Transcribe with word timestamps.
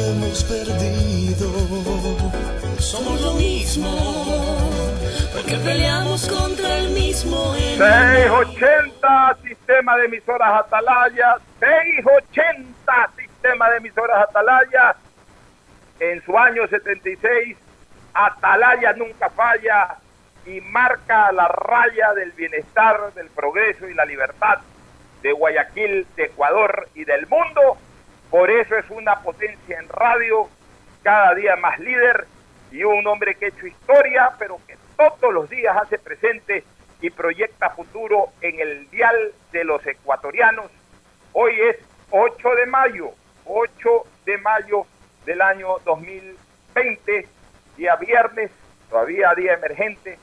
Hemos 0.00 0.44
perdido. 0.44 1.48
Somos 2.78 3.20
lo 3.20 3.34
mismo, 3.34 4.70
porque 5.32 5.56
peleamos 5.56 6.26
contra 6.28 6.78
el 6.78 6.90
mismo 6.90 7.54
enemigo. 7.54 8.42
680 8.44 9.36
Sistema 9.42 9.96
de 9.96 10.04
Emisoras 10.06 10.60
Atalaya, 10.60 11.36
680 11.58 13.10
Sistema 13.16 13.70
de 13.70 13.76
Emisoras 13.76 14.28
Atalaya. 14.28 14.96
En 16.00 16.24
su 16.24 16.36
año 16.38 16.66
76, 16.66 17.56
Atalaya 18.14 18.92
nunca 18.94 19.28
falla 19.30 19.96
y 20.46 20.60
marca 20.62 21.30
la 21.32 21.46
raya 21.48 22.14
del 22.14 22.32
bienestar, 22.32 23.12
del 23.14 23.28
progreso 23.28 23.86
y 23.86 23.94
la 23.94 24.06
libertad 24.06 24.58
de 25.22 25.32
Guayaquil, 25.32 26.06
de 26.16 26.24
Ecuador 26.24 26.88
y 26.94 27.04
del 27.04 27.26
mundo. 27.26 27.76
Por 28.30 28.48
eso 28.48 28.76
es 28.76 28.88
una 28.90 29.16
potencia 29.20 29.78
en 29.78 29.88
radio, 29.88 30.48
cada 31.02 31.34
día 31.34 31.56
más 31.56 31.78
líder 31.80 32.26
y 32.70 32.84
un 32.84 33.04
hombre 33.06 33.34
que 33.34 33.46
ha 33.46 33.48
hecho 33.48 33.66
historia, 33.66 34.30
pero 34.38 34.60
que 34.68 34.76
todos 34.96 35.34
los 35.34 35.50
días 35.50 35.76
hace 35.76 35.98
presente 35.98 36.62
y 37.00 37.10
proyecta 37.10 37.70
futuro 37.70 38.28
en 38.40 38.60
el 38.60 38.88
dial 38.90 39.32
de 39.50 39.64
los 39.64 39.84
ecuatorianos. 39.84 40.70
Hoy 41.32 41.58
es 41.60 41.76
8 42.10 42.54
de 42.54 42.66
mayo, 42.66 43.10
8 43.46 43.90
de 44.26 44.38
mayo 44.38 44.86
del 45.24 45.40
año 45.42 45.78
2020, 45.84 47.26
día 47.76 47.96
viernes, 47.96 48.52
todavía 48.88 49.34
día 49.34 49.54
emergente. 49.54 50.18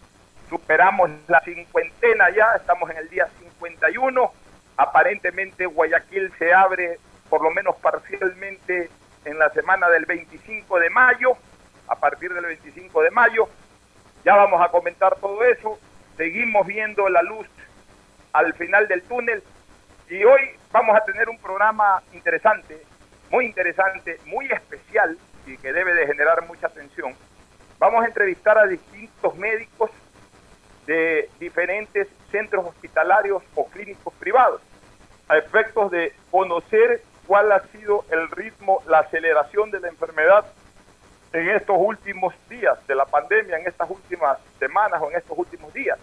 Superamos 0.49 1.09
la 1.27 1.41
cincuentena 1.41 2.29
ya, 2.29 2.53
estamos 2.55 2.89
en 2.89 2.97
el 2.97 3.09
día 3.09 3.27
51 3.39 4.31
aparentemente 4.77 5.65
Guayaquil 5.65 6.31
se 6.37 6.53
abre 6.53 6.99
por 7.29 7.41
lo 7.41 7.51
menos 7.51 7.75
parcialmente 7.77 8.89
en 9.25 9.37
la 9.37 9.49
semana 9.49 9.89
del 9.89 10.05
25 10.05 10.79
de 10.79 10.89
mayo, 10.89 11.33
a 11.87 11.95
partir 11.95 12.33
del 12.33 12.45
25 12.45 13.01
de 13.01 13.11
mayo. 13.11 13.47
Ya 14.23 14.35
vamos 14.35 14.61
a 14.61 14.69
comentar 14.69 15.15
todo 15.17 15.43
eso. 15.43 15.79
Seguimos 16.15 16.65
viendo 16.65 17.07
la 17.09 17.21
luz 17.21 17.47
al 18.33 18.53
final 18.53 18.87
del 18.87 19.03
túnel 19.03 19.43
y 20.09 20.23
hoy 20.23 20.41
vamos 20.71 20.95
a 20.95 21.03
tener 21.05 21.29
un 21.29 21.37
programa 21.37 22.01
interesante, 22.13 22.81
muy 23.29 23.45
interesante, 23.45 24.19
muy 24.25 24.45
especial 24.47 25.17
y 25.45 25.57
que 25.57 25.73
debe 25.73 25.93
de 25.93 26.07
generar 26.07 26.45
mucha 26.47 26.67
atención. 26.67 27.13
Vamos 27.79 28.03
a 28.03 28.07
entrevistar 28.07 28.57
a 28.57 28.65
distintos 28.65 29.35
médicos 29.35 29.91
de 30.85 31.29
diferentes 31.39 32.07
centros 32.31 32.65
hospitalarios 32.65 33.43
o 33.55 33.67
clínicos 33.67 34.13
privados 34.15 34.61
a 35.27 35.37
efectos 35.37 35.91
de 35.91 36.13
conocer 36.31 37.03
cuál 37.27 37.51
ha 37.51 37.59
sido 37.67 38.05
el 38.09 38.31
ritmo, 38.31 38.81
la 38.87 38.99
aceleración 38.99 39.69
de 39.69 39.81
la 39.81 39.89
enfermedad 39.89 40.45
en 41.33 41.49
estos 41.49 41.75
últimos 41.77 42.33
días 42.49 42.75
de 42.87 42.95
la 42.95 43.05
pandemia, 43.05 43.57
en 43.57 43.67
estas 43.67 43.89
últimas 43.89 44.39
semanas 44.57 45.01
o 45.01 45.11
en 45.11 45.17
estos 45.17 45.37
últimos 45.37 45.73
días. 45.73 45.99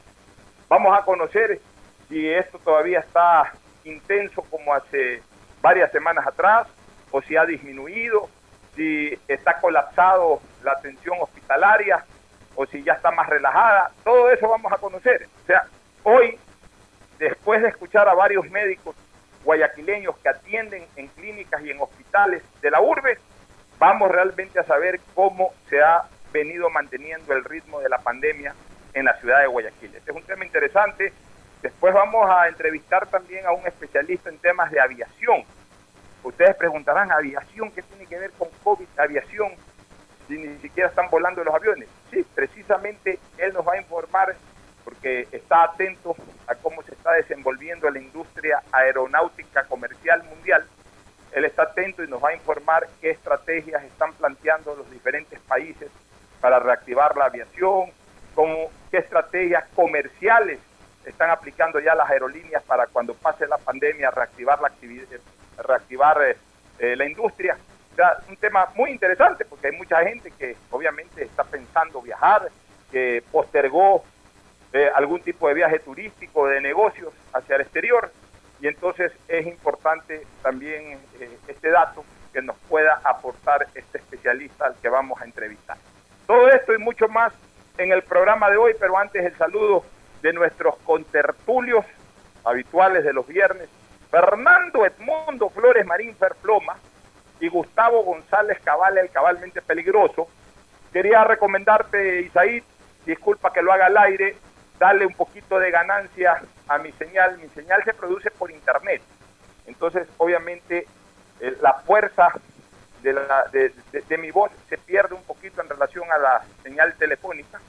Vamos 0.68 0.96
a 0.96 1.02
conocer 1.02 1.60
si 2.08 2.28
esto 2.28 2.58
todavía 2.58 3.00
está 3.00 3.52
intenso 3.84 4.42
como 4.42 4.74
hace 4.74 5.22
varias 5.62 5.90
semanas 5.92 6.26
atrás 6.26 6.68
o 7.10 7.22
si 7.22 7.36
ha 7.36 7.46
disminuido, 7.46 8.28
si 8.76 9.18
está 9.26 9.60
colapsado 9.60 10.40
la 10.62 10.72
atención 10.72 11.16
hospitalaria 11.20 12.04
o 12.54 12.66
si 12.66 12.82
ya 12.82 12.92
está 12.92 13.10
más 13.10 13.28
relajada. 13.28 13.90
Todo 14.04 14.30
eso 14.30 14.48
vamos 14.48 14.70
a 14.72 14.76
conocer. 14.76 15.26
O 15.42 15.46
sea, 15.46 15.64
hoy, 16.02 16.38
después 17.18 17.62
de 17.62 17.68
escuchar 17.68 18.08
a 18.08 18.14
varios 18.14 18.48
médicos 18.50 18.94
guayaquileños 19.44 20.16
que 20.18 20.28
atienden 20.28 20.84
en 20.96 21.08
clínicas 21.08 21.62
y 21.62 21.70
en 21.70 21.80
hospitales 21.80 22.42
de 22.60 22.70
la 22.70 22.80
urbe, 22.80 23.18
vamos 23.78 24.10
realmente 24.10 24.58
a 24.58 24.64
saber 24.64 25.00
cómo 25.14 25.52
se 25.68 25.82
ha 25.82 26.02
venido 26.32 26.68
manteniendo 26.70 27.32
el 27.32 27.44
ritmo 27.44 27.80
de 27.80 27.88
la 27.88 27.98
pandemia 27.98 28.54
en 28.92 29.04
la 29.04 29.14
ciudad 29.20 29.40
de 29.40 29.46
Guayaquil. 29.46 29.94
Este 29.94 30.10
es 30.10 30.16
un 30.16 30.22
tema 30.22 30.44
interesante. 30.44 31.12
Después 31.62 31.94
vamos 31.94 32.28
a 32.28 32.48
entrevistar 32.48 33.06
también 33.06 33.46
a 33.46 33.52
un 33.52 33.66
especialista 33.66 34.30
en 34.30 34.38
temas 34.38 34.70
de 34.70 34.80
aviación. 34.80 35.44
Ustedes 36.22 36.56
preguntarán, 36.56 37.12
¿aviación 37.12 37.70
qué 37.70 37.82
tiene 37.82 38.06
que 38.06 38.18
ver 38.18 38.30
con 38.32 38.48
COVID? 38.62 38.86
¿Aviación? 38.98 39.52
Si 40.26 40.38
ni 40.38 40.58
siquiera 40.58 40.88
están 40.88 41.10
volando 41.10 41.44
los 41.44 41.54
aviones. 41.54 41.88
Sí, 42.10 42.24
precisamente 42.34 43.18
él 43.38 43.52
nos 43.52 43.66
va 43.66 43.74
a 43.74 43.78
informar 43.78 44.34
porque 45.04 45.28
está 45.36 45.64
atento 45.64 46.16
a 46.46 46.54
cómo 46.54 46.82
se 46.82 46.92
está 46.92 47.12
desenvolviendo 47.12 47.90
la 47.90 47.98
industria 47.98 48.62
aeronáutica 48.72 49.64
comercial 49.64 50.22
mundial. 50.24 50.64
Él 51.32 51.44
está 51.44 51.64
atento 51.64 52.02
y 52.02 52.08
nos 52.08 52.24
va 52.24 52.30
a 52.30 52.34
informar 52.34 52.88
qué 53.02 53.10
estrategias 53.10 53.84
están 53.84 54.14
planteando 54.14 54.74
los 54.74 54.90
diferentes 54.90 55.38
países 55.40 55.90
para 56.40 56.58
reactivar 56.58 57.18
la 57.18 57.26
aviación, 57.26 57.90
cómo, 58.34 58.70
qué 58.90 58.96
estrategias 58.98 59.64
comerciales 59.74 60.58
están 61.04 61.28
aplicando 61.28 61.80
ya 61.80 61.94
las 61.94 62.08
aerolíneas 62.08 62.62
para 62.62 62.86
cuando 62.86 63.12
pase 63.12 63.46
la 63.46 63.58
pandemia 63.58 64.10
reactivar 64.10 64.58
la 64.62 64.68
actividad, 64.68 65.06
reactivar 65.58 66.22
eh, 66.22 66.36
eh, 66.78 66.96
la 66.96 67.04
industria. 67.04 67.58
O 67.98 68.30
un 68.30 68.36
tema 68.38 68.68
muy 68.74 68.90
interesante 68.90 69.44
porque 69.44 69.66
hay 69.66 69.76
mucha 69.76 70.02
gente 70.02 70.30
que 70.30 70.56
obviamente 70.70 71.24
está 71.24 71.44
pensando 71.44 72.00
viajar, 72.00 72.48
que 72.90 73.22
postergó 73.30 74.02
algún 74.94 75.20
tipo 75.20 75.48
de 75.48 75.54
viaje 75.54 75.78
turístico, 75.78 76.48
de 76.48 76.60
negocios 76.60 77.12
hacia 77.32 77.56
el 77.56 77.62
exterior. 77.62 78.10
Y 78.60 78.68
entonces 78.68 79.12
es 79.28 79.46
importante 79.46 80.26
también 80.42 80.98
eh, 81.20 81.38
este 81.48 81.70
dato 81.70 82.04
que 82.32 82.42
nos 82.42 82.56
pueda 82.68 83.00
aportar 83.04 83.66
este 83.74 83.98
especialista 83.98 84.66
al 84.66 84.74
que 84.76 84.88
vamos 84.88 85.20
a 85.20 85.24
entrevistar. 85.24 85.76
Todo 86.26 86.48
esto 86.48 86.74
y 86.74 86.78
mucho 86.78 87.08
más 87.08 87.32
en 87.78 87.92
el 87.92 88.02
programa 88.02 88.50
de 88.50 88.56
hoy, 88.56 88.74
pero 88.78 88.98
antes 88.98 89.24
el 89.24 89.36
saludo 89.36 89.84
de 90.22 90.32
nuestros 90.32 90.76
contertulios 90.78 91.84
habituales 92.44 93.04
de 93.04 93.12
los 93.12 93.26
viernes, 93.26 93.68
Fernando 94.10 94.86
Edmundo 94.86 95.48
Flores 95.50 95.84
Marín 95.86 96.16
Ferfloma 96.16 96.76
y 97.40 97.48
Gustavo 97.48 98.02
González 98.02 98.58
Cabal, 98.62 98.98
el 98.98 99.10
cabalmente 99.10 99.60
peligroso. 99.60 100.28
Quería 100.92 101.24
recomendarte, 101.24 102.22
Isaí, 102.22 102.62
disculpa 103.04 103.52
que 103.52 103.62
lo 103.62 103.72
haga 103.72 103.86
al 103.86 103.96
aire, 103.98 104.36
darle 104.84 105.06
un 105.06 105.14
poquito 105.14 105.58
de 105.58 105.70
ganancia 105.70 106.42
a 106.68 106.76
mi 106.76 106.92
señal. 106.92 107.38
Mi 107.38 107.48
señal 107.48 107.82
se 107.84 107.94
produce 107.94 108.30
por 108.30 108.50
internet. 108.50 109.00
Entonces, 109.66 110.06
obviamente, 110.18 110.86
eh, 111.40 111.56
la 111.62 111.72
fuerza 111.72 112.28
de, 113.02 114.18
mi 114.18 114.30
voz 114.30 114.50
se 114.68 114.76
pierde 114.76 115.14
un 115.14 115.22
poquito 115.22 115.62
en 115.62 115.70
relación 115.70 116.04
a 116.12 116.18
la 116.18 116.44
señal 116.62 116.92
telefónica, 116.98 117.60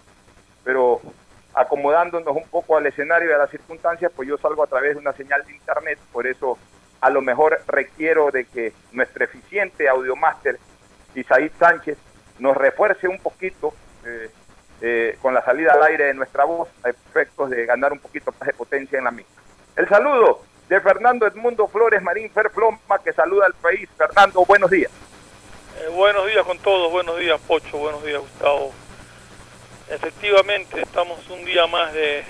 pero 0.65 1.01
acomodándonos 1.53 2.35
un 2.35 2.47
poco 2.49 2.75
al 2.75 2.85
escenario 2.85 3.29
y 3.29 3.33
a 3.33 3.37
las 3.37 3.49
circunstancias, 3.49 4.11
pues 4.13 4.27
yo 4.27 4.37
salgo 4.37 4.63
a 4.63 4.67
través 4.67 4.95
de 4.95 4.99
una 4.99 5.13
señal 5.13 5.45
de 5.45 5.53
internet, 5.53 5.97
por 6.11 6.27
eso 6.27 6.57
a 6.99 7.09
lo 7.09 7.21
mejor 7.21 7.61
requiero 7.67 8.29
de 8.31 8.43
que 8.45 8.73
nuestro 8.91 9.23
eficiente 9.23 9.87
audiomaster 9.87 10.57
Isaí 11.15 11.49
Sánchez 11.59 11.97
nos 12.39 12.57
refuerce 12.57 13.07
un 13.07 13.19
poquito 13.19 13.73
eh, 14.05 14.29
eh, 14.81 15.17
con 15.21 15.33
la 15.33 15.43
salida 15.43 15.73
al 15.73 15.83
aire 15.83 16.05
de 16.05 16.13
nuestra 16.13 16.45
voz 16.45 16.69
a 16.83 16.89
efectos 16.89 17.49
de 17.49 17.65
ganar 17.65 17.93
un 17.93 17.99
poquito 17.99 18.33
más 18.39 18.47
de 18.47 18.53
potencia 18.53 18.97
en 18.97 19.05
la 19.05 19.11
misma. 19.11 19.31
El 19.75 19.87
saludo 19.87 20.41
de 20.69 20.81
Fernando 20.81 21.27
Edmundo 21.27 21.67
Flores 21.67 22.01
Marín 22.01 22.29
Ferfloma 22.29 22.99
que 23.03 23.13
saluda 23.13 23.45
al 23.45 23.53
país. 23.53 23.89
Fernando, 23.97 24.45
buenos 24.45 24.69
días. 24.69 24.91
Eh, 25.79 25.89
buenos 25.89 26.25
días 26.27 26.45
con 26.45 26.57
todos, 26.59 26.91
buenos 26.91 27.19
días 27.19 27.39
Pocho, 27.47 27.77
buenos 27.77 28.03
días 28.03 28.21
Gustavo. 28.21 28.71
Efectivamente, 29.89 30.81
estamos 30.81 31.19
un 31.29 31.45
día 31.45 31.67
más 31.67 31.93
de, 31.93 32.23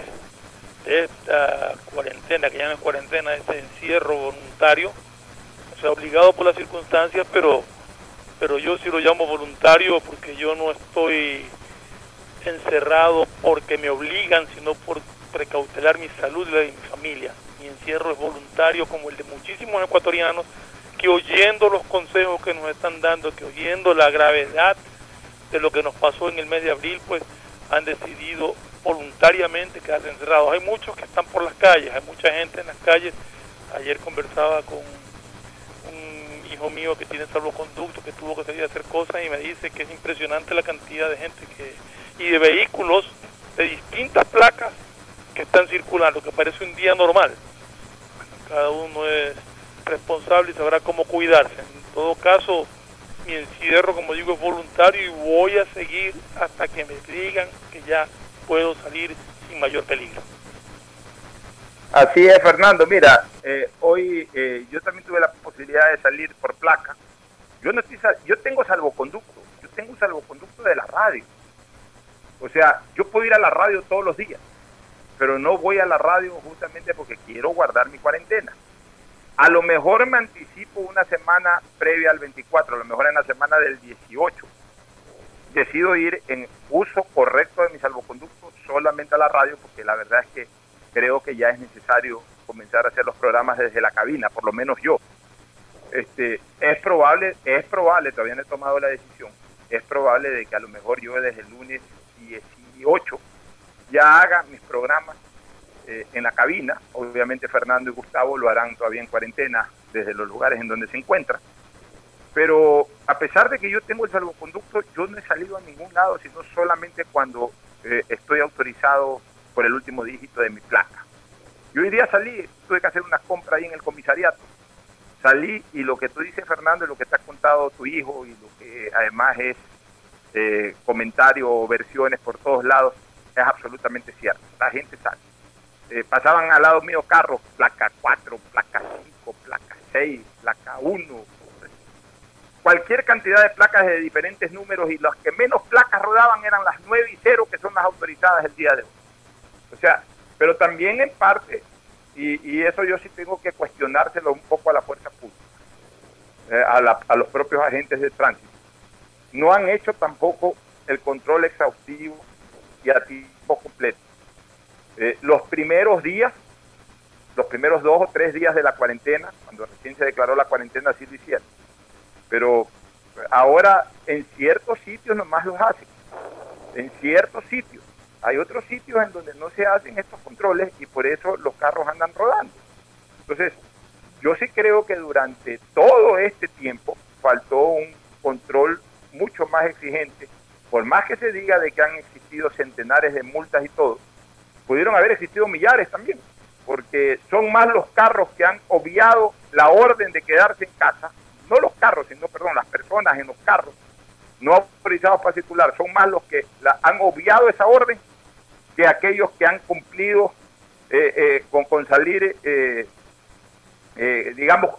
esta 0.86 1.74
cuarentena, 1.94 2.50
que 2.50 2.58
ya 2.58 2.68
no 2.68 2.74
es 2.74 2.80
cuarentena, 2.80 3.34
este 3.34 3.60
encierro 3.60 4.16
voluntario, 4.16 4.92
o 5.76 5.82
sea, 5.82 5.92
obligado 5.92 6.34
por 6.34 6.46
las 6.46 6.56
circunstancias, 6.56 7.26
pero, 7.32 7.64
pero 8.40 8.58
yo 8.58 8.78
sí 8.78 8.90
lo 8.90 9.00
llamo 9.00 9.26
voluntario 9.26 10.00
porque 10.02 10.36
yo 10.36 10.56
no 10.56 10.72
estoy 10.72 11.46
encerrado 12.50 13.28
porque 13.42 13.78
me 13.78 13.90
obligan, 13.90 14.48
sino 14.56 14.74
por 14.74 15.02
precautelar 15.32 15.98
mi 15.98 16.08
salud 16.20 16.48
y 16.48 16.52
la 16.52 16.60
de 16.60 16.72
mi 16.72 16.90
familia. 16.90 17.34
Mi 17.60 17.68
encierro 17.68 18.12
es 18.12 18.18
voluntario 18.18 18.86
como 18.86 19.10
el 19.10 19.18
de 19.18 19.24
muchísimos 19.26 19.84
ecuatorianos 19.84 20.46
que 20.98 21.10
oyendo 21.10 21.70
los 21.70 21.84
consejos 21.84 22.42
que 22.42 22.54
nos 22.54 22.70
están 22.70 23.02
dando, 23.02 23.36
que 23.36 23.44
oyendo 23.44 23.94
la 23.94 24.10
gravedad 24.10 24.78
de 25.52 25.60
lo 25.60 25.72
que 25.72 25.84
nos 25.84 25.94
pasó 25.96 26.30
en 26.30 26.40
el 26.40 26.46
mes 26.46 26.64
de 26.64 26.72
abril, 26.72 27.02
pues 27.08 27.22
han 27.70 27.86
decidido 27.86 28.56
voluntariamente 28.84 29.82
quedarse 29.82 30.10
encerrados. 30.10 30.54
Hay 30.54 30.62
muchos 30.62 30.96
que 30.96 31.04
están 31.06 31.26
por 31.26 31.44
las 31.44 31.54
calles, 31.56 31.94
hay 31.94 32.02
mucha 32.02 32.32
gente 32.32 32.62
en 32.62 32.68
las 32.68 32.78
calles. 32.78 33.14
Ayer 33.76 33.98
conversaba 33.98 34.62
con 34.62 34.78
un 34.78 36.52
hijo 36.54 36.70
mío 36.70 36.98
que 36.98 37.06
tiene 37.06 37.26
salvoconducto, 37.26 38.02
que 38.04 38.12
tuvo 38.14 38.36
que 38.36 38.44
salir 38.46 38.62
a 38.62 38.68
hacer 38.68 38.84
cosas 38.84 39.24
y 39.26 39.30
me 39.30 39.38
dice 39.38 39.72
que 39.72 39.84
es 39.84 39.92
impresionante 39.92 40.54
la 40.54 40.64
cantidad 40.64 41.10
de 41.10 41.18
gente 41.18 41.46
que 41.58 41.74
y 42.20 42.30
de 42.30 42.40
vehículos 42.40 43.06
de 43.58 43.64
distintas 43.66 44.26
placas 44.26 44.72
que 45.34 45.44
están 45.44 45.68
circulando, 45.68 46.22
que 46.22 46.32
parece 46.32 46.64
un 46.64 46.76
día 46.76 46.96
normal. 46.96 47.32
cada 48.48 48.70
uno 48.70 49.06
es 49.08 49.36
responsable 49.86 50.52
y 50.52 50.54
sabrá 50.54 50.80
cómo 50.80 51.04
cuidarse. 51.04 51.60
En 51.60 51.94
todo 51.94 52.16
caso, 52.16 52.68
mi 53.26 53.34
encierro, 53.34 53.94
como 53.94 54.14
digo, 54.14 54.34
es 54.34 54.40
voluntario 54.40 55.02
y 55.02 55.10
voy 55.10 55.58
a 55.58 55.66
seguir 55.74 56.14
hasta 56.40 56.68
que 56.68 56.86
me 56.86 56.96
digan 57.12 57.48
que 57.72 57.82
ya 57.84 58.08
puedo 58.48 58.76
salir 58.76 59.16
sin 59.50 59.60
mayor 59.60 59.84
peligro. 59.84 60.22
Así 61.92 62.28
es, 62.28 62.42
Fernando. 62.42 62.86
Mira, 62.86 63.26
eh, 63.44 63.70
hoy 63.82 64.28
eh, 64.34 64.66
yo 64.70 64.82
también 64.82 65.06
tuve 65.06 65.20
la 65.20 65.32
posibilidad 65.32 65.92
de 65.92 66.02
salir 66.02 66.34
por 66.36 66.54
placa. 66.56 66.96
Yo 67.62 67.72
no 67.72 67.80
estoy, 67.80 67.98
yo 68.26 68.38
tengo 68.40 68.64
salvoconducto, 68.66 69.42
yo 69.62 69.70
tengo 69.70 69.92
un 69.92 70.00
salvoconducto 70.00 70.64
de 70.64 70.76
la 70.76 70.86
radio. 70.86 71.24
O 72.46 72.50
sea, 72.50 72.82
yo 72.96 73.08
puedo 73.08 73.26
ir 73.26 73.34
a 73.34 73.40
la 73.40 73.50
radio 73.50 73.82
todos 73.82 74.06
los 74.06 74.16
días, 74.16 74.40
pero 75.18 75.40
no 75.40 75.58
voy 75.58 75.80
a 75.80 75.86
la 75.88 75.98
radio 75.98 76.32
justamente 76.44 76.94
porque 76.94 77.18
quiero 77.26 77.50
guardar 77.50 77.90
mi 77.90 77.98
cuarentena. 77.98 78.54
A 79.36 79.50
lo 79.50 79.64
mejor 79.64 80.06
me 80.06 80.20
anticipo 80.20 80.82
una 80.82 81.04
semana 81.06 81.60
previa 81.80 82.12
al 82.12 82.20
24, 82.20 82.76
a 82.76 82.80
lo 82.80 82.86
mejor 82.86 83.08
en 83.08 83.16
la 83.16 83.24
semana 83.24 83.58
del 83.58 83.82
18. 83.82 84.46
Decido 85.56 85.96
ir 85.96 86.22
en 86.28 86.48
uso 86.70 87.04
correcto 87.16 87.64
de 87.64 87.70
mi 87.70 87.80
salvoconducto 87.80 88.52
solamente 88.68 89.16
a 89.16 89.18
la 89.18 89.28
radio 89.28 89.58
porque 89.58 89.84
la 89.84 89.96
verdad 89.96 90.20
es 90.20 90.28
que 90.28 90.48
creo 90.94 91.22
que 91.22 91.36
ya 91.36 91.50
es 91.50 91.58
necesario 91.58 92.22
comenzar 92.46 92.86
a 92.86 92.90
hacer 92.90 93.06
los 93.06 93.16
programas 93.16 93.58
desde 93.58 93.82
la 93.82 93.90
cabina, 93.90 94.30
por 94.30 94.46
lo 94.46 94.54
menos 94.54 94.78
yo. 94.84 95.00
Este, 95.92 96.40
es 96.62 96.80
probable, 96.80 97.36
es 97.44 97.66
probable, 97.66 98.12
todavía 98.12 98.36
no 98.36 98.44
he 98.44 98.46
tomado 98.46 98.80
la 98.80 98.90
decisión, 98.90 99.32
es 99.72 99.82
probable 99.84 100.30
de 100.30 100.46
que 100.46 100.56
a 100.56 100.60
lo 100.60 100.68
mejor 100.68 101.02
yo 101.02 101.20
desde 101.20 101.42
el 101.42 101.50
lunes 101.50 101.82
18 102.26 103.20
ya 103.92 104.20
haga 104.22 104.44
mis 104.50 104.60
programas 104.62 105.16
eh, 105.88 106.08
en 106.14 106.24
la 106.24 106.32
cabina. 106.32 106.80
Obviamente 106.94 107.48
Fernando 107.48 107.92
y 107.92 107.94
Gustavo 107.94 108.38
lo 108.38 108.50
harán 108.50 108.76
todavía 108.76 109.02
en 109.02 109.08
cuarentena 109.08 109.70
desde 109.94 110.14
los 110.14 110.28
lugares 110.28 110.60
en 110.60 110.68
donde 110.68 110.88
se 110.88 110.98
encuentran. 110.98 111.40
Pero 112.34 112.88
a 113.08 113.18
pesar 113.18 113.50
de 113.50 113.60
que 113.60 113.70
yo 113.70 113.80
tengo 113.82 114.06
el 114.06 114.12
salvoconducto, 114.12 114.82
yo 114.96 115.08
no 115.08 115.18
he 115.18 115.22
salido 115.22 115.56
a 115.58 115.62
ningún 115.62 115.94
lado, 115.94 116.20
sino 116.20 116.44
solamente 116.54 117.06
cuando 117.06 117.52
eh, 117.84 118.04
estoy 118.10 118.42
autorizado 118.42 119.22
por 119.54 119.66
el 119.66 119.74
último 119.74 120.04
dígito 120.04 120.42
de 120.42 120.50
mi 120.50 120.60
placa. 120.60 121.06
Yo 121.74 121.82
hoy 121.82 121.90
día 121.90 122.08
salí, 122.08 122.48
tuve 122.68 122.82
que 122.82 122.88
hacer 122.88 123.02
una 123.04 123.20
compra 123.20 123.58
ahí 123.58 123.66
en 123.66 123.74
el 123.74 123.82
comisariato. 123.82 124.40
Salí 125.22 125.64
y 125.74 125.84
lo 125.84 125.98
que 125.98 126.10
tú 126.10 126.22
dices, 126.22 126.46
Fernando, 126.46 126.86
y 126.86 126.88
lo 126.88 126.98
que 126.98 127.06
te 127.06 127.16
ha 127.16 127.20
contado 127.20 127.70
tu 127.70 127.86
hijo, 127.86 128.26
y 128.26 128.32
lo 128.32 128.50
que 128.60 128.92
además 128.94 129.38
es 129.40 129.58
eh, 130.36 130.76
comentarios 130.86 131.48
o 131.50 131.66
versiones 131.66 132.20
por 132.20 132.38
todos 132.38 132.64
lados, 132.66 132.94
es 133.36 133.44
absolutamente 133.44 134.12
cierto. 134.20 134.42
La 134.60 134.70
gente 134.70 134.98
sale. 134.98 135.18
Eh, 135.90 136.04
pasaban 136.04 136.52
al 136.52 136.62
lado 136.62 136.82
mío 136.82 137.02
carros, 137.04 137.40
placa 137.56 137.90
4, 138.02 138.38
placa 138.52 138.82
5, 139.24 139.36
placa 139.46 139.78
6, 139.94 140.22
placa 140.42 140.78
1, 140.80 141.26
cualquier 142.64 143.06
cantidad 143.06 143.44
de 143.44 143.52
placas 143.52 143.86
de 143.86 144.00
diferentes 144.00 144.52
números 144.52 144.90
y 144.90 144.98
las 144.98 145.16
que 145.18 145.32
menos 145.34 145.62
placas 145.70 146.02
rodaban 146.02 146.44
eran 146.44 146.66
las 146.66 146.80
9 146.88 147.12
y 147.14 147.20
0 147.22 147.48
que 147.50 147.60
son 147.60 147.74
las 147.76 147.86
autorizadas 147.86 148.44
el 148.44 148.56
día 148.56 148.76
de 148.76 148.82
hoy. 148.82 148.90
O 149.72 149.78
sea, 149.78 150.04
pero 150.38 150.56
también 150.58 151.00
en 151.00 151.12
parte, 151.12 151.64
y, 152.16 152.62
eso 152.64 152.84
yo 152.84 152.98
sí 152.98 153.10
tengo 153.10 153.40
que 153.40 153.52
cuestionárselo 153.52 154.34
un 154.34 154.40
poco 154.40 154.72
a 154.72 154.74
la 154.74 154.82
fuerza 154.82 155.12
pública, 155.12 155.38
eh, 156.50 156.64
a, 156.68 157.00
a 157.08 157.16
los 157.16 157.28
propios 157.28 157.62
agentes 157.62 158.02
de 158.02 158.10
tránsito. 158.10 158.55
No 159.36 159.52
han 159.52 159.68
hecho 159.68 159.92
tampoco 159.94 160.56
el 160.88 161.00
control 161.02 161.44
exhaustivo 161.44 162.18
y 162.84 162.90
a 162.90 163.04
tiempo 163.04 163.60
completo. 163.60 163.98
Eh, 164.98 165.18
los 165.22 165.42
primeros 165.44 166.02
días, 166.02 166.32
los 167.36 167.46
primeros 167.48 167.84
dos 167.84 168.02
o 168.02 168.10
tres 168.14 168.34
días 168.34 168.56
de 168.56 168.64
la 168.64 168.76
cuarentena, 168.76 169.30
cuando 169.44 169.66
recién 169.66 169.96
se 169.98 170.06
declaró 170.06 170.36
la 170.36 170.46
cuarentena, 170.46 170.94
sí 170.94 171.06
lo 171.06 171.16
hicieron. 171.16 171.46
Pero 172.30 172.68
ahora 173.30 173.92
en 174.08 174.26
ciertos 174.38 174.80
sitios 174.80 175.18
nomás 175.18 175.46
los 175.46 175.60
hacen. 175.60 175.88
En 176.76 176.90
ciertos 177.02 177.44
sitios. 177.46 177.84
Hay 178.22 178.38
otros 178.38 178.64
sitios 178.66 179.04
en 179.04 179.12
donde 179.12 179.34
no 179.34 179.50
se 179.50 179.66
hacen 179.66 180.00
estos 180.00 180.20
controles 180.22 180.72
y 180.80 180.86
por 180.86 181.06
eso 181.06 181.36
los 181.38 181.54
carros 181.56 181.88
andan 181.90 182.14
rodando. 182.14 182.54
Entonces, 183.20 183.52
yo 184.22 184.34
sí 184.36 184.48
creo 184.48 184.86
que 184.86 184.96
durante 184.96 185.60
todo 185.74 186.18
este 186.18 186.48
tiempo 186.48 186.98
faltó 187.22 187.60
un 187.60 187.94
control 188.22 188.82
mucho 189.18 189.48
más 189.48 189.66
exigente, 189.66 190.28
por 190.70 190.86
más 190.86 191.06
que 191.06 191.16
se 191.16 191.32
diga 191.32 191.60
de 191.60 191.72
que 191.72 191.82
han 191.82 191.96
existido 191.96 192.50
centenares 192.52 193.14
de 193.14 193.24
multas 193.24 193.64
y 193.64 193.70
todo, 193.70 194.00
pudieron 194.68 194.96
haber 194.96 195.12
existido 195.12 195.48
millares 195.48 195.90
también, 195.90 196.20
porque 196.66 197.20
son 197.30 197.52
más 197.52 197.68
los 197.68 197.86
carros 197.88 198.30
que 198.38 198.46
han 198.46 198.60
obviado 198.68 199.34
la 199.52 199.70
orden 199.70 200.12
de 200.12 200.22
quedarse 200.22 200.66
en 200.66 200.72
casa, 200.78 201.12
no 201.50 201.58
los 201.60 201.74
carros, 201.74 202.08
sino, 202.08 202.28
perdón, 202.28 202.56
las 202.56 202.66
personas 202.66 203.18
en 203.18 203.28
los 203.28 203.38
carros 203.38 203.74
no 204.42 204.54
autorizados 204.54 205.22
para 205.22 205.34
circular, 205.34 205.74
son 205.78 205.92
más 205.94 206.08
los 206.08 206.24
que 206.24 206.46
la, 206.62 206.78
han 206.82 206.98
obviado 207.02 207.50
esa 207.50 207.66
orden 207.66 207.98
que 208.76 208.86
aquellos 208.86 209.32
que 209.32 209.46
han 209.46 209.60
cumplido 209.60 210.34
eh, 210.90 211.42
eh, 211.52 211.66
con, 211.70 211.88
salir 211.88 212.36
eh, 212.44 212.88
eh, 213.98 214.34
digamos, 214.36 214.72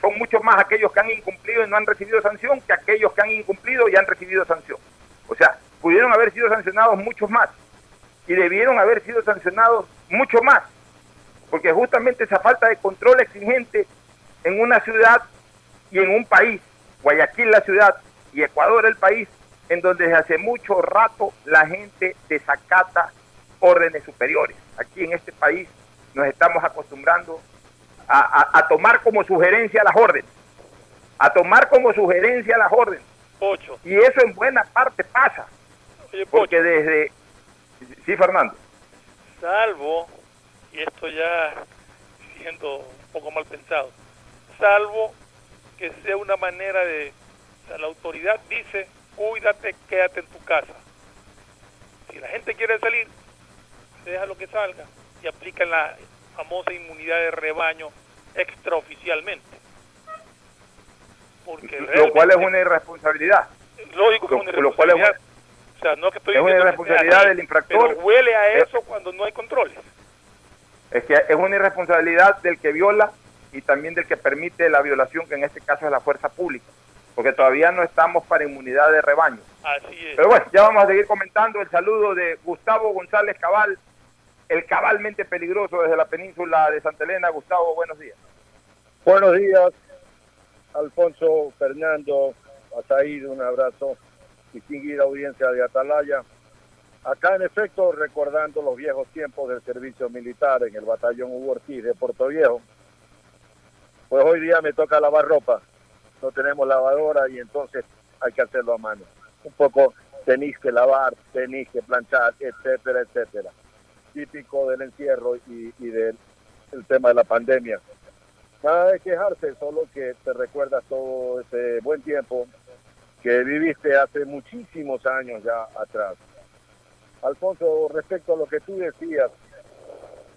son 0.00 0.18
muchos 0.18 0.42
más 0.44 0.58
aquellos 0.58 0.92
que 0.92 1.00
han 1.00 1.10
incumplido 1.10 1.64
y 1.64 1.68
no 1.68 1.76
han 1.76 1.86
recibido 1.86 2.22
sanción 2.22 2.60
que 2.60 2.72
aquellos 2.72 3.12
que 3.12 3.22
han 3.22 3.30
incumplido 3.30 3.88
y 3.88 3.96
han 3.96 4.06
recibido 4.06 4.44
sanción. 4.44 4.78
O 5.28 5.34
sea, 5.34 5.58
pudieron 5.80 6.12
haber 6.12 6.32
sido 6.32 6.48
sancionados 6.48 6.96
muchos 6.98 7.28
más 7.30 7.50
y 8.26 8.34
debieron 8.34 8.78
haber 8.78 9.02
sido 9.02 9.22
sancionados 9.22 9.86
mucho 10.08 10.40
más, 10.42 10.62
porque 11.50 11.72
justamente 11.72 12.24
esa 12.24 12.38
falta 12.38 12.68
de 12.68 12.76
control 12.76 13.20
exigente 13.20 13.86
en 14.44 14.60
una 14.60 14.80
ciudad 14.80 15.22
y 15.90 15.98
en 15.98 16.10
un 16.10 16.24
país, 16.24 16.60
Guayaquil 17.02 17.50
la 17.50 17.60
ciudad 17.60 17.96
y 18.32 18.42
Ecuador 18.42 18.86
el 18.86 18.96
país, 18.96 19.28
en 19.68 19.80
donde 19.80 20.04
desde 20.04 20.18
hace 20.18 20.38
mucho 20.38 20.80
rato 20.80 21.32
la 21.44 21.66
gente 21.66 22.16
desacata 22.28 23.12
órdenes 23.60 24.04
superiores. 24.04 24.56
Aquí 24.78 25.04
en 25.04 25.12
este 25.12 25.32
país 25.32 25.68
nos 26.14 26.26
estamos 26.26 26.62
acostumbrando 26.62 27.40
a, 28.08 28.66
tomar 28.68 29.02
como 29.02 29.24
sugerencia 29.24 29.82
las 29.84 29.96
órdenes, 29.96 30.30
a 31.18 31.32
tomar 31.32 31.68
como 31.68 31.92
sugerencia 31.92 32.58
las 32.58 32.72
órdenes. 32.72 33.04
Y 33.84 33.94
eso 33.94 34.22
en 34.22 34.34
buena 34.34 34.64
parte 34.72 35.04
pasa. 35.04 35.46
porque 36.30 36.62
desde... 36.62 37.12
Sí, 38.06 38.16
Fernando. 38.16 38.54
salvo, 39.40 40.06
y 40.72 40.80
esto 40.80 41.08
ya 41.08 41.54
siendo 42.38 42.76
un 42.76 43.12
poco 43.12 43.30
mal 43.30 43.44
pensado, 43.44 43.90
salvo 44.58 45.12
que 45.76 45.92
sea 46.02 46.16
una 46.16 46.36
manera 46.36 46.84
de, 46.84 47.12
o 47.64 47.68
sea, 47.68 47.78
la 47.78 47.86
autoridad 47.86 48.40
dice, 48.48 48.88
cuídate, 49.16 49.74
quédate 49.88 50.20
en 50.20 50.26
tu 50.26 50.38
casa. 50.44 50.72
Si 52.10 52.18
la 52.18 52.28
gente 52.28 52.54
quiere 52.54 52.78
salir, 52.78 53.08
déjalo 54.04 54.36
que 54.36 54.46
salga 54.46 54.84
y 55.22 55.26
aplican 55.26 55.70
la 55.70 55.96
famosa 56.36 56.72
inmunidad 56.72 57.16
de 57.18 57.30
rebaño 57.30 57.88
extraoficialmente. 58.34 59.44
Porque 61.44 61.78
Lo 61.94 62.10
cual 62.12 62.30
es 62.30 62.36
una 62.36 62.58
irresponsabilidad. 62.58 63.46
lógico 63.94 64.28
que 64.28 64.34
Lo- 64.34 64.42
es 64.42 64.48
una 64.48 64.60
lo 64.62 64.74
cual 64.74 64.90
es 64.90 64.96
irresponsabilidad. 64.96 65.20
O 65.76 65.80
sea, 65.80 65.96
no 65.96 66.10
que 66.10 66.18
estoy 66.18 66.34
es 66.36 66.40
una 66.40 66.56
irresponsabilidad 66.56 67.26
del 67.26 67.40
infractor. 67.40 67.88
Pero 67.88 68.00
huele 68.00 68.34
a 68.34 68.52
Es- 68.54 68.68
eso 68.68 68.80
cuando 68.82 69.12
no 69.12 69.24
hay 69.24 69.32
controles. 69.32 69.76
Es 70.90 71.04
que 71.04 71.14
es 71.14 71.34
una 71.36 71.56
irresponsabilidad 71.56 72.38
del 72.38 72.58
que 72.58 72.72
viola 72.72 73.10
y 73.52 73.60
también 73.60 73.94
del 73.94 74.06
que 74.06 74.16
permite 74.16 74.68
la 74.70 74.80
violación, 74.80 75.28
que 75.28 75.34
en 75.34 75.44
este 75.44 75.60
caso 75.60 75.84
es 75.84 75.90
la 75.90 76.00
fuerza 76.00 76.28
pública, 76.28 76.64
porque 77.14 77.32
todavía 77.32 77.70
no 77.72 77.82
estamos 77.82 78.24
para 78.24 78.44
inmunidad 78.44 78.90
de 78.92 79.02
rebaño. 79.02 79.40
Así 79.62 80.06
es. 80.08 80.16
Pero 80.16 80.28
bueno, 80.28 80.44
ya 80.52 80.62
vamos 80.62 80.84
a 80.84 80.86
seguir 80.86 81.06
comentando 81.06 81.60
el 81.60 81.68
saludo 81.70 82.14
de 82.14 82.38
Gustavo 82.44 82.92
González 82.92 83.36
Cabal, 83.38 83.78
el 84.48 84.64
cabalmente 84.66 85.24
peligroso 85.24 85.82
desde 85.82 85.96
la 85.96 86.06
península 86.06 86.70
de 86.70 86.80
Santa 86.80 87.04
Elena. 87.04 87.30
Gustavo, 87.30 87.74
buenos 87.74 87.98
días. 87.98 88.16
Buenos 89.04 89.36
días, 89.36 89.70
Alfonso, 90.72 91.52
Fernando, 91.58 92.34
Ataíd, 92.78 93.28
un 93.28 93.42
abrazo, 93.42 93.96
distinguida 94.52 95.04
audiencia 95.04 95.50
de 95.50 95.62
Atalaya. 95.62 96.22
Acá, 97.04 97.36
en 97.36 97.42
efecto, 97.42 97.92
recordando 97.92 98.62
los 98.62 98.76
viejos 98.76 99.06
tiempos 99.08 99.50
del 99.50 99.62
servicio 99.62 100.08
militar 100.08 100.62
en 100.62 100.74
el 100.74 100.86
batallón 100.86 101.32
Hugo 101.32 101.52
Ortiz 101.52 101.84
de 101.84 101.94
Puerto 101.94 102.28
Viejo, 102.28 102.62
pues 104.08 104.24
hoy 104.24 104.40
día 104.40 104.60
me 104.62 104.72
toca 104.72 105.00
lavar 105.00 105.26
ropa. 105.26 105.60
No 106.22 106.32
tenemos 106.32 106.66
lavadora 106.66 107.28
y 107.28 107.38
entonces 107.38 107.84
hay 108.20 108.32
que 108.32 108.42
hacerlo 108.42 108.74
a 108.74 108.78
mano. 108.78 109.02
Un 109.44 109.52
poco 109.52 109.92
tenéis 110.24 110.58
que 110.58 110.72
lavar, 110.72 111.14
tenéis 111.34 111.68
que 111.68 111.82
planchar, 111.82 112.34
etcétera, 112.38 113.00
etcétera. 113.00 113.50
Típico 114.14 114.70
del 114.70 114.82
encierro 114.82 115.36
y, 115.36 115.74
y 115.78 115.88
del 115.88 116.16
el 116.72 116.84
tema 116.86 117.08
de 117.08 117.14
la 117.14 117.24
pandemia. 117.24 117.80
Nada 118.62 118.92
de 118.92 119.00
quejarse, 119.00 119.54
solo 119.56 119.82
que 119.92 120.14
te 120.24 120.32
recuerdas 120.32 120.82
todo 120.88 121.40
ese 121.40 121.80
buen 121.80 122.00
tiempo 122.02 122.46
que 123.22 123.44
viviste 123.44 123.96
hace 123.96 124.24
muchísimos 124.24 125.04
años 125.06 125.42
ya 125.44 125.66
atrás. 125.80 126.14
Alfonso, 127.22 127.88
respecto 127.92 128.34
a 128.34 128.36
lo 128.36 128.46
que 128.46 128.60
tú 128.60 128.76
decías 128.76 129.30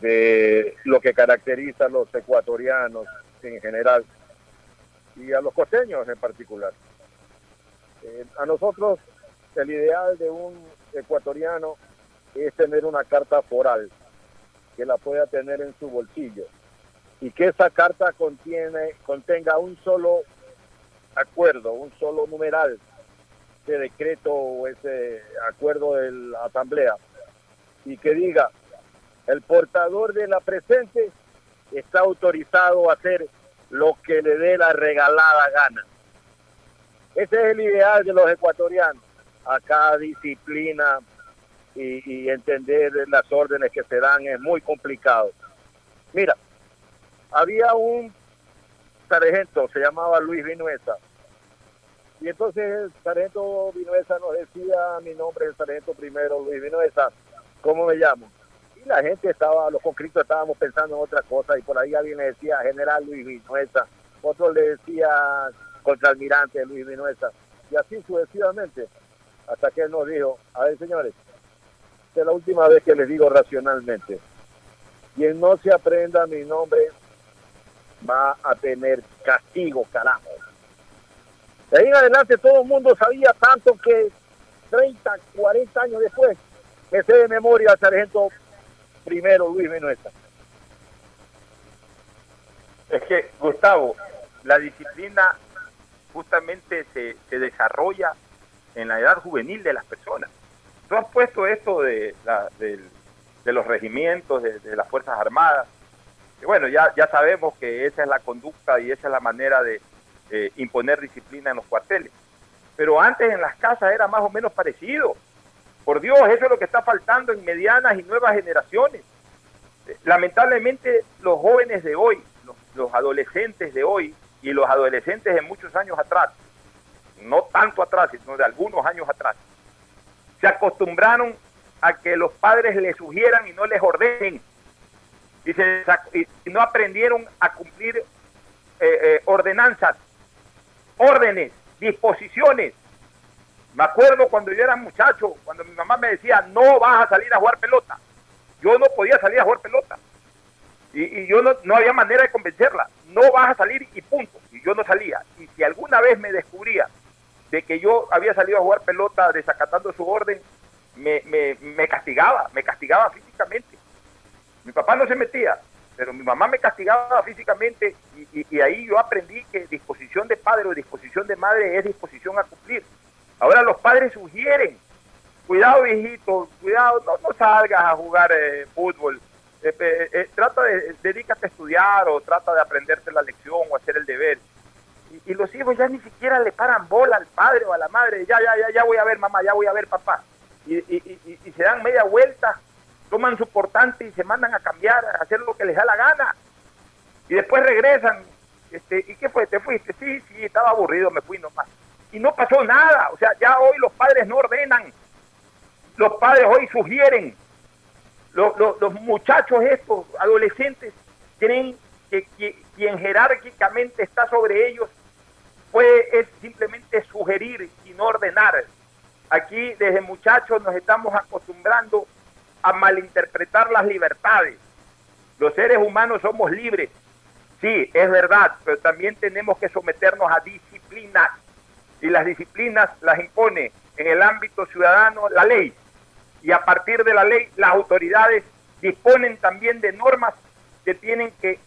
de 0.01 0.75
lo 0.83 0.99
que 0.99 1.13
caracteriza 1.13 1.85
a 1.85 1.89
los 1.89 2.13
ecuatorianos 2.13 3.07
en 3.41 3.59
general 3.61 4.05
y 5.15 5.33
a 5.33 5.41
los 5.41 5.53
costeños 5.53 6.07
en 6.07 6.17
particular. 6.17 6.73
Eh, 8.03 8.25
a 8.37 8.45
nosotros 8.45 8.99
el 9.55 9.71
ideal 9.71 10.17
de 10.17 10.29
un 10.29 10.53
ecuatoriano 10.93 11.77
es 12.45 12.53
tener 12.53 12.85
una 12.85 13.03
carta 13.03 13.41
foral 13.41 13.89
que 14.75 14.85
la 14.85 14.97
pueda 14.97 15.25
tener 15.27 15.61
en 15.61 15.73
su 15.79 15.89
bolsillo 15.89 16.45
y 17.19 17.31
que 17.31 17.47
esa 17.47 17.69
carta 17.69 18.11
contiene 18.13 18.95
contenga 19.05 19.57
un 19.57 19.75
solo 19.83 20.21
acuerdo, 21.15 21.73
un 21.73 21.91
solo 21.99 22.27
numeral 22.27 22.79
de 23.65 23.79
decreto 23.79 24.31
o 24.31 24.67
ese 24.67 25.23
acuerdo 25.49 25.95
de 25.95 26.11
la 26.11 26.45
asamblea 26.45 26.95
y 27.85 27.97
que 27.97 28.13
diga 28.13 28.51
el 29.25 29.41
portador 29.41 30.13
de 30.13 30.27
la 30.27 30.39
presente 30.39 31.11
está 31.71 31.99
autorizado 31.99 32.89
a 32.89 32.93
hacer 32.93 33.27
lo 33.69 33.97
que 34.05 34.21
le 34.21 34.37
dé 34.37 34.57
la 34.57 34.71
regalada 34.71 35.49
gana. 35.49 35.85
Ese 37.15 37.35
es 37.35 37.45
el 37.51 37.59
ideal 37.59 38.05
de 38.05 38.13
los 38.13 38.29
ecuatorianos. 38.29 39.03
Acá 39.43 39.97
disciplina 39.97 40.99
y, 41.77 42.03
y 42.05 42.29
entender 42.29 42.91
las 43.07 43.31
órdenes 43.31 43.71
que 43.71 43.83
se 43.83 43.99
dan 43.99 44.25
es 44.27 44.39
muy 44.39 44.61
complicado. 44.61 45.31
Mira, 46.13 46.35
había 47.31 47.73
un 47.75 48.13
sargento, 49.07 49.67
se 49.69 49.79
llamaba 49.79 50.19
Luis 50.19 50.43
Vinuesa, 50.43 50.95
y 52.19 52.29
entonces 52.29 52.63
el 52.63 52.91
sargento 53.03 53.71
Vinuesa 53.73 54.17
nos 54.19 54.33
decía, 54.33 54.75
mi 55.03 55.13
nombre 55.13 55.45
es 55.45 55.51
el 55.51 55.57
sargento 55.57 55.93
primero 55.93 56.39
Luis 56.39 56.61
Vinuesa, 56.61 57.09
¿cómo 57.61 57.85
me 57.85 57.95
llamo? 57.95 58.29
Y 58.75 58.87
la 58.87 59.01
gente 59.01 59.29
estaba, 59.29 59.69
los 59.69 59.81
conscriptos 59.81 60.23
estábamos 60.23 60.57
pensando 60.57 60.95
en 60.95 61.03
otra 61.03 61.21
cosa, 61.21 61.57
y 61.57 61.61
por 61.61 61.77
ahí 61.77 61.93
alguien 61.93 62.17
le 62.17 62.25
decía 62.25 62.57
general 62.63 63.05
Luis 63.05 63.25
Vinuesa, 63.25 63.85
otro 64.21 64.51
le 64.51 64.69
decía 64.69 65.07
contraalmirante 65.83 66.65
Luis 66.65 66.87
Vinuesa, 66.87 67.31
y 67.69 67.75
así 67.75 68.01
sucesivamente, 68.07 68.87
hasta 69.47 69.71
que 69.71 69.81
él 69.81 69.91
nos 69.91 70.07
dijo, 70.07 70.39
a 70.53 70.63
ver 70.63 70.77
señores, 70.79 71.13
es 72.21 72.25
la 72.25 72.31
última 72.31 72.67
vez 72.67 72.83
que 72.83 72.95
les 72.95 73.07
digo 73.07 73.29
racionalmente, 73.29 74.19
quien 75.15 75.39
no 75.39 75.57
se 75.57 75.73
aprenda 75.73 76.27
mi 76.27 76.43
nombre 76.43 76.79
va 78.07 78.37
a 78.43 78.55
tener 78.55 79.03
castigo, 79.23 79.85
carajo. 79.91 80.29
De 81.71 81.79
ahí 81.79 81.87
en 81.87 81.95
adelante 81.95 82.37
todo 82.37 82.61
el 82.61 82.67
mundo 82.67 82.95
sabía 82.95 83.33
tanto 83.33 83.75
que 83.77 84.09
30, 84.69 85.11
40 85.35 85.81
años 85.81 86.01
después 86.01 86.37
me 86.91 87.03
sé 87.03 87.13
de 87.13 87.27
memoria 87.27 87.71
al 87.71 87.79
sargento 87.79 88.29
primero 89.03 89.49
Luis 89.49 89.69
Menuesa. 89.69 90.09
Es 92.89 93.03
que, 93.03 93.31
Gustavo, 93.39 93.95
la 94.43 94.59
disciplina 94.59 95.37
justamente 96.13 96.85
se, 96.93 97.17
se 97.29 97.39
desarrolla 97.39 98.13
en 98.75 98.87
la 98.87 98.99
edad 98.99 99.17
juvenil 99.17 99.61
de 99.63 99.73
las 99.73 99.85
personas. 99.85 100.29
Tú 100.87 100.95
has 100.95 101.05
puesto 101.07 101.45
esto 101.47 101.81
de, 101.81 102.15
la- 102.25 102.49
del- 102.59 102.89
de 103.43 103.53
los 103.53 103.65
regimientos, 103.67 104.43
de, 104.43 104.59
de 104.59 104.75
las 104.75 104.87
Fuerzas 104.89 105.19
Armadas. 105.19 105.67
Y 106.41 106.45
bueno, 106.45 106.67
ya, 106.67 106.93
ya 106.95 107.07
sabemos 107.07 107.55
que 107.57 107.85
esa 107.85 108.03
es 108.03 108.07
la 108.07 108.19
conducta 108.19 108.79
y 108.79 108.91
esa 108.91 109.07
es 109.07 109.11
la 109.11 109.19
manera 109.19 109.63
de 109.63 109.81
eh, 110.29 110.51
imponer 110.57 110.99
disciplina 110.99 111.49
en 111.51 111.55
los 111.57 111.65
cuarteles. 111.65 112.11
Pero 112.75 113.01
antes 113.01 113.31
en 113.31 113.41
las 113.41 113.55
casas 113.55 113.91
era 113.93 114.07
más 114.07 114.21
o 114.21 114.29
menos 114.29 114.51
parecido. 114.53 115.15
Por 115.83 115.99
Dios, 116.01 116.17
eso 116.29 116.43
es 116.45 116.49
lo 116.49 116.59
que 116.59 116.65
está 116.65 116.81
faltando 116.81 117.31
en 117.33 117.43
medianas 117.45 117.97
y 117.97 118.03
nuevas 118.03 118.33
generaciones. 118.35 119.01
Eh, 119.87 119.97
Lamentablemente 120.03 121.01
los 121.21 121.39
jóvenes 121.39 121.83
de 121.83 121.95
hoy, 121.95 122.21
los, 122.45 122.55
los 122.75 122.93
adolescentes 122.93 123.73
de 123.73 123.83
hoy 123.83 124.13
y 124.41 124.51
los 124.51 124.69
adolescentes 124.69 125.33
de 125.33 125.41
muchos 125.41 125.75
años 125.75 125.97
atrás, 125.97 126.29
no 127.21 127.43
tanto 127.51 127.81
atrás, 127.81 128.11
sino 128.11 128.37
de 128.37 128.43
algunos 128.43 128.85
años 128.85 129.09
atrás, 129.09 129.35
se 130.39 130.47
acostumbraron 130.47 131.35
a 131.81 131.93
que 131.93 132.15
los 132.15 132.31
padres 132.33 132.75
les 132.75 132.95
sugieran 132.95 133.47
y 133.47 133.53
no 133.53 133.65
les 133.65 133.81
ordenen. 133.81 134.41
Y, 135.45 135.53
se 135.53 135.83
y 136.45 136.49
no 136.49 136.61
aprendieron 136.61 137.25
a 137.39 137.53
cumplir 137.53 137.97
eh, 137.97 138.03
eh, 138.79 139.21
ordenanzas, 139.25 139.95
órdenes, 140.97 141.51
disposiciones. 141.79 142.73
Me 143.73 143.83
acuerdo 143.83 144.27
cuando 144.27 144.51
yo 144.51 144.63
era 144.63 144.75
muchacho, 144.75 145.35
cuando 145.45 145.63
mi 145.63 145.71
mamá 145.71 145.97
me 145.97 146.09
decía, 146.09 146.41
no 146.49 146.79
vas 146.79 147.05
a 147.05 147.09
salir 147.09 147.33
a 147.33 147.37
jugar 147.37 147.57
pelota. 147.59 147.97
Yo 148.61 148.77
no 148.77 148.87
podía 148.95 149.17
salir 149.19 149.39
a 149.39 149.43
jugar 149.43 149.59
pelota. 149.59 149.97
Y, 150.93 151.03
y 151.03 151.27
yo 151.27 151.41
no, 151.41 151.53
no 151.63 151.75
había 151.75 151.93
manera 151.93 152.23
de 152.23 152.31
convencerla. 152.31 152.89
No 153.07 153.21
vas 153.31 153.51
a 153.51 153.55
salir 153.55 153.87
y 153.93 154.01
punto. 154.01 154.39
Y 154.51 154.61
yo 154.63 154.73
no 154.73 154.83
salía. 154.83 155.21
Y 155.39 155.47
si 155.55 155.63
alguna 155.63 156.01
vez 156.01 156.19
me 156.19 156.31
descubría 156.31 156.87
de 157.51 157.61
que 157.63 157.79
yo 157.79 158.07
había 158.11 158.33
salido 158.33 158.57
a 158.57 158.61
jugar 158.61 158.81
pelota 158.81 159.31
desacatando 159.31 159.93
su 159.93 160.07
orden, 160.07 160.41
me, 160.95 161.21
me, 161.61 161.87
castigaba, 161.87 162.49
me 162.53 162.63
castigaba 162.63 163.09
físicamente. 163.11 163.77
Mi 164.63 164.71
papá 164.71 164.95
no 164.95 165.07
se 165.07 165.15
metía, 165.15 165.57
pero 165.95 166.13
mi 166.13 166.23
mamá 166.23 166.47
me 166.47 166.59
castigaba 166.59 167.21
físicamente 167.23 167.95
y, 168.33 168.59
ahí 168.59 168.85
yo 168.87 168.99
aprendí 168.99 169.43
que 169.45 169.67
disposición 169.67 170.27
de 170.27 170.37
padre 170.37 170.67
o 170.67 170.73
disposición 170.73 171.27
de 171.27 171.35
madre 171.35 171.77
es 171.77 171.85
disposición 171.85 172.37
a 172.37 172.43
cumplir. 172.43 172.83
Ahora 173.39 173.61
los 173.61 173.79
padres 173.79 174.13
sugieren, 174.13 174.77
cuidado 175.45 175.83
viejito, 175.83 176.49
cuidado, 176.61 177.01
no, 177.05 177.17
no 177.17 177.35
salgas 177.37 177.83
a 177.83 177.95
jugar 177.95 178.31
eh, 178.31 178.65
fútbol, 178.73 179.21
eh, 179.63 180.09
eh, 180.13 180.29
trata 180.35 180.63
de, 180.63 180.95
dedícate 181.01 181.45
a 181.45 181.49
estudiar 181.49 182.07
o 182.09 182.21
trata 182.21 182.53
de 182.53 182.61
aprenderte 182.61 183.11
la 183.11 183.21
lección 183.21 183.59
o 183.69 183.75
hacer 183.75 183.97
el 183.97 184.05
deber. 184.05 184.39
Y, 185.27 185.33
los 185.33 185.53
hijos 185.53 185.77
ya 185.77 185.87
ni 185.87 185.99
siquiera 185.99 186.39
le 186.39 186.51
paran 186.51 186.87
bola 186.87 187.17
al 187.17 187.25
padre 187.27 187.65
o 187.65 187.73
a 187.73 187.77
la 187.77 187.87
madre, 187.89 188.25
ya, 188.25 188.37
ya, 188.39 188.51
ya, 188.67 188.73
ya 188.73 188.83
voy 188.85 188.97
a 188.97 189.03
ver 189.03 189.19
mamá, 189.19 189.41
ya 189.43 189.53
voy 189.53 189.67
a 189.67 189.73
ver 189.73 189.87
papá. 189.87 190.23
Y, 190.65 190.75
y- 190.77 191.19
y- 191.45 191.51
se 191.51 191.63
dan 191.63 191.83
media 191.83 192.03
vuelta, 192.03 192.59
toman 193.09 193.37
su 193.37 193.45
portante 193.47 194.05
y 194.05 194.11
se 194.13 194.23
mandan 194.23 194.53
a 194.53 194.59
cambiar, 194.59 195.03
a 195.05 195.23
hacer 195.23 195.39
lo 195.41 195.55
que 195.55 195.65
les 195.65 195.75
da 195.75 195.85
la 195.85 195.95
gana. 195.95 196.35
Y 197.29 197.35
después 197.35 197.63
regresan. 197.63 198.23
Este, 198.71 198.99
¿Y 199.07 199.15
qué 199.15 199.29
fue? 199.29 199.47
¿Te 199.47 199.59
fuiste? 199.59 199.93
Sí, 199.99 200.19
sí, 200.21 200.43
estaba 200.45 200.69
aburrido, 200.71 201.09
me 201.11 201.21
fui 201.21 201.37
nomás. 201.39 201.67
Y 202.11 202.19
no 202.19 202.33
pasó 202.35 202.63
nada. 202.63 203.09
O 203.13 203.17
sea, 203.17 203.31
ya 203.39 203.59
hoy 203.59 203.77
los 203.79 203.91
padres 203.93 204.27
no 204.27 204.37
ordenan. 204.37 204.91
Los 205.97 206.13
padres 206.15 206.45
hoy 206.47 206.67
sugieren. 206.67 207.35
Los, 208.33 208.57
los- 208.57 208.79
los 208.79 208.93
muchachos 208.93 209.61
estos, 209.63 210.05
adolescentes, 210.19 210.93
creen 211.39 211.77
que, 212.09 212.25
qui- 212.37 212.55
quien 212.75 212.97
jerárquicamente 212.99 214.03
está 214.03 214.29
sobre 214.29 214.67
ellos 214.69 214.89
puede 215.71 216.19
es 216.19 216.27
simplemente 216.41 217.03
sugerir 217.03 217.69
y 217.85 217.89
no 217.91 218.05
ordenar. 218.05 218.65
Aquí 219.29 219.73
desde 219.75 220.01
muchachos 220.01 220.61
nos 220.63 220.75
estamos 220.75 221.13
acostumbrando 221.13 222.07
a 222.61 222.73
malinterpretar 222.73 223.71
las 223.71 223.85
libertades. 223.85 224.57
Los 225.39 225.53
seres 225.53 225.77
humanos 225.77 226.21
somos 226.21 226.51
libres, 226.51 226.89
sí, 227.61 227.89
es 227.93 228.09
verdad, 228.09 228.55
pero 228.63 228.77
también 228.79 229.15
tenemos 229.15 229.57
que 229.57 229.69
someternos 229.69 230.31
a 230.31 230.39
disciplinas. 230.39 231.29
Y 232.01 232.07
las 232.07 232.25
disciplinas 232.25 232.89
las 233.01 233.19
impone 233.19 233.71
en 233.97 234.07
el 234.07 234.21
ámbito 234.21 234.65
ciudadano 234.67 235.29
la 235.29 235.43
ley. 235.43 235.73
Y 236.43 236.51
a 236.51 236.63
partir 236.63 237.03
de 237.03 237.13
la 237.13 237.23
ley, 237.23 237.49
las 237.55 237.71
autoridades 237.71 238.43
disponen 238.81 239.37
también 239.37 239.81
de 239.81 239.91
normas 239.93 240.33
que 240.85 240.93
tienen 240.93 241.31
que 241.41 241.59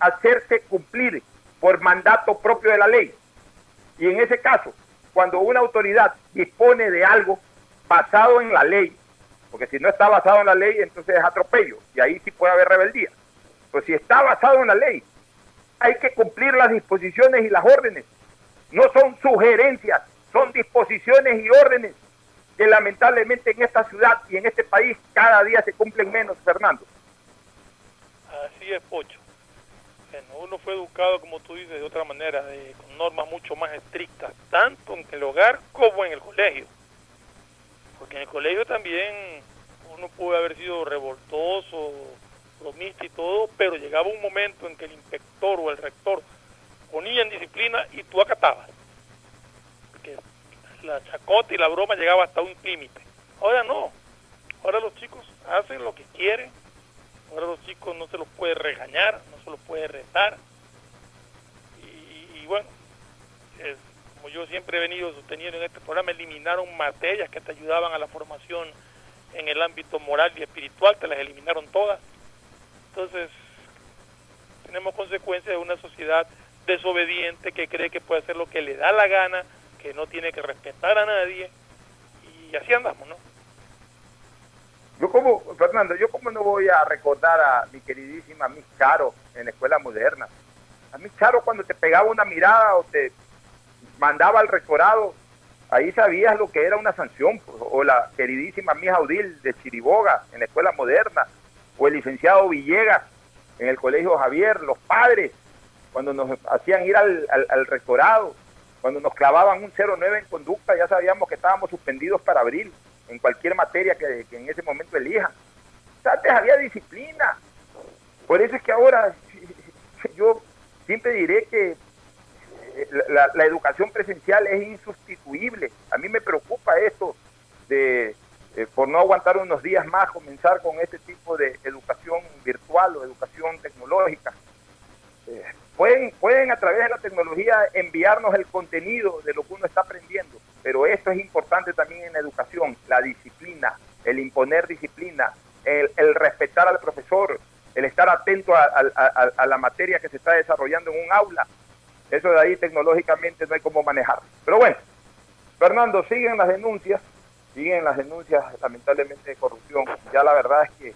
hacerse 0.00 0.60
cumplir 0.68 1.22
por 1.60 1.80
mandato 1.80 2.38
propio 2.38 2.70
de 2.70 2.78
la 2.78 2.88
ley. 2.88 3.14
Y 3.98 4.06
en 4.06 4.20
ese 4.20 4.40
caso, 4.40 4.74
cuando 5.12 5.40
una 5.40 5.60
autoridad 5.60 6.14
dispone 6.34 6.90
de 6.90 7.04
algo 7.04 7.38
basado 7.88 8.40
en 8.40 8.52
la 8.52 8.64
ley, 8.64 8.94
porque 9.50 9.66
si 9.66 9.78
no 9.78 9.88
está 9.88 10.08
basado 10.08 10.40
en 10.40 10.46
la 10.46 10.54
ley, 10.54 10.76
entonces 10.78 11.16
es 11.16 11.24
atropello, 11.24 11.78
y 11.94 12.00
ahí 12.00 12.20
sí 12.24 12.30
puede 12.30 12.52
haber 12.52 12.68
rebeldía. 12.68 13.10
Pues 13.70 13.84
si 13.84 13.94
está 13.94 14.22
basado 14.22 14.60
en 14.60 14.66
la 14.66 14.74
ley, 14.74 15.02
hay 15.78 15.94
que 15.96 16.10
cumplir 16.10 16.54
las 16.54 16.70
disposiciones 16.70 17.44
y 17.44 17.50
las 17.50 17.64
órdenes. 17.64 18.04
No 18.70 18.82
son 18.92 19.16
sugerencias, 19.22 20.02
son 20.32 20.52
disposiciones 20.52 21.44
y 21.44 21.48
órdenes 21.48 21.94
que 22.56 22.66
lamentablemente 22.66 23.50
en 23.50 23.62
esta 23.62 23.84
ciudad 23.84 24.20
y 24.28 24.36
en 24.36 24.46
este 24.46 24.64
país 24.64 24.96
cada 25.12 25.44
día 25.44 25.62
se 25.62 25.72
cumplen 25.72 26.10
menos, 26.10 26.36
Fernando. 26.44 26.84
Así 28.44 28.72
es, 28.72 28.82
Pocho. 28.84 29.18
Uno 30.38 30.58
fue 30.58 30.74
educado, 30.74 31.20
como 31.20 31.40
tú 31.40 31.54
dices, 31.54 31.70
de 31.78 31.82
otra 31.82 32.04
manera, 32.04 32.42
de- 32.42 32.72
con 32.72 32.96
normas 32.98 33.28
mucho 33.30 33.56
más 33.56 33.72
estrictas, 33.72 34.32
tanto 34.50 34.94
en 34.94 35.06
el 35.10 35.22
hogar 35.22 35.60
como 35.72 36.04
en 36.04 36.12
el 36.12 36.20
colegio. 36.20 36.66
Porque 37.98 38.16
en 38.16 38.22
el 38.22 38.28
colegio 38.28 38.64
también 38.66 39.42
uno 39.96 40.08
puede 40.08 40.38
haber 40.38 40.56
sido 40.56 40.84
revoltoso, 40.84 41.92
bromista 42.60 43.04
y 43.04 43.08
todo, 43.10 43.48
pero 43.56 43.76
llegaba 43.76 44.08
un 44.08 44.20
momento 44.20 44.66
en 44.66 44.76
que 44.76 44.84
el 44.86 44.92
inspector 44.92 45.58
o 45.60 45.70
el 45.70 45.76
rector 45.78 46.22
ponía 46.90 47.22
en 47.22 47.30
disciplina 47.30 47.86
y 47.92 48.02
tú 48.04 48.20
acatabas. 48.20 48.68
Porque 49.92 50.16
la 50.82 51.02
chacota 51.04 51.54
y 51.54 51.58
la 51.58 51.68
broma 51.68 51.94
llegaba 51.94 52.24
hasta 52.24 52.40
un 52.42 52.54
límite. 52.62 53.00
Ahora 53.40 53.62
no. 53.64 53.90
Ahora 54.64 54.80
los 54.80 54.94
chicos 54.96 55.24
hacen 55.48 55.82
lo 55.84 55.94
que 55.94 56.04
quieren, 56.14 56.50
Ahora 57.30 57.46
los 57.46 57.64
chicos 57.66 57.96
no 57.96 58.06
se 58.08 58.18
los 58.18 58.28
puede 58.28 58.54
regañar, 58.54 59.20
no 59.30 59.42
se 59.44 59.50
los 59.50 59.60
puede 59.60 59.88
retar. 59.88 60.36
Y, 61.82 62.46
bueno, 62.46 62.68
como 64.16 64.28
yo 64.28 64.46
siempre 64.46 64.78
he 64.78 64.80
venido 64.80 65.12
sosteniendo 65.12 65.58
en 65.58 65.64
este 65.64 65.80
programa, 65.80 66.12
eliminaron 66.12 66.76
materias 66.76 67.28
que 67.30 67.40
te 67.40 67.52
ayudaban 67.52 67.92
a 67.92 67.98
la 67.98 68.06
formación 68.06 68.68
en 69.34 69.48
el 69.48 69.60
ámbito 69.60 69.98
moral 69.98 70.32
y 70.36 70.42
espiritual, 70.42 70.96
te 70.96 71.06
las 71.06 71.18
eliminaron 71.18 71.66
todas. 71.68 72.00
Entonces, 72.90 73.28
tenemos 74.64 74.94
consecuencias 74.94 75.52
de 75.52 75.56
una 75.56 75.76
sociedad 75.76 76.26
desobediente 76.66 77.52
que 77.52 77.68
cree 77.68 77.90
que 77.90 78.00
puede 78.00 78.22
hacer 78.22 78.36
lo 78.36 78.46
que 78.46 78.62
le 78.62 78.76
da 78.76 78.92
la 78.92 79.06
gana, 79.06 79.44
que 79.82 79.92
no 79.94 80.06
tiene 80.06 80.32
que 80.32 80.42
respetar 80.42 80.96
a 80.98 81.06
nadie, 81.06 81.50
y 82.50 82.56
así 82.56 82.72
andamos, 82.72 83.06
¿no? 83.06 83.25
Yo 85.00 85.10
como, 85.10 85.40
Fernando, 85.58 85.94
yo 85.96 86.08
como 86.08 86.30
no 86.30 86.42
voy 86.42 86.68
a 86.68 86.84
recordar 86.84 87.38
a 87.38 87.66
mi 87.70 87.80
queridísima 87.80 88.48
Miss 88.48 88.64
Charo 88.78 89.14
en 89.34 89.44
la 89.44 89.50
escuela 89.50 89.78
moderna. 89.78 90.26
A 90.92 90.98
Miss 90.98 91.12
Charo 91.18 91.42
cuando 91.42 91.64
te 91.64 91.74
pegaba 91.74 92.10
una 92.10 92.24
mirada 92.24 92.76
o 92.76 92.84
te 92.84 93.12
mandaba 93.98 94.40
al 94.40 94.48
rectorado, 94.48 95.14
ahí 95.68 95.92
sabías 95.92 96.38
lo 96.38 96.50
que 96.50 96.64
era 96.64 96.78
una 96.78 96.92
sanción. 96.92 97.38
pues, 97.40 97.58
O 97.60 97.84
la 97.84 98.10
queridísima 98.16 98.72
Miss 98.74 98.90
Audil 98.90 99.42
de 99.42 99.52
Chiriboga 99.62 100.24
en 100.32 100.38
la 100.38 100.46
escuela 100.46 100.72
moderna, 100.72 101.26
o 101.76 101.88
el 101.88 101.94
licenciado 101.94 102.48
Villegas 102.48 103.02
en 103.58 103.68
el 103.68 103.76
colegio 103.76 104.16
Javier, 104.16 104.60
los 104.62 104.78
padres, 104.78 105.32
cuando 105.92 106.14
nos 106.14 106.38
hacían 106.50 106.86
ir 106.86 106.96
al, 106.96 107.26
al, 107.30 107.66
rectorado, 107.66 108.34
cuando 108.80 109.00
nos 109.00 109.14
clavaban 109.14 109.62
un 109.62 109.72
09 109.76 110.18
en 110.18 110.24
conducta, 110.26 110.76
ya 110.76 110.88
sabíamos 110.88 111.28
que 111.28 111.34
estábamos 111.34 111.68
suspendidos 111.68 112.20
para 112.22 112.40
abril 112.40 112.72
en 113.08 113.18
cualquier 113.18 113.54
materia 113.54 113.94
que, 113.94 114.26
en 114.30 114.48
ese 114.48 114.62
momento 114.62 114.96
elijan. 114.96 115.32
O 115.98 116.02
sea, 116.02 116.12
antes 116.12 116.32
había 116.32 116.56
disciplina. 116.56 117.38
Por 118.26 118.40
eso 118.42 118.56
es 118.56 118.62
que 118.62 118.72
ahora 118.72 119.14
yo 120.16 120.42
siempre 120.86 121.12
diré 121.12 121.44
que 121.44 121.70
eh, 121.70 122.88
la, 123.08 123.30
la 123.34 123.44
educación 123.44 123.90
presencial 123.90 124.46
es 124.46 124.66
insustituible. 124.66 125.70
A 125.90 125.98
mí 125.98 126.08
me 126.08 126.20
preocupa 126.20 126.78
esto 126.78 127.16
de, 127.68 128.14
eh, 128.56 128.66
por 128.74 128.88
no 128.88 128.98
aguantar 128.98 129.36
unos 129.36 129.62
días 129.62 129.84
más, 129.86 130.10
comenzar 130.10 130.62
con 130.62 130.80
este 130.80 130.98
tipo 131.00 131.36
de 131.36 131.60
educación 131.62 132.20
virtual 132.42 132.96
o 132.96 133.04
educación 133.04 133.58
tecnológica. 133.58 134.32
Eh, 135.26 135.42
pueden, 135.76 136.10
pueden 136.12 136.50
a 136.50 136.56
través 136.56 136.84
de 136.84 136.88
la 136.88 136.96
tecnología 136.96 137.54
enviarnos 137.74 138.34
el 138.34 138.46
contenido 138.46 139.20
de 139.26 139.34
lo 139.34 139.42
que 139.42 139.52
uno 139.52 139.66
está 139.66 139.82
aprendiendo, 139.82 140.38
pero 140.66 140.84
esto 140.84 141.12
es 141.12 141.20
importante 141.20 141.72
también 141.72 142.06
en 142.06 142.16
educación, 142.16 142.76
la 142.88 143.00
disciplina, 143.00 143.78
el 144.04 144.18
imponer 144.18 144.66
disciplina, 144.66 145.32
el, 145.64 146.12
respetar 146.16 146.66
al 146.66 146.80
profesor, 146.80 147.38
el 147.76 147.84
estar 147.84 148.08
atento 148.08 148.52
a 148.52 149.46
la 149.46 149.58
materia 149.58 150.00
que 150.00 150.08
se 150.08 150.16
está 150.16 150.32
desarrollando 150.32 150.90
en 150.90 151.04
un 151.04 151.12
aula. 151.12 151.46
Eso 152.10 152.30
de 152.30 152.40
ahí 152.40 152.56
tecnológicamente 152.56 153.46
no 153.46 153.54
hay 153.54 153.60
cómo 153.60 153.84
manejar. 153.84 154.18
Pero 154.44 154.56
bueno, 154.56 154.76
Fernando, 155.56 156.04
siguen 156.08 156.36
las 156.36 156.48
denuncias, 156.48 157.00
siguen 157.54 157.84
las 157.84 157.96
denuncias 157.96 158.44
lamentablemente 158.60 159.30
de 159.30 159.36
corrupción. 159.36 159.84
Ya 160.12 160.24
la 160.24 160.34
verdad 160.34 160.64
es 160.64 160.70
que 160.72 160.94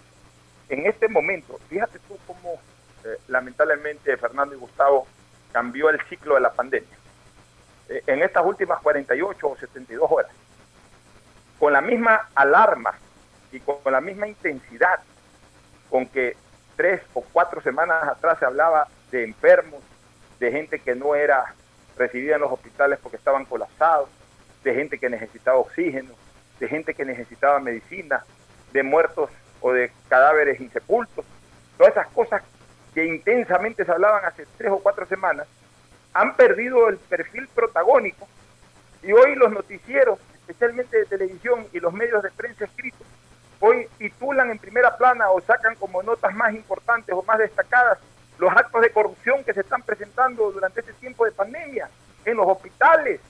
en 0.75 0.85
este 0.85 1.07
momento, 1.07 1.61
fíjate 1.69 2.01
tú 2.09 2.19
cómo 2.27 2.55
eh, 3.05 3.19
lamentablemente 3.29 4.17
Fernando 4.17 4.53
y 4.53 4.59
Gustavo 4.59 5.07
cambió 5.53 5.91
el 5.91 6.01
ciclo 6.09 6.35
de 6.35 6.41
la 6.41 6.51
pandemia. 6.51 7.00
En 8.07 8.23
estas 8.23 8.47
últimas 8.47 8.81
48 8.81 9.49
o 9.49 9.57
72 9.57 10.11
horas, 10.11 10.31
con 11.59 11.73
la 11.73 11.81
misma 11.81 12.29
alarma 12.35 12.95
y 13.51 13.59
con 13.61 13.93
la 13.93 14.01
misma 14.01 14.29
intensidad 14.29 15.01
con 15.91 16.07
que 16.07 16.37
tres 16.77 17.03
o 17.15 17.23
cuatro 17.33 17.61
semanas 17.61 18.09
atrás 18.09 18.39
se 18.39 18.45
hablaba 18.45 18.87
de 19.11 19.25
enfermos, 19.25 19.81
de 20.39 20.53
gente 20.53 20.79
que 20.79 20.95
no 20.95 21.15
era 21.15 21.53
recibida 21.99 22.37
en 22.37 22.43
los 22.43 22.53
hospitales 22.53 22.99
porque 23.03 23.17
estaban 23.17 23.45
colapsados, 23.45 24.09
de 24.63 24.75
gente 24.75 24.99
que 24.99 25.11
necesitaba 25.11 25.59
oxígeno, 25.59 26.15
de 26.61 26.69
gente 26.69 26.95
que 26.95 27.05
necesitaba 27.05 27.59
medicina, 27.59 28.25
de 28.73 28.83
muertos 28.83 29.31
o 29.61 29.73
de 29.73 29.93
cadáveres 30.09 30.61
insepultos, 30.61 31.27
todas 31.77 31.93
esas 31.93 32.09
cosas 32.09 32.43
que 32.95 33.05
intensamente 33.05 33.85
se 33.85 33.91
hablaban 33.93 34.25
hace 34.25 34.47
tres 34.57 34.71
o 34.71 34.79
cuatro 34.79 35.07
semanas, 35.07 35.47
han 36.13 36.35
perdido 36.37 36.89
el 36.89 36.99
perfil 36.99 37.49
protagónico 37.49 38.27
y 39.03 39.13
hoy 39.13 39.35
los 39.35 39.51
noticieros, 39.53 40.19
especialmente 40.35 40.99
de 40.99 41.07
televisión 41.07 41.67
y 41.73 41.81
los 41.81 41.93
medios 41.93 42.23
de 42.23 42.31
prensa 42.31 42.65
escritos, 42.65 43.07
hoy 43.61 43.87
titulan 43.99 44.51
en 44.51 44.59
primera 44.59 44.97
plana 44.97 45.31
o 45.31 45.41
sacan 45.41 45.75
como 45.77 46.03
notas 46.03 46.35
más 46.35 46.53
importantes 46.55 47.15
o 47.15 47.23
más 47.23 47.39
destacadas 47.39 47.99
los 48.39 48.51
actos 48.53 48.81
de 48.81 48.91
corrupción 48.91 49.45
que 49.45 49.53
se 49.53 49.61
están 49.61 49.83
presentando 49.83 50.51
durante 50.51 50.81
este 50.81 50.95
tiempo 50.95 51.25
de 51.27 51.33
pandemia 51.33 51.89
en 52.25 52.37
los 52.37 52.47
hospitales 52.49 53.21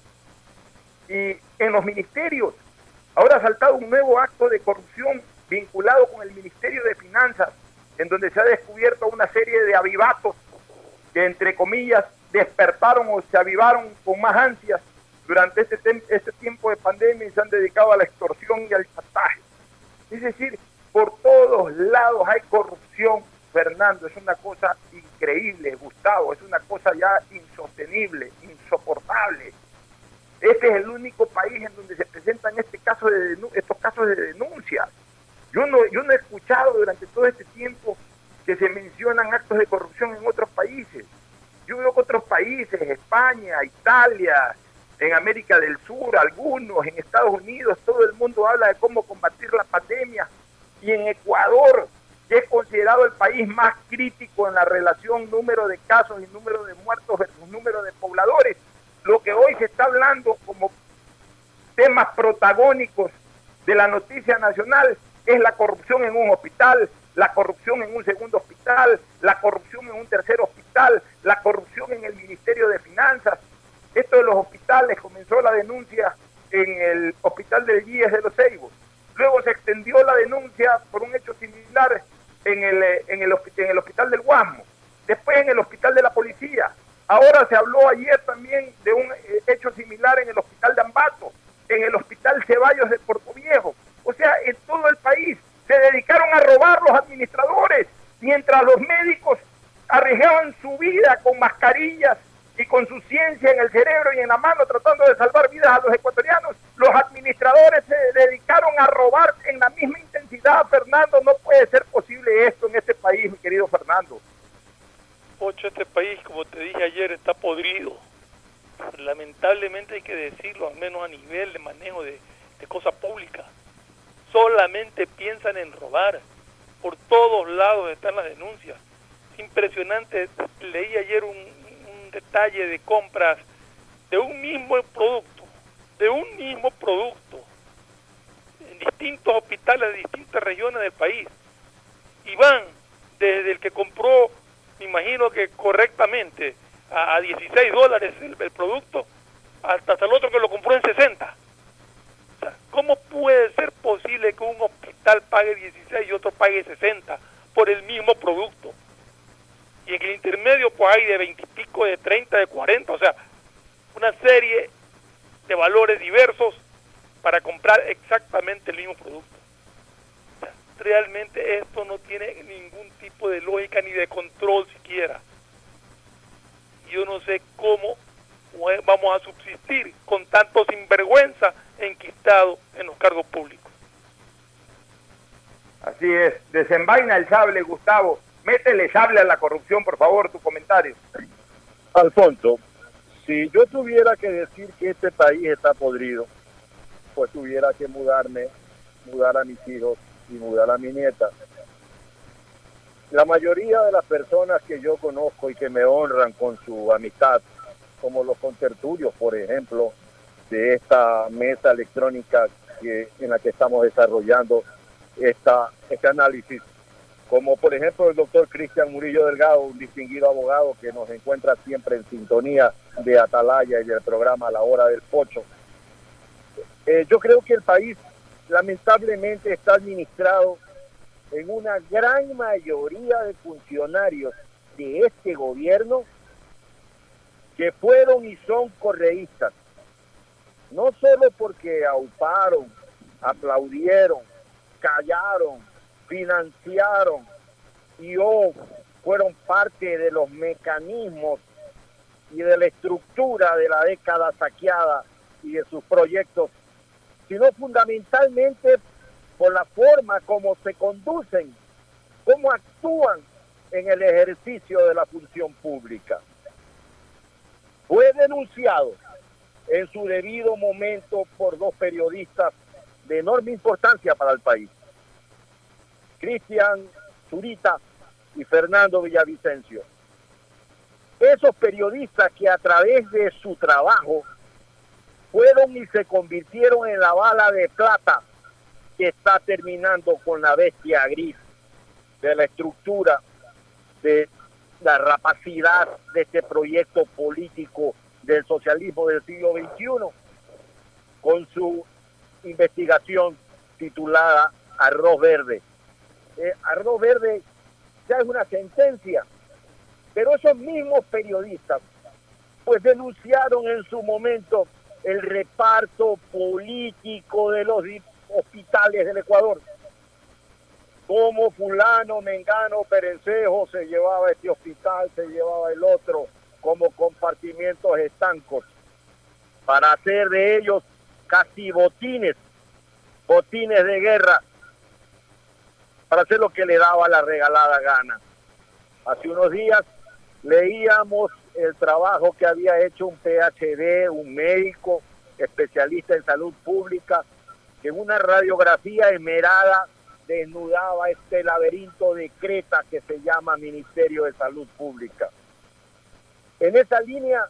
y 1.08 1.36
en 1.58 1.72
los 1.72 1.84
ministerios. 1.84 2.54
Ahora 3.16 3.36
ha 3.36 3.42
saltado 3.42 3.74
un 3.74 3.90
nuevo 3.90 4.20
acto 4.20 4.48
de 4.48 4.60
corrupción 4.60 5.20
vinculado 5.48 6.06
con 6.12 6.22
el 6.22 6.32
Ministerio 6.32 6.82
de 6.84 6.94
Finanzas, 6.94 7.50
en 7.98 8.08
donde 8.08 8.30
se 8.30 8.40
ha 8.40 8.44
descubierto 8.44 9.08
una 9.08 9.26
serie 9.32 9.60
de 9.64 9.74
avivatos 9.74 10.36
que, 11.12 11.26
entre 11.26 11.56
comillas, 11.56 12.04
despertaron 12.32 13.06
o 13.10 13.22
se 13.30 13.36
avivaron 13.36 13.88
con 14.04 14.20
más 14.20 14.36
ansias 14.36 14.80
durante 15.26 15.60
este, 15.62 16.02
este 16.08 16.32
tiempo 16.32 16.70
de 16.70 16.76
pandemia 16.76 17.26
y 17.26 17.30
se 17.30 17.40
han 17.40 17.50
dedicado 17.50 17.92
a 17.92 17.96
la 17.96 18.04
extorsión 18.04 18.66
y 18.68 18.74
al 18.74 18.86
chantaje. 18.94 19.40
Es 20.10 20.22
decir, 20.22 20.58
por 20.92 21.16
todos 21.22 21.72
lados 21.76 22.28
hay 22.28 22.40
corrupción, 22.48 23.22
Fernando, 23.52 24.06
es 24.06 24.16
una 24.16 24.34
cosa 24.34 24.76
increíble, 24.92 25.76
Gustavo, 25.76 26.32
es 26.32 26.42
una 26.42 26.58
cosa 26.60 26.92
ya 26.94 27.10
insostenible, 27.34 28.32
insoportable. 28.42 29.52
Este 30.40 30.68
es 30.68 30.76
el 30.76 30.88
único 30.88 31.26
país 31.26 31.62
en 31.62 31.74
donde 31.76 31.96
se 31.96 32.06
presentan 32.06 32.58
este 32.58 32.78
estos 32.78 33.76
casos 33.78 34.06
de 34.08 34.14
denuncia. 34.16 34.88
Yo 35.52 35.66
no, 35.66 35.78
yo 35.92 36.02
no 36.02 36.12
he 36.12 36.16
escuchado 36.16 36.72
durante 36.72 37.06
todo 37.08 37.26
este 37.26 37.44
tiempo 37.44 37.96
que 38.46 38.56
se 38.56 38.68
mencionan 38.68 39.32
actos 39.34 39.58
de 39.58 39.66
corrupción 39.66 40.16
en 40.16 40.26
otros 40.26 40.48
países. 40.50 41.04
Yo 41.70 41.76
veo 41.76 41.94
que 41.94 42.00
otros 42.00 42.24
países, 42.24 42.82
España, 42.82 43.62
Italia, 43.62 44.56
en 44.98 45.14
América 45.14 45.60
del 45.60 45.78
Sur, 45.86 46.16
algunos, 46.16 46.84
en 46.84 46.98
Estados 46.98 47.40
Unidos, 47.40 47.78
todo 47.86 48.04
el 48.04 48.12
mundo 48.14 48.44
habla 48.44 48.66
de 48.66 48.74
cómo 48.74 49.04
combatir 49.04 49.52
la 49.52 49.62
pandemia. 49.62 50.28
Y 50.82 50.90
en 50.90 51.06
Ecuador, 51.06 51.86
que 52.28 52.38
es 52.38 52.48
considerado 52.48 53.04
el 53.04 53.12
país 53.12 53.46
más 53.46 53.76
crítico 53.88 54.48
en 54.48 54.56
la 54.56 54.64
relación 54.64 55.30
número 55.30 55.68
de 55.68 55.78
casos 55.86 56.20
y 56.20 56.26
número 56.32 56.64
de 56.64 56.74
muertos 56.74 57.16
versus 57.16 57.48
número 57.48 57.82
de 57.82 57.92
pobladores, 57.92 58.56
lo 59.04 59.22
que 59.22 59.32
hoy 59.32 59.54
se 59.54 59.66
está 59.66 59.84
hablando 59.84 60.38
como 60.44 60.72
temas 61.76 62.08
protagónicos 62.16 63.12
de 63.64 63.76
la 63.76 63.86
noticia 63.86 64.38
nacional 64.38 64.98
es 65.24 65.38
la 65.38 65.52
corrupción 65.52 66.02
en 66.02 66.16
un 66.16 66.30
hospital, 66.30 66.90
la 67.20 67.34
corrupción 67.34 67.82
en 67.82 67.94
un 67.94 68.02
segundo 68.02 68.38
hospital, 68.38 68.98
la 69.20 69.38
corrupción 69.40 69.86
en 69.86 69.92
un 69.92 70.06
tercer 70.06 70.40
hospital, 70.40 71.02
la 71.22 71.38
corrupción 71.42 71.92
en 71.92 72.02
el 72.06 72.14
Ministerio 72.14 72.66
de 72.68 72.78
Finanzas. 72.78 73.38
Esto 73.94 74.16
de 74.16 74.22
los 74.22 74.36
hospitales 74.36 74.98
comenzó 74.98 75.38
la 75.42 75.52
denuncia 75.52 76.14
en 76.50 76.80
el 76.80 77.14
hospital 77.20 77.66
del 77.66 77.84
Guíes 77.84 78.10
de 78.10 78.22
los 78.22 78.34
Ceibos. 78.34 78.72
Luego 79.16 79.42
se 79.42 79.50
extendió 79.50 80.02
la 80.02 80.14
denuncia 80.14 80.78
por 80.90 81.02
un 81.02 81.14
hecho 81.14 81.34
similar 81.34 82.02
en 82.46 82.64
el, 82.64 82.82
en 83.08 83.22
el, 83.22 83.34
en 83.58 83.70
el 83.70 83.78
hospital 83.78 84.10
del 84.10 84.22
Guasmo. 84.22 84.64
Después 85.06 85.36
en 85.36 85.50
el 85.50 85.58
hospital 85.58 85.94
de 85.94 86.02
la 86.02 86.14
policía. 86.14 86.70
Ahora 87.06 87.46
se 87.50 87.56
habló 87.56 87.86
ayer 87.86 88.18
también 88.24 88.72
de 88.82 88.94
un 88.94 89.12
eh, 89.12 89.42
hecho 89.46 89.70
similar 89.72 90.18
en 90.20 90.30
el 90.30 90.38
hospital 90.38 90.74
de 90.74 90.80
Ambato, 90.80 91.32
en 91.68 91.82
el 91.82 91.94
hospital 91.96 92.42
Ceballos 92.46 92.88
de 92.88 92.98
Puerto 93.00 93.34
Viejo. 93.34 93.74
O 94.04 94.12
sea, 94.14 94.32
en 94.46 94.56
todo 94.66 94.88
el 94.88 94.96
país 94.96 95.36
se 95.70 95.78
dedicaron 95.78 96.28
a 96.34 96.40
robar 96.40 96.82
los 96.82 96.98
administradores, 96.98 97.86
mientras 98.20 98.60
los 98.64 98.80
médicos 98.80 99.38
arriesgaban 99.86 100.52
su 100.60 100.76
vida 100.78 101.20
con 101.22 101.38
mascarillas 101.38 102.18
y 102.58 102.66
con 102.66 102.88
su 102.88 103.00
ciencia 103.02 103.52
en 103.52 103.60
el 103.60 103.70
cerebro 103.70 104.12
y 104.12 104.18
en 104.18 104.26
la 104.26 104.36
mano 104.36 104.66
tratando 104.66 105.06
de 105.06 105.14
salvar 105.14 105.48
vidas 105.48 105.78
a 105.78 105.86
los 105.86 105.94
ecuatorianos. 105.94 106.56
Los 106.74 106.90
administradores 106.90 107.84
se 107.84 107.94
dedicaron 108.18 108.72
a 108.78 108.88
robar 108.88 109.32
en 109.44 109.60
la 109.60 109.70
misma 109.70 110.00
intensidad, 110.00 110.66
Fernando. 110.66 111.20
No 111.22 111.34
puede 111.36 111.64
ser 111.68 111.84
posible 111.84 112.48
esto 112.48 112.66
en 112.66 112.74
este 112.74 112.94
país, 112.96 113.30
mi 113.30 113.38
querido 113.38 113.68
Fernando. 113.68 114.20
Ocho, 115.38 115.68
este 115.68 115.86
país, 115.86 116.18
como 116.24 116.44
te 116.46 116.58
dije 116.58 116.82
ayer, 116.82 117.12
está 117.12 117.32
podrido. 117.32 117.96
Lamentablemente 118.98 119.94
hay 119.94 120.02
que 120.02 120.16
decirlo, 120.16 120.66
al 120.66 120.74
menos 120.76 121.04
a 121.04 121.08
nivel 121.08 121.52
de 121.52 121.60
manejo 121.60 122.02
de, 122.02 122.18
de 122.58 122.66
cosas 122.66 122.92
públicas 122.94 123.46
solamente 124.32 125.06
piensan 125.06 125.56
en 125.56 125.72
robar. 125.72 126.20
Por 126.82 126.96
todos 127.08 127.48
lados 127.48 127.90
están 127.90 128.16
las 128.16 128.24
denuncias. 128.24 128.76
Es 129.34 129.40
impresionante. 129.40 130.28
Leí 130.60 130.96
ayer 130.96 131.24
un, 131.24 131.60
detalle 132.10 132.66
de 132.66 132.80
compras 132.80 133.38
de 134.10 134.18
un 134.18 134.40
mismo 134.40 134.82
producto, 134.82 135.44
de 136.00 136.08
un 136.08 136.36
mismo 136.36 136.72
producto, 136.72 137.40
en 138.68 138.80
distintos 138.80 139.32
hospitales 139.32 139.92
de 139.92 139.98
distintas 139.98 140.42
regiones 140.42 140.82
del 140.82 140.90
país. 140.90 141.28
Y 142.24 142.34
van 142.34 142.64
desde 143.20 143.52
el 143.52 143.60
que 143.60 143.70
compró, 143.70 144.28
me 144.80 144.86
imagino 144.86 145.30
que 145.30 145.50
correctamente, 145.50 146.56
a, 146.90 147.20
16 147.20 147.72
dólares 147.72 148.12
el, 148.20 148.36
el 148.40 148.50
producto, 148.50 149.06
hasta, 149.62 149.92
hasta 149.92 150.04
el 150.04 150.12
otro 150.12 150.32
que 150.32 150.40
lo 150.40 150.48
compró 150.48 150.74
en 150.74 150.82
60 150.82 151.36
¿Cómo 152.70 152.96
puede 152.96 153.52
ser 153.54 153.72
posible 153.72 154.32
que 154.32 154.44
un 154.44 154.60
hospital 154.60 155.22
pague 155.28 155.54
16 155.56 156.08
y 156.08 156.12
otro 156.12 156.30
pague 156.30 156.62
60 156.62 157.18
por 157.54 157.68
el 157.68 157.82
mismo 157.82 158.14
producto? 158.14 158.72
Y 159.86 159.94
en 159.94 160.02
el 160.02 160.10
intermedio 160.12 160.70
pues 160.70 160.96
hay 160.96 161.04
de 161.04 161.18
20 161.18 161.42
y 161.42 161.46
pico, 161.46 161.84
de 161.84 161.96
30, 161.96 162.38
de 162.38 162.46
40, 162.46 162.92
o 162.92 162.98
sea, 162.98 163.14
una 163.96 164.12
serie 164.20 164.70
de 165.48 165.54
valores 165.56 165.98
diversos 165.98 166.54
para 167.22 167.40
comprar 167.40 167.82
exactamente 167.88 168.70
el 168.70 168.76
mismo 168.76 168.94
producto. 168.94 169.36
realmente 170.78 171.58
esto 171.58 171.84
no 171.84 171.98
tiene 171.98 172.42
ningún 172.44 172.88
tipo 173.00 173.28
de 173.28 173.42
lógica 173.42 173.82
ni 173.82 173.90
de 173.90 174.06
control 174.06 174.66
siquiera. 174.68 175.20
Yo 176.90 177.04
no 177.04 177.20
sé 177.20 177.42
cómo 177.56 177.98
vamos 178.84 179.16
a 179.16 179.24
subsistir 179.24 179.94
con 180.04 180.24
tanto 180.26 180.64
sinvergüenza 180.64 181.54
enquistado 181.78 182.58
en 182.74 182.86
los 182.86 182.96
cargos 182.96 183.26
públicos. 183.26 183.70
Así 185.82 186.12
es, 186.12 186.34
desenvaina 186.52 187.16
el 187.16 187.28
sable, 187.28 187.62
Gustavo. 187.62 188.20
Métele 188.44 188.90
sable 188.90 189.20
a 189.20 189.24
la 189.24 189.38
corrupción, 189.38 189.84
por 189.84 189.96
favor, 189.96 190.30
tu 190.30 190.38
comentario. 190.40 190.94
Alfonso, 191.94 192.58
si 193.26 193.48
yo 193.50 193.66
tuviera 193.66 194.16
que 194.16 194.30
decir 194.30 194.70
que 194.78 194.90
este 194.90 195.10
país 195.10 195.46
está 195.46 195.72
podrido, 195.74 196.26
pues 197.14 197.30
tuviera 197.32 197.68
que 197.76 197.88
mudarme, 197.88 198.48
mudar 199.06 199.36
a 199.36 199.44
mis 199.44 199.58
hijos 199.68 199.98
y 200.28 200.34
mudar 200.34 200.70
a 200.70 200.78
mi 200.78 200.92
nieta. 200.92 201.30
La 203.10 203.24
mayoría 203.24 203.80
de 203.82 203.92
las 203.92 204.04
personas 204.04 204.62
que 204.62 204.80
yo 204.80 204.96
conozco 204.96 205.50
y 205.50 205.54
que 205.54 205.68
me 205.68 205.84
honran 205.84 206.32
con 206.32 206.56
su 206.64 206.92
amistad, 206.92 207.42
como 208.00 208.24
los 208.24 208.36
contertulios, 208.38 209.12
por 209.18 209.36
ejemplo, 209.36 209.92
de 210.50 210.74
esta 210.74 211.26
mesa 211.30 211.72
electrónica 211.72 212.46
en 212.82 213.30
la 213.30 213.38
que 213.38 213.50
estamos 213.50 213.82
desarrollando 213.82 214.64
esta, 215.16 215.70
este 215.88 216.08
análisis, 216.08 216.62
como 217.28 217.56
por 217.56 217.74
ejemplo 217.74 218.10
el 218.10 218.16
doctor 218.16 218.48
Cristian 218.48 218.90
Murillo 218.90 219.26
Delgado, 219.26 219.60
un 219.60 219.78
distinguido 219.78 220.28
abogado 220.28 220.74
que 220.80 220.92
nos 220.92 221.08
encuentra 221.10 221.56
siempre 221.64 221.96
en 221.96 222.04
sintonía 222.06 222.72
de 223.04 223.18
Atalaya 223.18 223.80
y 223.80 223.84
del 223.84 224.00
programa 224.00 224.50
La 224.50 224.62
Hora 224.62 224.86
del 224.86 225.02
Pocho. 225.02 225.44
Eh, 226.86 227.06
yo 227.08 227.20
creo 227.20 227.40
que 227.40 227.54
el 227.54 227.62
país 227.62 227.96
lamentablemente 228.48 229.52
está 229.52 229.74
administrado 229.74 230.58
en 231.30 231.48
una 231.48 231.78
gran 231.88 232.36
mayoría 232.36 233.18
de 233.22 233.34
funcionarios 233.34 234.34
de 234.76 235.00
este 235.00 235.34
gobierno 235.34 236.04
que 237.56 237.72
fueron 237.72 238.24
y 238.24 238.36
son 238.46 238.68
correístas, 238.78 239.52
no 240.70 240.90
solo 241.00 241.30
porque 241.36 241.84
auparon, 241.84 242.72
aplaudieron, 243.20 244.20
callaron, 244.80 245.60
financiaron 246.08 247.26
y 247.98 248.16
o 248.16 248.52
fueron 249.02 249.34
parte 249.46 249.98
de 249.98 250.10
los 250.10 250.30
mecanismos 250.30 251.40
y 252.32 252.42
de 252.42 252.56
la 252.56 252.66
estructura 252.66 253.56
de 253.56 253.68
la 253.68 253.84
década 253.84 254.32
saqueada 254.38 255.04
y 255.42 255.52
de 255.52 255.64
sus 255.64 255.82
proyectos, 255.84 256.50
sino 257.28 257.50
fundamentalmente 257.52 258.76
por 259.38 259.52
la 259.52 259.64
forma 259.64 260.20
como 260.20 260.56
se 260.62 260.74
conducen, 260.74 261.54
cómo 262.24 262.52
actúan 262.52 263.20
en 263.72 263.90
el 263.90 264.02
ejercicio 264.02 264.86
de 264.86 264.94
la 264.94 265.06
función 265.06 265.52
pública. 265.54 266.20
Fue 267.90 268.12
denunciado 268.12 268.92
en 269.66 269.90
su 269.90 270.04
debido 270.04 270.56
momento 270.56 271.24
por 271.36 271.58
dos 271.58 271.74
periodistas 271.74 272.54
de 273.06 273.18
enorme 273.18 273.50
importancia 273.50 274.14
para 274.14 274.30
el 274.30 274.38
país, 274.38 274.70
Cristian 276.20 276.86
Zurita 277.28 277.78
y 278.36 278.44
Fernando 278.44 279.02
Villavicencio. 279.02 279.82
Esos 281.18 281.52
periodistas 281.56 282.30
que 282.38 282.48
a 282.48 282.58
través 282.58 283.10
de 283.10 283.28
su 283.42 283.56
trabajo 283.56 284.22
fueron 285.32 285.76
y 285.76 285.84
se 285.88 286.04
convirtieron 286.04 286.88
en 286.88 287.00
la 287.00 287.12
bala 287.12 287.50
de 287.50 287.68
plata 287.70 288.22
que 288.96 289.08
está 289.08 289.40
terminando 289.40 290.14
con 290.24 290.40
la 290.40 290.54
bestia 290.54 291.08
gris 291.08 291.34
de 292.22 292.36
la 292.36 292.44
estructura 292.44 293.20
de 294.00 294.28
la 294.82 294.98
rapacidad 294.98 295.88
de 296.14 296.22
este 296.22 296.42
proyecto 296.42 297.04
político 297.16 297.94
del 298.22 298.44
socialismo 298.46 299.06
del 299.06 299.24
siglo 299.24 299.52
XXI, 299.52 299.86
con 301.20 301.46
su 301.52 301.84
investigación 302.44 303.36
titulada 303.78 304.52
Arroz 304.78 305.20
Verde. 305.20 305.62
Eh, 306.36 306.52
Arroz 306.62 307.00
Verde 307.00 307.42
ya 308.08 308.16
es 308.16 308.24
una 308.24 308.44
sentencia, 308.46 309.24
pero 310.14 310.34
esos 310.34 310.56
mismos 310.56 311.04
periodistas 311.10 311.80
pues 312.64 312.82
denunciaron 312.82 313.66
en 313.68 313.82
su 313.84 314.02
momento 314.02 314.66
el 315.02 315.20
reparto 315.22 316.18
político 316.30 317.50
de 317.50 317.64
los 317.64 317.82
hospitales 318.28 319.06
del 319.06 319.18
Ecuador. 319.18 319.60
Como 321.10 321.50
fulano, 321.50 322.20
mengano, 322.20 322.84
perencejo 322.88 323.66
se 323.72 323.84
llevaba 323.86 324.30
este 324.30 324.48
hospital, 324.48 325.10
se 325.16 325.26
llevaba 325.26 325.72
el 325.72 325.82
otro 325.82 326.28
como 326.60 326.88
compartimientos 326.92 327.98
estancos 327.98 328.64
para 329.66 329.90
hacer 329.90 330.28
de 330.28 330.58
ellos 330.58 330.84
casi 331.26 331.72
botines, 331.72 332.36
botines 333.26 333.84
de 333.84 333.98
guerra, 333.98 334.40
para 336.08 336.22
hacer 336.22 336.38
lo 336.38 336.48
que 336.50 336.64
le 336.64 336.78
daba 336.78 337.08
la 337.08 337.22
regalada 337.22 337.80
gana. 337.80 338.20
Hace 339.04 339.30
unos 339.30 339.50
días 339.50 339.82
leíamos 340.44 341.32
el 341.56 341.74
trabajo 341.74 342.36
que 342.38 342.46
había 342.46 342.78
hecho 342.78 343.08
un 343.08 343.16
PhD, 343.16 344.08
un 344.08 344.32
médico 344.32 345.02
especialista 345.38 346.14
en 346.14 346.24
salud 346.24 346.54
pública, 346.64 347.24
en 347.82 347.98
una 347.98 348.16
radiografía 348.16 349.08
esmerada 349.08 349.88
desnudaba 350.30 351.10
este 351.10 351.42
laberinto 351.42 352.14
de 352.14 352.30
Creta 352.30 352.84
que 352.88 353.00
se 353.00 353.20
llama 353.20 353.56
Ministerio 353.56 354.24
de 354.24 354.32
Salud 354.34 354.66
Pública. 354.78 355.28
En 356.60 356.76
esa 356.76 357.00
línea 357.00 357.42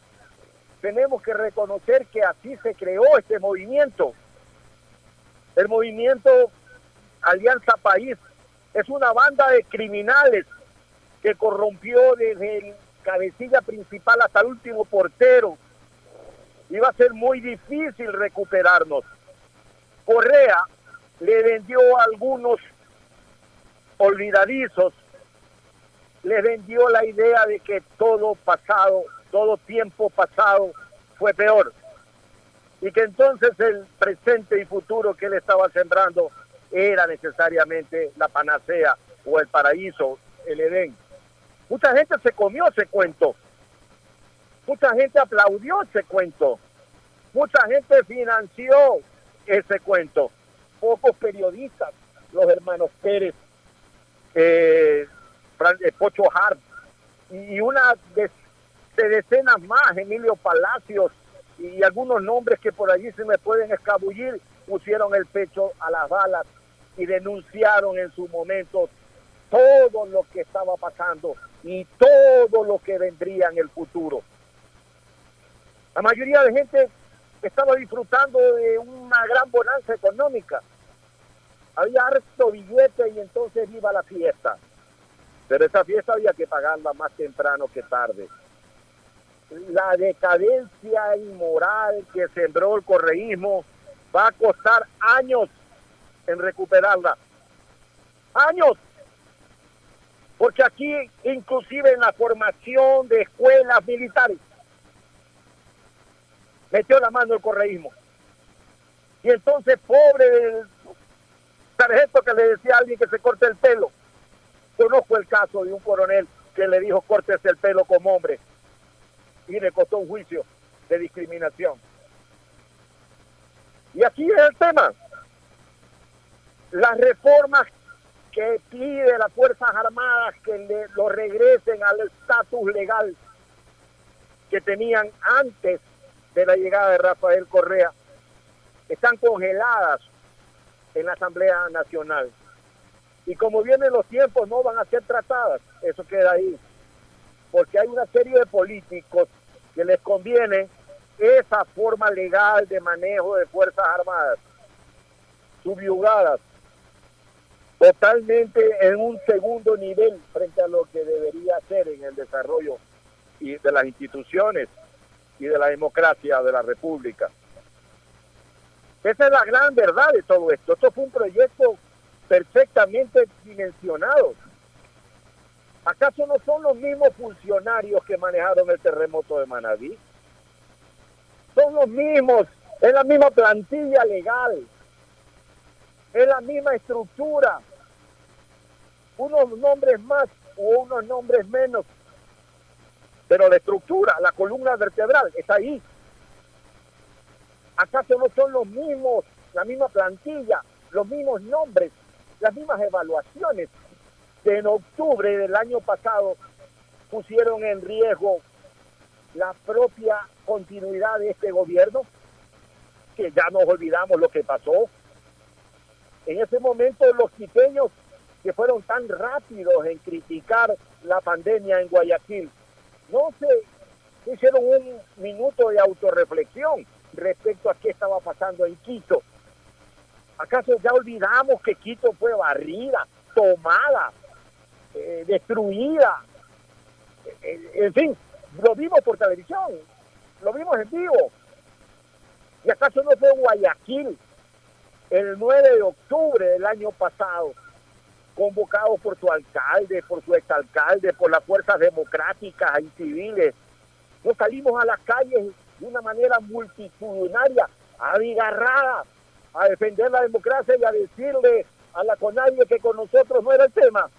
tenemos 0.81 1.21
que 1.21 1.33
reconocer 1.33 2.07
que 2.07 2.23
así 2.23 2.57
se 2.63 2.73
creó 2.73 3.03
este 3.19 3.37
movimiento. 3.37 4.13
El 5.55 5.67
movimiento 5.67 6.49
Alianza 7.21 7.77
País 7.77 8.17
es 8.73 8.89
una 8.89 9.13
banda 9.13 9.47
de 9.51 9.63
criminales 9.65 10.47
que 11.21 11.35
corrompió 11.35 12.15
desde 12.15 12.57
el 12.57 12.75
cabecilla 13.03 13.61
principal 13.61 14.19
hasta 14.25 14.39
el 14.41 14.47
último 14.47 14.85
portero. 14.85 15.55
Iba 16.71 16.87
a 16.87 16.93
ser 16.93 17.13
muy 17.13 17.41
difícil 17.41 18.11
recuperarnos. 18.11 19.03
Correa 20.03 20.65
le 21.21 21.43
vendió 21.43 21.79
a 21.97 22.03
algunos 22.05 22.59
olvidadizos, 23.97 24.93
le 26.23 26.41
vendió 26.41 26.89
la 26.89 27.05
idea 27.05 27.45
de 27.45 27.59
que 27.59 27.81
todo 27.97 28.33
pasado, 28.35 29.03
todo 29.29 29.57
tiempo 29.57 30.09
pasado 30.09 30.71
fue 31.17 31.33
peor. 31.33 31.73
Y 32.81 32.91
que 32.91 33.01
entonces 33.01 33.51
el 33.59 33.85
presente 33.99 34.59
y 34.59 34.65
futuro 34.65 35.13
que 35.13 35.27
él 35.27 35.33
estaba 35.33 35.69
sembrando 35.69 36.31
era 36.71 37.05
necesariamente 37.05 38.11
la 38.17 38.27
panacea 38.27 38.97
o 39.23 39.39
el 39.39 39.47
paraíso, 39.47 40.17
el 40.47 40.59
Edén. 40.59 40.95
Mucha 41.69 41.95
gente 41.95 42.15
se 42.23 42.31
comió 42.31 42.67
ese 42.67 42.87
cuento. 42.87 43.35
Mucha 44.65 44.89
gente 44.95 45.19
aplaudió 45.19 45.83
ese 45.83 46.03
cuento. 46.03 46.59
Mucha 47.33 47.61
gente 47.67 48.03
financió 48.05 49.01
ese 49.45 49.79
cuento. 49.81 50.31
Pocos 50.81 51.15
periodistas, 51.15 51.91
los 52.33 52.43
hermanos 52.49 52.89
Pérez, 53.01 53.33
eh, 54.35 55.07
eh, 55.07 55.91
Pocho 55.97 56.23
Hart 56.33 56.59
y 57.29 57.61
una 57.61 57.95
de, 58.15 58.29
de 58.97 59.09
decenas 59.09 59.61
más, 59.61 59.95
Emilio 59.95 60.35
Palacios 60.35 61.13
y 61.57 61.83
algunos 61.83 62.21
nombres 62.21 62.59
que 62.59 62.73
por 62.73 62.91
allí 62.91 63.11
se 63.13 63.23
me 63.23 63.37
pueden 63.37 63.71
escabullir, 63.71 64.41
pusieron 64.65 65.15
el 65.15 65.25
pecho 65.27 65.71
a 65.79 65.91
las 65.91 66.09
balas 66.09 66.45
y 66.97 67.05
denunciaron 67.05 67.97
en 67.97 68.11
su 68.11 68.27
momento 68.27 68.89
todo 69.49 70.05
lo 70.07 70.25
que 70.33 70.41
estaba 70.41 70.75
pasando 70.77 71.35
y 71.63 71.85
todo 71.97 72.63
lo 72.63 72.79
que 72.79 72.97
vendría 72.97 73.49
en 73.49 73.59
el 73.59 73.69
futuro. 73.69 74.23
La 75.93 76.01
mayoría 76.01 76.41
de 76.43 76.53
gente 76.53 76.89
estaba 77.47 77.75
disfrutando 77.75 78.39
de 78.39 78.77
una 78.77 79.25
gran 79.25 79.49
bonanza 79.49 79.93
económica. 79.93 80.61
Había 81.75 82.05
harto 82.05 82.51
billete 82.51 83.09
y 83.09 83.19
entonces 83.19 83.69
iba 83.71 83.91
la 83.91 84.03
fiesta. 84.03 84.57
Pero 85.47 85.65
esa 85.65 85.83
fiesta 85.83 86.13
había 86.13 86.33
que 86.33 86.47
pagarla 86.47 86.93
más 86.93 87.11
temprano 87.13 87.67
que 87.67 87.81
tarde. 87.83 88.27
La 89.69 89.97
decadencia 89.97 91.17
inmoral 91.17 92.05
que 92.13 92.27
sembró 92.29 92.77
el 92.77 92.83
correísmo 92.83 93.65
va 94.15 94.27
a 94.27 94.31
costar 94.31 94.85
años 94.99 95.49
en 96.27 96.39
recuperarla. 96.39 97.17
Años. 98.33 98.73
Porque 100.37 100.63
aquí, 100.63 100.93
inclusive 101.23 101.91
en 101.91 101.99
la 101.99 102.13
formación 102.13 103.07
de 103.09 103.21
escuelas 103.21 103.85
militares, 103.85 104.37
metió 106.71 106.99
la 106.99 107.09
mano 107.09 107.35
el 107.35 107.41
correísmo. 107.41 107.91
Y 109.23 109.29
entonces, 109.29 109.77
pobre 109.85 110.29
del 110.29 110.67
sargento 111.77 112.21
que 112.21 112.33
le 112.33 112.43
decía 112.49 112.75
a 112.75 112.77
alguien 112.79 112.97
que 112.97 113.07
se 113.07 113.19
corte 113.19 113.45
el 113.45 113.55
pelo. 113.57 113.91
Conozco 114.77 115.17
el 115.17 115.27
caso 115.27 115.63
de 115.63 115.73
un 115.73 115.79
coronel 115.79 116.27
que 116.55 116.67
le 116.67 116.79
dijo 116.79 117.01
córtese 117.01 117.49
el 117.49 117.57
pelo 117.57 117.85
como 117.85 118.15
hombre 118.15 118.39
y 119.47 119.59
le 119.59 119.71
costó 119.71 119.97
un 119.97 120.07
juicio 120.07 120.43
de 120.89 120.99
discriminación. 120.99 121.79
Y 123.93 124.03
aquí 124.03 124.25
es 124.25 124.37
el 124.49 124.55
tema. 124.55 124.91
Las 126.71 126.97
reformas 126.97 127.67
que 128.31 128.61
pide 128.69 129.17
las 129.17 129.31
Fuerzas 129.33 129.69
Armadas 129.75 130.35
que 130.43 130.57
le, 130.57 130.87
lo 130.95 131.09
regresen 131.09 131.83
al 131.83 131.99
estatus 131.99 132.71
legal 132.73 133.15
que 134.49 134.61
tenían 134.61 135.09
antes 135.21 135.81
de 136.33 136.45
la 136.45 136.55
llegada 136.55 136.91
de 136.91 136.97
Rafael 136.97 137.47
Correa 137.47 137.91
están 138.89 139.17
congeladas 139.17 140.01
en 140.95 141.05
la 141.05 141.13
Asamblea 141.13 141.69
Nacional. 141.71 142.29
Y 143.25 143.35
como 143.35 143.63
vienen 143.63 143.91
los 143.93 144.05
tiempos, 144.07 144.47
no 144.49 144.63
van 144.63 144.77
a 144.77 144.85
ser 144.85 145.03
tratadas. 145.03 145.61
Eso 145.81 146.03
queda 146.05 146.31
ahí. 146.31 146.57
Porque 147.51 147.79
hay 147.79 147.87
una 147.87 148.05
serie 148.07 148.37
de 148.37 148.45
políticos 148.45 149.27
que 149.75 149.85
les 149.85 149.99
conviene 150.01 150.67
esa 151.17 151.63
forma 151.65 152.09
legal 152.09 152.67
de 152.67 152.79
manejo 152.81 153.35
de 153.35 153.45
Fuerzas 153.45 153.85
Armadas, 153.85 154.39
subyugadas 155.63 156.39
totalmente 157.81 158.61
en 158.81 158.95
un 158.97 159.19
segundo 159.25 159.75
nivel 159.75 160.21
frente 160.31 160.61
a 160.61 160.67
lo 160.67 160.83
que 160.91 161.03
debería 161.03 161.59
ser 161.67 161.87
en 161.87 162.03
el 162.03 162.15
desarrollo 162.15 162.77
de 163.39 163.71
las 163.71 163.85
instituciones 163.85 164.69
y 165.41 165.47
de 165.47 165.57
la 165.57 165.67
democracia 165.67 166.41
de 166.43 166.51
la 166.51 166.61
República. 166.61 167.29
Esa 169.03 169.25
es 169.25 169.31
la 169.31 169.43
gran 169.43 169.73
verdad 169.73 170.11
de 170.13 170.21
todo 170.21 170.51
esto. 170.51 170.73
Esto 170.73 170.91
fue 170.91 171.05
un 171.05 171.11
proyecto 171.11 171.75
perfectamente 172.27 173.27
dimensionado. 173.43 174.35
¿Acaso 175.83 176.27
no 176.27 176.35
son 176.45 176.61
los 176.61 176.75
mismos 176.75 177.09
funcionarios 177.17 178.05
que 178.05 178.17
manejaron 178.17 178.69
el 178.69 178.79
terremoto 178.79 179.39
de 179.39 179.47
Manabí? 179.47 179.97
Son 181.55 181.73
los 181.73 181.87
mismos, 181.87 182.45
es 182.79 182.93
la 182.93 183.03
misma 183.03 183.31
plantilla 183.31 184.05
legal, 184.05 184.67
es 186.13 186.27
la 186.27 186.39
misma 186.39 186.75
estructura, 186.75 187.59
unos 189.17 189.57
nombres 189.57 189.99
más 190.01 190.25
o 190.55 190.81
unos 190.81 191.03
nombres 191.05 191.47
menos, 191.47 191.83
pero 193.31 193.47
la 193.47 193.55
estructura, 193.55 194.13
la 194.19 194.33
columna 194.33 194.75
vertebral 194.75 195.31
está 195.37 195.55
ahí. 195.55 195.81
¿Acaso 197.77 198.17
no 198.17 198.25
son 198.35 198.51
los 198.51 198.65
mismos, 198.65 199.23
la 199.53 199.63
misma 199.63 199.87
plantilla, 199.87 200.61
los 200.89 201.07
mismos 201.07 201.41
nombres, 201.43 201.93
las 202.41 202.53
mismas 202.53 202.81
evaluaciones 202.81 203.69
que 204.43 204.57
en 204.57 204.67
octubre 204.67 205.37
del 205.37 205.55
año 205.55 205.79
pasado 205.79 206.35
pusieron 207.09 207.63
en 207.63 207.81
riesgo 207.81 208.39
la 209.33 209.53
propia 209.65 210.27
continuidad 210.45 211.17
de 211.19 211.29
este 211.29 211.51
gobierno? 211.51 212.01
Que 213.15 213.31
ya 213.31 213.45
nos 213.49 213.63
olvidamos 213.63 214.19
lo 214.19 214.27
que 214.27 214.43
pasó. 214.43 214.89
En 216.25 216.41
ese 216.41 216.59
momento 216.59 217.05
los 217.13 217.31
quiteños 217.31 217.91
que 218.43 218.51
fueron 218.51 218.81
tan 218.81 219.07
rápidos 219.07 219.85
en 219.85 219.99
criticar 219.99 220.75
la 221.03 221.21
pandemia 221.21 221.79
en 221.79 221.87
Guayaquil, 221.87 222.51
no 223.11 223.29
se 223.39 224.31
hicieron 224.31 224.63
un 224.63 225.01
minuto 225.17 225.69
de 225.69 225.79
autorreflexión 225.79 226.85
respecto 227.13 227.69
a 227.69 227.75
qué 227.75 227.89
estaba 227.89 228.19
pasando 228.19 228.65
en 228.65 228.75
Quito. 228.77 229.21
¿Acaso 230.37 230.73
ya 230.81 230.91
olvidamos 230.91 231.61
que 231.61 231.75
Quito 231.75 232.13
fue 232.13 232.33
barrida, 232.33 233.07
tomada, 233.35 234.11
eh, 234.93 235.23
destruida? 235.27 236.23
Eh, 237.41 237.71
en 237.75 237.93
fin, 237.93 238.17
lo 238.61 238.75
vimos 238.75 238.99
por 239.01 239.17
televisión, 239.17 239.71
lo 240.41 240.53
vimos 240.53 240.75
en 240.79 240.89
vivo. 240.89 241.31
¿Y 242.63 242.71
acaso 242.71 243.03
no 243.03 243.11
fue 243.11 243.29
Guayaquil 243.31 244.17
el 245.09 245.37
9 245.37 245.75
de 245.75 245.81
octubre 245.81 246.45
del 246.45 246.65
año 246.65 246.91
pasado 246.91 247.53
convocado 248.35 248.97
por 248.97 249.19
su 249.19 249.31
alcalde, 249.31 250.03
por 250.07 250.23
su 250.23 250.33
exalcalde, 250.33 251.13
por 251.13 251.31
las 251.31 251.43
fuerzas 251.43 251.79
democráticas 251.79 252.79
y 252.81 252.89
civiles. 252.97 253.53
Nos 254.23 254.37
salimos 254.37 254.81
a 254.81 254.85
las 254.85 254.99
calles 254.99 255.47
de 255.79 255.85
una 255.85 256.01
manera 256.01 256.39
multitudinaria, 256.39 257.67
abigarrada, 257.97 259.03
a 259.53 259.67
defender 259.67 260.09
la 260.11 260.21
democracia 260.21 260.75
y 260.79 260.83
a 260.83 260.91
decirle 260.91 261.65
a 261.93 262.03
la 262.03 262.15
CONADIE 262.15 262.65
que 262.67 262.79
con 262.79 262.95
nosotros 262.95 263.43
no 263.43 263.51
era 263.51 263.65
el 263.65 263.71
tema, 263.73 264.09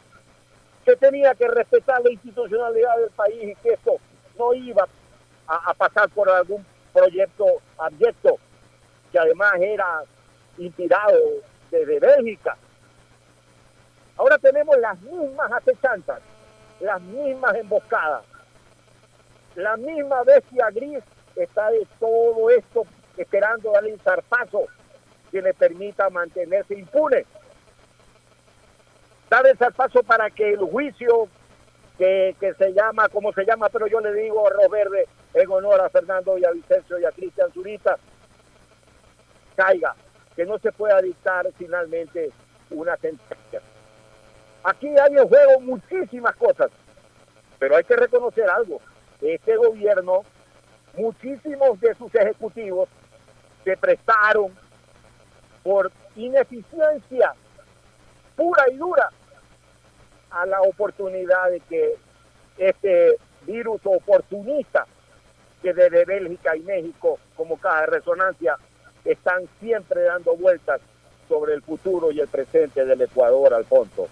que 0.85 0.97
tenía 0.97 1.35
que 1.35 1.49
respetar 1.49 2.03
la 2.03 2.13
institucionalidad 2.13 2.97
del 2.99 3.11
país 3.11 3.43
y 3.43 3.55
que 3.57 3.71
esto 3.75 3.93
no 4.39 4.53
iba 4.53 4.87
a, 5.47 5.71
a 5.71 5.75
pasar 5.75 6.11
por 6.11 6.29
algún 6.29 6.67
proyecto 6.93 7.47
abyecto, 7.79 8.37
que 9.11 9.19
además 9.19 9.55
era 9.59 10.03
inspirado 10.59 11.19
desde 11.71 11.99
Bélgica 11.99 12.57
Ahora 14.23 14.39
tenemos 14.39 14.79
las 14.79 15.01
mismas 15.01 15.51
acechanzas, 15.51 16.21
las 16.79 17.03
mismas 17.03 17.57
emboscadas. 17.57 18.23
La 19.57 19.77
misma 19.77 20.23
bestia 20.23 20.71
gris 20.71 21.03
está 21.35 21.71
de 21.71 21.85
todo 21.99 22.49
esto 22.51 22.85
esperando 23.17 23.73
darle 23.73 23.95
un 23.95 23.99
zarpazo 23.99 24.67
que 25.33 25.43
le 25.43 25.53
permita 25.55 26.09
mantenerse 26.09 26.79
impune. 26.79 27.27
está 29.25 29.43
de 29.43 29.57
paso 29.73 30.05
para 30.05 30.31
que 30.31 30.53
el 30.53 30.61
juicio 30.61 31.27
que, 31.99 32.37
que, 32.39 32.55
se 32.55 32.73
llama, 32.73 33.09
como 33.09 33.33
se 33.33 33.45
llama, 33.45 33.71
pero 33.71 33.89
yo 33.89 33.99
le 33.99 34.15
digo 34.15 34.47
arroz 34.47 34.71
verde 34.71 35.09
en 35.35 35.51
honor 35.51 35.81
a 35.81 35.91
Fernando 35.91 36.39
y 36.39 36.45
a 36.45 36.53
Vicencio 36.53 36.97
y 37.01 37.05
a 37.05 37.11
Cristian 37.11 37.53
Zurita, 37.53 37.99
caiga, 39.57 39.97
que 40.37 40.47
no 40.47 40.61
se 40.61 40.71
pueda 40.71 41.03
dictar 41.03 41.49
finalmente 41.59 42.31
una 42.71 42.97
sentencia. 42.99 43.61
Aquí 44.65 44.87
hay 44.89 45.17
en 45.17 45.29
juego 45.29 45.61
muchísimas 45.61 46.37
cosas, 46.37 46.71
pero 47.59 47.77
hay 47.77 47.85
que 47.85 47.97
reconocer 47.97 48.49
algo. 48.49 48.81
Este 49.21 49.57
gobierno, 49.57 50.25
muchísimos 50.97 51.81
de 51.81 51.95
sus 51.95 52.15
ejecutivos 52.15 52.89
se 53.65 53.77
prestaron 53.77 54.53
por 55.63 55.91
ineficiencia 56.17 57.35
pura 58.37 58.65
y 58.73 58.77
dura 58.77 59.09
a 60.31 60.47
la 60.47 60.61
oportunidad 60.63 61.51
de 61.51 61.61
que 61.61 61.97
este 62.59 63.17
virus 63.43 63.81
oportunista 63.85 64.87
que 65.61 65.73
desde 65.73 66.05
Bélgica 66.05 66.57
y 66.57 66.61
México 66.61 67.19
como 67.37 67.57
caja 67.59 67.83
de 67.83 67.87
resonancia 67.87 68.57
están 69.05 69.49
siempre 69.61 70.03
dando 70.03 70.37
vueltas 70.37 70.81
sobre 71.29 71.55
el 71.55 71.63
futuro 71.63 72.11
y 72.11 72.21
el 72.21 72.29
presente 72.29 72.85
del 72.85 73.01
Ecuador, 73.01 73.55
Alfonso. 73.55 74.09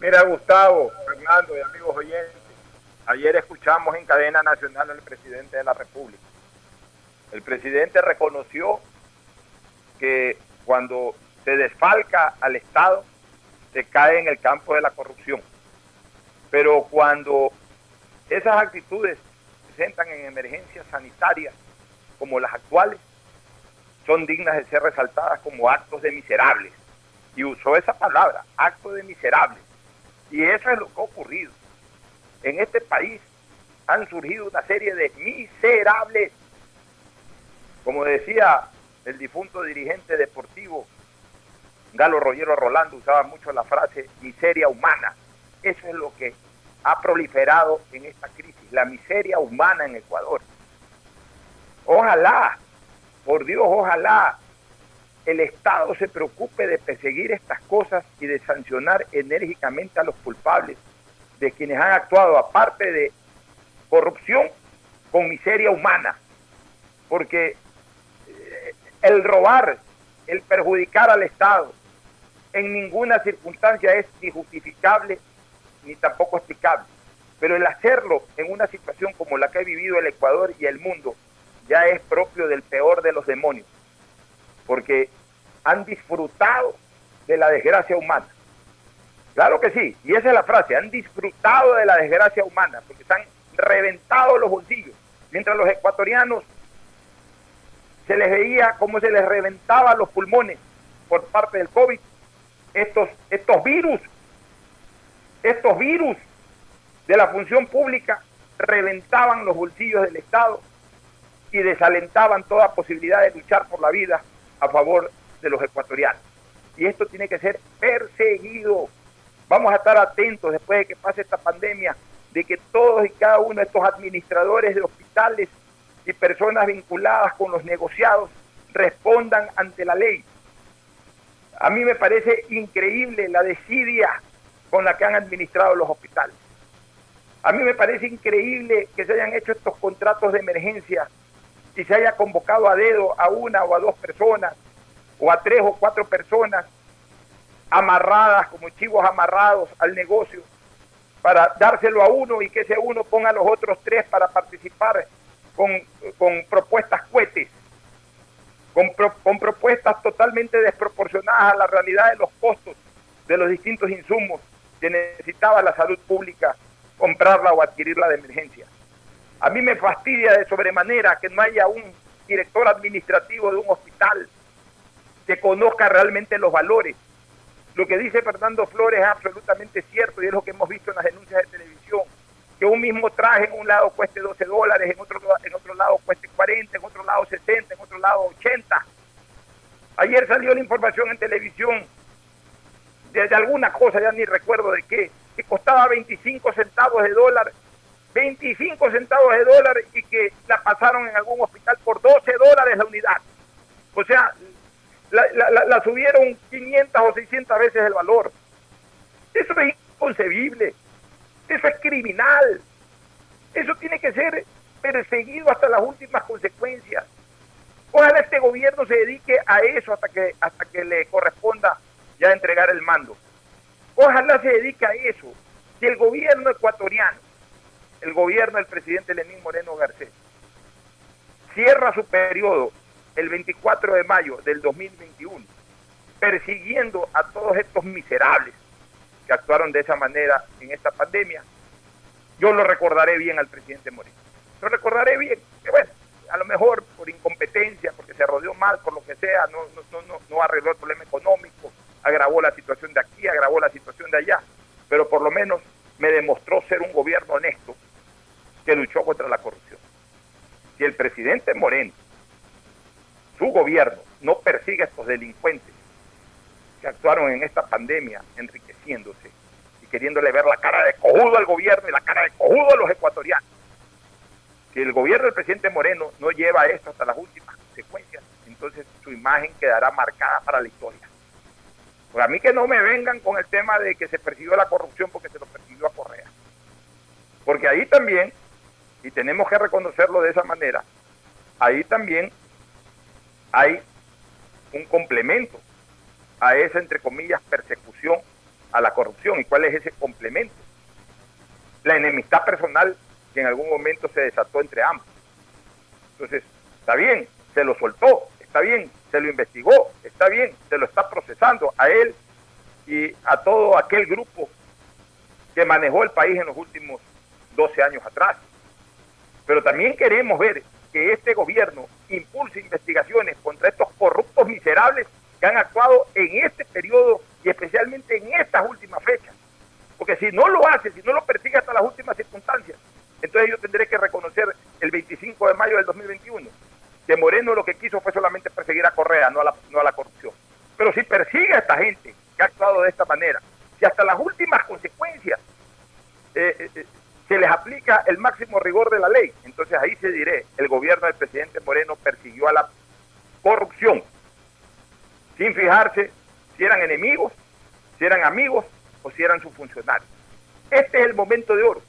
Mira, 0.00 0.22
Gustavo, 0.22 0.92
Fernando 1.06 1.56
y 1.56 1.60
amigos 1.60 1.96
oyentes, 1.96 2.34
ayer 3.06 3.36
escuchamos 3.36 3.94
en 3.96 4.04
cadena 4.04 4.42
nacional 4.42 4.90
al 4.90 5.02
presidente 5.02 5.56
de 5.56 5.64
la 5.64 5.72
República. 5.72 6.22
El 7.32 7.42
presidente 7.42 8.02
reconoció 8.02 8.80
que 9.98 10.36
cuando 10.64 11.14
se 11.44 11.56
desfalca 11.56 12.34
al 12.40 12.56
Estado, 12.56 13.04
se 13.72 13.84
cae 13.84 14.20
en 14.20 14.28
el 14.28 14.38
campo 14.40 14.74
de 14.74 14.80
la 14.80 14.90
corrupción. 14.90 15.40
Pero 16.50 16.84
cuando 16.90 17.50
esas 18.28 18.56
actitudes 18.56 19.18
se 19.18 19.74
presentan 19.74 20.08
en 20.08 20.26
emergencias 20.26 20.86
sanitarias 20.90 21.54
como 22.18 22.40
las 22.40 22.52
actuales, 22.52 22.98
son 24.06 24.26
dignas 24.26 24.56
de 24.56 24.64
ser 24.66 24.82
resaltadas 24.82 25.40
como 25.40 25.70
actos 25.70 26.02
de 26.02 26.12
miserables. 26.12 26.72
Y 27.36 27.44
usó 27.44 27.76
esa 27.76 27.92
palabra, 27.94 28.44
actos 28.56 28.94
de 28.94 29.02
miserables. 29.02 29.63
Y 30.34 30.42
eso 30.42 30.68
es 30.68 30.78
lo 30.80 30.86
que 30.86 31.00
ha 31.00 31.04
ocurrido. 31.04 31.52
En 32.42 32.58
este 32.58 32.80
país 32.80 33.20
han 33.86 34.08
surgido 34.08 34.48
una 34.48 34.62
serie 34.62 34.92
de 34.92 35.08
miserables. 35.10 36.32
Como 37.84 38.04
decía 38.04 38.62
el 39.04 39.16
difunto 39.16 39.62
dirigente 39.62 40.16
deportivo 40.16 40.88
Galo 41.92 42.18
Rollero 42.18 42.56
Rolando, 42.56 42.96
usaba 42.96 43.22
mucho 43.22 43.52
la 43.52 43.62
frase 43.62 44.10
miseria 44.22 44.66
humana. 44.66 45.14
Eso 45.62 45.86
es 45.86 45.94
lo 45.94 46.12
que 46.16 46.34
ha 46.82 47.00
proliferado 47.00 47.80
en 47.92 48.06
esta 48.06 48.26
crisis, 48.30 48.72
la 48.72 48.86
miseria 48.86 49.38
humana 49.38 49.84
en 49.84 49.94
Ecuador. 49.94 50.40
Ojalá 51.86 52.58
por 53.24 53.44
Dios, 53.44 53.62
ojalá 53.64 54.36
el 55.26 55.40
Estado 55.40 55.94
se 55.94 56.08
preocupe 56.08 56.66
de 56.66 56.78
perseguir 56.78 57.32
estas 57.32 57.60
cosas 57.62 58.04
y 58.20 58.26
de 58.26 58.38
sancionar 58.40 59.06
enérgicamente 59.12 60.00
a 60.00 60.04
los 60.04 60.14
culpables 60.16 60.76
de 61.40 61.50
quienes 61.50 61.78
han 61.78 61.92
actuado, 61.92 62.36
aparte 62.38 62.92
de 62.92 63.12
corrupción, 63.88 64.48
con 65.10 65.28
miseria 65.28 65.70
humana. 65.70 66.16
Porque 67.08 67.56
eh, 68.28 68.74
el 69.02 69.24
robar, 69.24 69.78
el 70.26 70.42
perjudicar 70.42 71.10
al 71.10 71.22
Estado, 71.22 71.72
en 72.52 72.72
ninguna 72.72 73.18
circunstancia 73.20 73.94
es 73.94 74.06
ni 74.22 74.30
justificable 74.30 75.18
ni 75.84 75.94
tampoco 75.96 76.38
explicable. 76.38 76.86
Pero 77.40 77.56
el 77.56 77.66
hacerlo 77.66 78.22
en 78.36 78.50
una 78.50 78.66
situación 78.66 79.12
como 79.14 79.36
la 79.38 79.48
que 79.48 79.58
ha 79.58 79.64
vivido 79.64 79.98
el 79.98 80.06
Ecuador 80.06 80.54
y 80.58 80.66
el 80.66 80.78
mundo, 80.78 81.14
ya 81.68 81.86
es 81.86 82.00
propio 82.00 82.46
del 82.46 82.62
peor 82.62 83.02
de 83.02 83.12
los 83.12 83.26
demonios, 83.26 83.66
porque 84.66 85.08
han 85.64 85.84
disfrutado 85.84 86.76
de 87.26 87.36
la 87.36 87.48
desgracia 87.50 87.96
humana. 87.96 88.26
Claro 89.34 89.60
que 89.60 89.70
sí, 89.70 89.96
y 90.04 90.14
esa 90.14 90.28
es 90.28 90.34
la 90.34 90.44
frase, 90.44 90.76
han 90.76 90.90
disfrutado 90.90 91.74
de 91.74 91.86
la 91.86 91.96
desgracia 91.96 92.44
humana, 92.44 92.80
porque 92.86 93.04
se 93.04 93.12
han 93.12 93.22
reventado 93.56 94.38
los 94.38 94.50
bolsillos, 94.50 94.94
mientras 95.32 95.56
los 95.56 95.66
ecuatorianos 95.68 96.44
se 98.06 98.16
les 98.16 98.30
veía 98.30 98.76
cómo 98.78 99.00
se 99.00 99.10
les 99.10 99.24
reventaban 99.24 99.98
los 99.98 100.08
pulmones 100.10 100.58
por 101.08 101.24
parte 101.26 101.58
del 101.58 101.68
COVID, 101.68 101.98
estos, 102.74 103.08
estos 103.30 103.64
virus, 103.64 104.00
estos 105.42 105.78
virus 105.78 106.16
de 107.06 107.16
la 107.16 107.28
función 107.28 107.66
pública 107.66 108.22
reventaban 108.58 109.44
los 109.44 109.56
bolsillos 109.56 110.02
del 110.02 110.16
Estado 110.16 110.60
y 111.50 111.58
desalentaban 111.58 112.44
toda 112.44 112.72
posibilidad 112.74 113.22
de 113.22 113.30
luchar 113.30 113.68
por 113.68 113.80
la 113.80 113.90
vida 113.90 114.22
a 114.64 114.68
favor 114.68 115.10
de 115.40 115.50
los 115.50 115.62
ecuatorianos. 115.62 116.20
Y 116.76 116.86
esto 116.86 117.06
tiene 117.06 117.28
que 117.28 117.38
ser 117.38 117.60
perseguido. 117.78 118.88
Vamos 119.48 119.72
a 119.72 119.76
estar 119.76 119.96
atentos 119.96 120.52
después 120.52 120.80
de 120.80 120.86
que 120.86 120.96
pase 120.96 121.20
esta 121.20 121.36
pandemia, 121.36 121.96
de 122.32 122.44
que 122.44 122.56
todos 122.72 123.06
y 123.06 123.10
cada 123.10 123.38
uno 123.38 123.56
de 123.56 123.66
estos 123.66 123.84
administradores 123.84 124.74
de 124.74 124.82
hospitales 124.82 125.48
y 126.06 126.12
personas 126.12 126.66
vinculadas 126.66 127.34
con 127.34 127.52
los 127.52 127.64
negociados 127.64 128.30
respondan 128.72 129.48
ante 129.56 129.84
la 129.84 129.94
ley. 129.94 130.24
A 131.60 131.70
mí 131.70 131.84
me 131.84 131.94
parece 131.94 132.44
increíble 132.50 133.28
la 133.28 133.42
desidia 133.42 134.10
con 134.70 134.84
la 134.84 134.96
que 134.96 135.04
han 135.04 135.14
administrado 135.14 135.76
los 135.76 135.88
hospitales. 135.88 136.34
A 137.44 137.52
mí 137.52 137.62
me 137.62 137.74
parece 137.74 138.08
increíble 138.08 138.88
que 138.96 139.04
se 139.04 139.12
hayan 139.12 139.34
hecho 139.34 139.52
estos 139.52 139.76
contratos 139.76 140.32
de 140.32 140.40
emergencia 140.40 141.08
y 141.76 141.84
se 141.84 141.94
haya 141.94 142.12
convocado 142.12 142.68
a 142.68 142.76
dedo 142.76 143.18
a 143.18 143.28
una 143.28 143.64
o 143.64 143.74
a 143.74 143.80
dos 143.80 143.96
personas, 143.98 144.54
o 145.18 145.30
a 145.30 145.42
tres 145.42 145.60
o 145.62 145.72
cuatro 145.74 146.04
personas 146.04 146.66
amarradas, 147.70 148.48
como 148.48 148.68
chivos 148.70 149.04
amarrados 149.04 149.68
al 149.78 149.94
negocio, 149.94 150.42
para 151.22 151.54
dárselo 151.58 152.02
a 152.02 152.08
uno 152.08 152.42
y 152.42 152.50
que 152.50 152.60
ese 152.60 152.76
uno 152.78 153.02
ponga 153.02 153.30
a 153.30 153.32
los 153.32 153.46
otros 153.46 153.78
tres 153.82 154.04
para 154.08 154.28
participar 154.28 155.06
con, 155.56 155.70
propuestas 156.48 157.02
cohetes, 157.10 157.48
con, 158.72 158.90
con 159.22 159.38
propuestas 159.38 160.02
totalmente 160.02 160.60
desproporcionadas 160.60 161.54
a 161.54 161.56
la 161.56 161.66
realidad 161.66 162.10
de 162.10 162.16
los 162.16 162.30
costos 162.40 162.76
de 163.26 163.36
los 163.36 163.48
distintos 163.48 163.90
insumos 163.90 164.40
que 164.80 164.90
necesitaba 164.90 165.62
la 165.62 165.74
salud 165.74 165.98
pública 166.06 166.54
comprarla 166.98 167.52
o 167.52 167.62
adquirirla 167.62 168.08
de 168.08 168.16
emergencia. 168.16 168.66
A 169.44 169.50
mí 169.50 169.60
me 169.60 169.76
fastidia 169.76 170.32
de 170.32 170.46
sobremanera 170.46 171.18
que 171.20 171.28
no 171.28 171.42
haya 171.42 171.66
un 171.66 171.82
director 172.26 172.66
administrativo 172.66 173.50
de 173.50 173.58
un 173.58 173.66
hospital 173.68 174.26
que 175.26 175.38
conozca 175.38 175.86
realmente 175.86 176.38
los 176.38 176.50
valores. 176.50 176.96
Lo 177.74 177.86
que 177.86 177.98
dice 177.98 178.22
Fernando 178.22 178.64
Flores 178.64 179.00
es 179.00 179.06
absolutamente 179.06 179.82
cierto 179.82 180.22
y 180.22 180.28
es 180.28 180.32
lo 180.32 180.40
que 180.40 180.52
hemos 180.52 180.66
visto 180.66 180.92
en 180.92 180.96
las 180.96 181.04
denuncias 181.04 181.42
de 181.42 181.58
televisión. 181.58 182.00
Que 182.58 182.64
un 182.64 182.80
mismo 182.80 183.10
traje 183.10 183.44
en 183.44 183.60
un 183.60 183.68
lado 183.68 183.90
cueste 183.90 184.20
12 184.20 184.46
dólares, 184.46 184.90
en 184.90 184.98
otro, 184.98 185.20
en 185.42 185.54
otro 185.54 185.74
lado 185.74 185.98
cueste 186.06 186.26
40, 186.34 186.78
en 186.78 186.82
otro 186.82 187.04
lado 187.04 187.26
60, 187.26 187.74
en 187.74 187.80
otro 187.80 187.98
lado 187.98 188.20
80. 188.38 188.86
Ayer 189.98 190.26
salió 190.26 190.54
la 190.54 190.60
información 190.60 191.10
en 191.10 191.18
televisión 191.18 191.84
de, 193.12 193.20
alguna 193.34 193.70
cosa, 193.74 194.00
ya 194.00 194.10
ni 194.10 194.24
recuerdo 194.24 194.70
de 194.70 194.82
qué, 194.84 195.10
que 195.36 195.44
costaba 195.44 195.86
25 195.88 196.50
centavos 196.54 197.02
de 197.02 197.10
dólar 197.10 197.52
25 198.14 198.90
centavos 198.92 199.32
de 199.32 199.44
dólar 199.44 199.76
y 199.92 200.02
que 200.04 200.32
la 200.48 200.62
pasaron 200.62 201.08
en 201.08 201.16
algún 201.16 201.40
hospital 201.40 201.76
por 201.84 202.00
12 202.00 202.32
dólares 202.32 202.78
la 202.78 202.84
unidad. 202.84 203.16
O 203.94 204.04
sea, 204.04 204.32
la, 205.10 205.82
subieron 205.82 206.36
500 206.50 207.02
o 207.02 207.12
600 207.12 207.58
veces 207.58 207.82
el 207.82 207.92
valor. 207.92 208.32
Eso 209.34 209.60
es 209.60 209.74
inconcebible. 209.74 210.74
Eso 211.48 211.66
es 211.66 211.80
criminal. 211.80 212.60
Eso 213.52 213.74
tiene 213.76 213.98
que 213.98 214.12
ser 214.12 214.44
perseguido 214.80 215.50
hasta 215.50 215.68
las 215.68 215.82
últimas 215.82 216.22
consecuencias. 216.22 217.04
Ojalá 217.90 218.20
este 218.20 218.38
gobierno 218.38 218.86
se 218.86 218.94
dedique 218.94 219.36
a 219.46 219.58
eso 219.58 219.92
hasta 219.92 220.08
que, 220.08 220.32
hasta 220.40 220.64
que 220.66 220.84
le 220.84 221.06
corresponda 221.06 221.78
ya 222.18 222.32
entregar 222.32 222.70
el 222.70 222.82
mando. 222.82 223.16
Ojalá 223.96 224.40
se 224.40 224.48
dedique 224.48 224.86
a 224.86 224.92
eso. 224.94 225.32
Si 225.78 225.86
el 225.86 225.96
gobierno 225.96 226.50
ecuatoriano 226.50 227.23
el 228.04 228.12
gobierno 228.12 228.58
del 228.58 228.66
presidente 228.66 229.14
Lenín 229.14 229.42
Moreno 229.42 229.76
Garcés 229.76 230.10
cierra 231.54 231.92
su 231.94 232.04
periodo 232.04 232.70
el 233.16 233.30
24 233.30 233.94
de 233.94 234.04
mayo 234.04 234.36
del 234.44 234.60
2021, 234.60 235.42
persiguiendo 236.20 237.08
a 237.14 237.22
todos 237.28 237.56
estos 237.56 237.82
miserables 237.84 238.54
que 239.26 239.32
actuaron 239.32 239.72
de 239.72 239.80
esa 239.80 239.96
manera 239.96 240.44
en 240.60 240.70
esta 240.72 240.90
pandemia, 240.90 241.42
yo 242.38 242.52
lo 242.52 242.64
recordaré 242.64 243.16
bien 243.16 243.38
al 243.38 243.46
presidente 243.46 243.90
Moreno. 243.90 244.16
Lo 244.60 244.68
recordaré 244.68 245.16
bien, 245.16 245.38
que 245.62 245.70
bueno, 245.70 245.90
a 246.30 246.36
lo 246.36 246.44
mejor 246.44 246.84
por 246.98 247.08
incompetencia, 247.08 247.92
porque 247.96 248.12
se 248.12 248.26
rodeó 248.26 248.52
mal, 248.54 248.80
por 248.80 248.92
lo 248.92 249.04
que 249.04 249.14
sea, 249.14 249.46
no, 249.50 249.60
no, 249.92 250.02
no, 250.02 250.18
no 250.28 250.42
arregló 250.42 250.72
el 250.72 250.76
problema 250.76 251.04
económico, 251.04 251.72
agravó 252.02 252.42
la 252.42 252.50
situación 252.50 252.92
de 252.92 253.00
aquí, 253.00 253.26
agravó 253.26 253.60
la 253.60 253.70
situación 253.70 254.10
de 254.10 254.18
allá, 254.18 254.40
pero 254.90 255.08
por 255.08 255.22
lo 255.22 255.30
menos 255.30 255.62
me 255.98 256.10
demostró 256.10 256.60
ser 256.68 256.82
un 256.82 256.92
gobierno 256.92 257.34
honesto 257.34 257.74
que 258.64 258.76
luchó 258.76 259.04
contra 259.04 259.28
la 259.28 259.38
corrupción. 259.38 259.78
Si 260.76 260.84
el 260.84 260.94
presidente 260.94 261.54
Moreno, 261.54 261.92
su 263.38 263.46
gobierno, 263.46 264.00
no 264.20 264.38
persigue 264.38 264.82
a 264.82 264.86
estos 264.86 265.06
delincuentes 265.06 265.74
que 266.80 266.88
actuaron 266.88 267.30
en 267.30 267.42
esta 267.42 267.66
pandemia 267.66 268.22
enriqueciéndose 268.36 269.30
y 269.82 269.86
queriéndole 269.86 270.32
ver 270.32 270.44
la 270.44 270.56
cara 270.56 270.84
de 270.84 270.94
cojudo 270.94 271.36
al 271.36 271.44
gobierno 271.44 271.88
y 271.88 271.92
la 271.92 272.00
cara 272.00 272.22
de 272.22 272.30
cojudo 272.30 272.72
a 272.72 272.76
los 272.76 272.90
ecuatorianos, 272.90 273.48
si 274.74 274.80
el 274.80 274.92
gobierno 274.92 275.26
del 275.26 275.34
presidente 275.34 275.70
Moreno 275.70 276.10
no 276.18 276.30
lleva 276.32 276.66
esto 276.66 276.90
hasta 276.90 277.04
las 277.04 277.16
últimas 277.16 277.56
consecuencias, 277.56 278.24
entonces 278.46 278.84
su 279.04 279.12
imagen 279.12 279.52
quedará 279.60 279.92
marcada 279.92 280.40
para 280.40 280.60
la 280.60 280.66
historia. 280.66 281.08
Por 282.12 282.20
a 282.22 282.28
mí 282.28 282.40
que 282.40 282.52
no 282.52 282.66
me 282.66 282.80
vengan 282.80 283.20
con 283.20 283.38
el 283.38 283.46
tema 283.46 283.78
de 283.78 283.94
que 283.94 284.08
se 284.08 284.18
persiguió 284.18 284.56
la 284.56 284.66
corrupción 284.66 285.10
porque 285.10 285.28
se 285.28 285.38
lo 285.38 285.46
persiguió 285.46 285.86
a 285.86 285.92
Correa. 285.92 286.24
Porque 287.44 287.68
ahí 287.68 287.86
también, 287.86 288.32
y 289.04 289.10
tenemos 289.10 289.48
que 289.48 289.58
reconocerlo 289.58 290.22
de 290.22 290.30
esa 290.30 290.42
manera, 290.42 290.82
ahí 291.60 291.84
también 291.84 292.32
hay 293.52 293.80
un 294.72 294.84
complemento 294.86 295.60
a 296.40 296.56
esa, 296.56 296.78
entre 296.78 296.98
comillas, 296.98 297.40
persecución 297.42 298.16
a 298.72 298.80
la 298.80 298.92
corrupción. 298.92 299.38
¿Y 299.38 299.44
cuál 299.44 299.64
es 299.66 299.74
ese 299.74 299.92
complemento? 299.92 300.54
La 301.84 301.96
enemistad 301.96 302.44
personal 302.44 302.96
que 303.32 303.40
en 303.40 303.46
algún 303.46 303.68
momento 303.68 304.08
se 304.12 304.22
desató 304.22 304.60
entre 304.60 304.82
ambos. 304.82 305.06
Entonces, 306.12 306.42
está 306.80 306.96
bien, 306.96 307.28
se 307.52 307.62
lo 307.62 307.76
soltó, 307.78 308.28
está 308.40 308.60
bien, 308.60 308.90
se 309.10 309.20
lo 309.20 309.28
investigó, 309.28 309.92
está 310.02 310.28
bien, 310.28 310.52
se 310.68 310.78
lo 310.78 310.86
está 310.86 311.08
procesando 311.10 311.72
a 311.76 311.88
él 311.88 312.14
y 312.86 313.12
a 313.24 313.36
todo 313.36 313.76
aquel 313.76 314.06
grupo 314.06 314.48
que 315.54 315.64
manejó 315.64 316.02
el 316.02 316.10
país 316.10 316.40
en 316.40 316.46
los 316.46 316.56
últimos 316.56 317.00
12 317.54 317.82
años 317.82 318.02
atrás. 318.04 318.36
Pero 319.46 319.62
también 319.62 319.96
queremos 319.96 320.38
ver 320.38 320.62
que 320.92 321.12
este 321.12 321.34
gobierno 321.34 321.86
impulse 322.08 322.60
investigaciones 322.60 323.36
contra 323.42 323.68
estos 323.68 323.88
corruptos 323.98 324.46
miserables 324.46 325.06
que 325.40 325.46
han 325.46 325.56
actuado 325.56 326.06
en 326.14 326.44
este 326.44 326.64
periodo 326.64 327.20
y 327.42 327.50
especialmente 327.50 328.16
en 328.16 328.32
estas 328.40 328.68
últimas 328.68 329.02
fechas. 329.04 329.34
Porque 329.98 330.16
si 330.16 330.30
no 330.32 330.48
lo 330.48 330.66
hace, 330.68 330.90
si 330.90 331.02
no 331.02 331.12
lo 331.12 331.24
persigue 331.24 331.58
hasta 331.58 331.72
las 331.72 331.82
últimas 331.82 332.16
circunstancias, 332.16 332.78
entonces 333.22 333.50
yo 333.50 333.58
tendré 333.58 333.86
que 333.86 333.98
reconocer 333.98 334.46
el 334.80 334.90
25 334.90 335.48
de 335.48 335.54
mayo 335.54 335.76
del 335.76 335.86
2021 335.86 336.48
que 337.06 337.16
Moreno 337.16 337.54
lo 337.54 337.64
que 337.64 337.74
quiso 337.74 338.00
fue 338.00 338.12
solamente 338.12 338.50
perseguir 338.50 338.84
a 338.86 338.90
Correa, 338.90 339.30
no 339.30 339.40
a 339.40 339.44
la, 339.44 339.54
no 339.70 339.80
a 339.80 339.84
la 339.84 339.92
corrupción. 339.92 340.32
Pero 340.76 340.92
si 340.92 341.02
persigue 341.02 341.54
a 341.54 341.58
esta 341.58 341.76
gente 341.76 342.14
que 342.36 342.42
ha 342.42 342.46
actuado 342.46 342.82
de 342.82 342.88
esta 342.88 343.04
manera, 343.04 343.40
si 343.78 343.84
hasta 343.84 344.04
las 344.04 344.18
últimas 344.18 344.64
consecuencias 344.64 345.38
eh, 346.34 346.56
eh, 346.58 346.70
eh, 346.74 346.86
se 347.28 347.38
les 347.38 347.50
aplica 347.50 348.04
el 348.06 348.18
máximo 348.18 348.60
rigor 348.60 348.90
de 348.90 348.98
la 348.98 349.08
ley, 349.08 349.32
entonces 349.44 349.78
ahí 349.78 349.96
se 349.96 350.10
diré, 350.10 350.44
el 350.58 350.68
gobierno 350.68 351.06
del 351.06 351.16
presidente 351.16 351.60
Moreno 351.60 351.96
persiguió 351.96 352.48
a 352.48 352.52
la 352.52 352.68
corrupción, 353.42 354.02
sin 355.36 355.54
fijarse 355.54 356.10
si 356.56 356.64
eran 356.64 356.82
enemigos, 356.82 357.32
si 357.98 358.04
eran 358.04 358.24
amigos 358.24 358.64
o 359.02 359.10
si 359.10 359.22
eran 359.22 359.40
sus 359.40 359.52
funcionarios. 359.54 360.08
Este 360.70 361.00
es 361.00 361.06
el 361.06 361.14
momento 361.14 361.56
de 361.56 361.62
oro. 361.62 361.82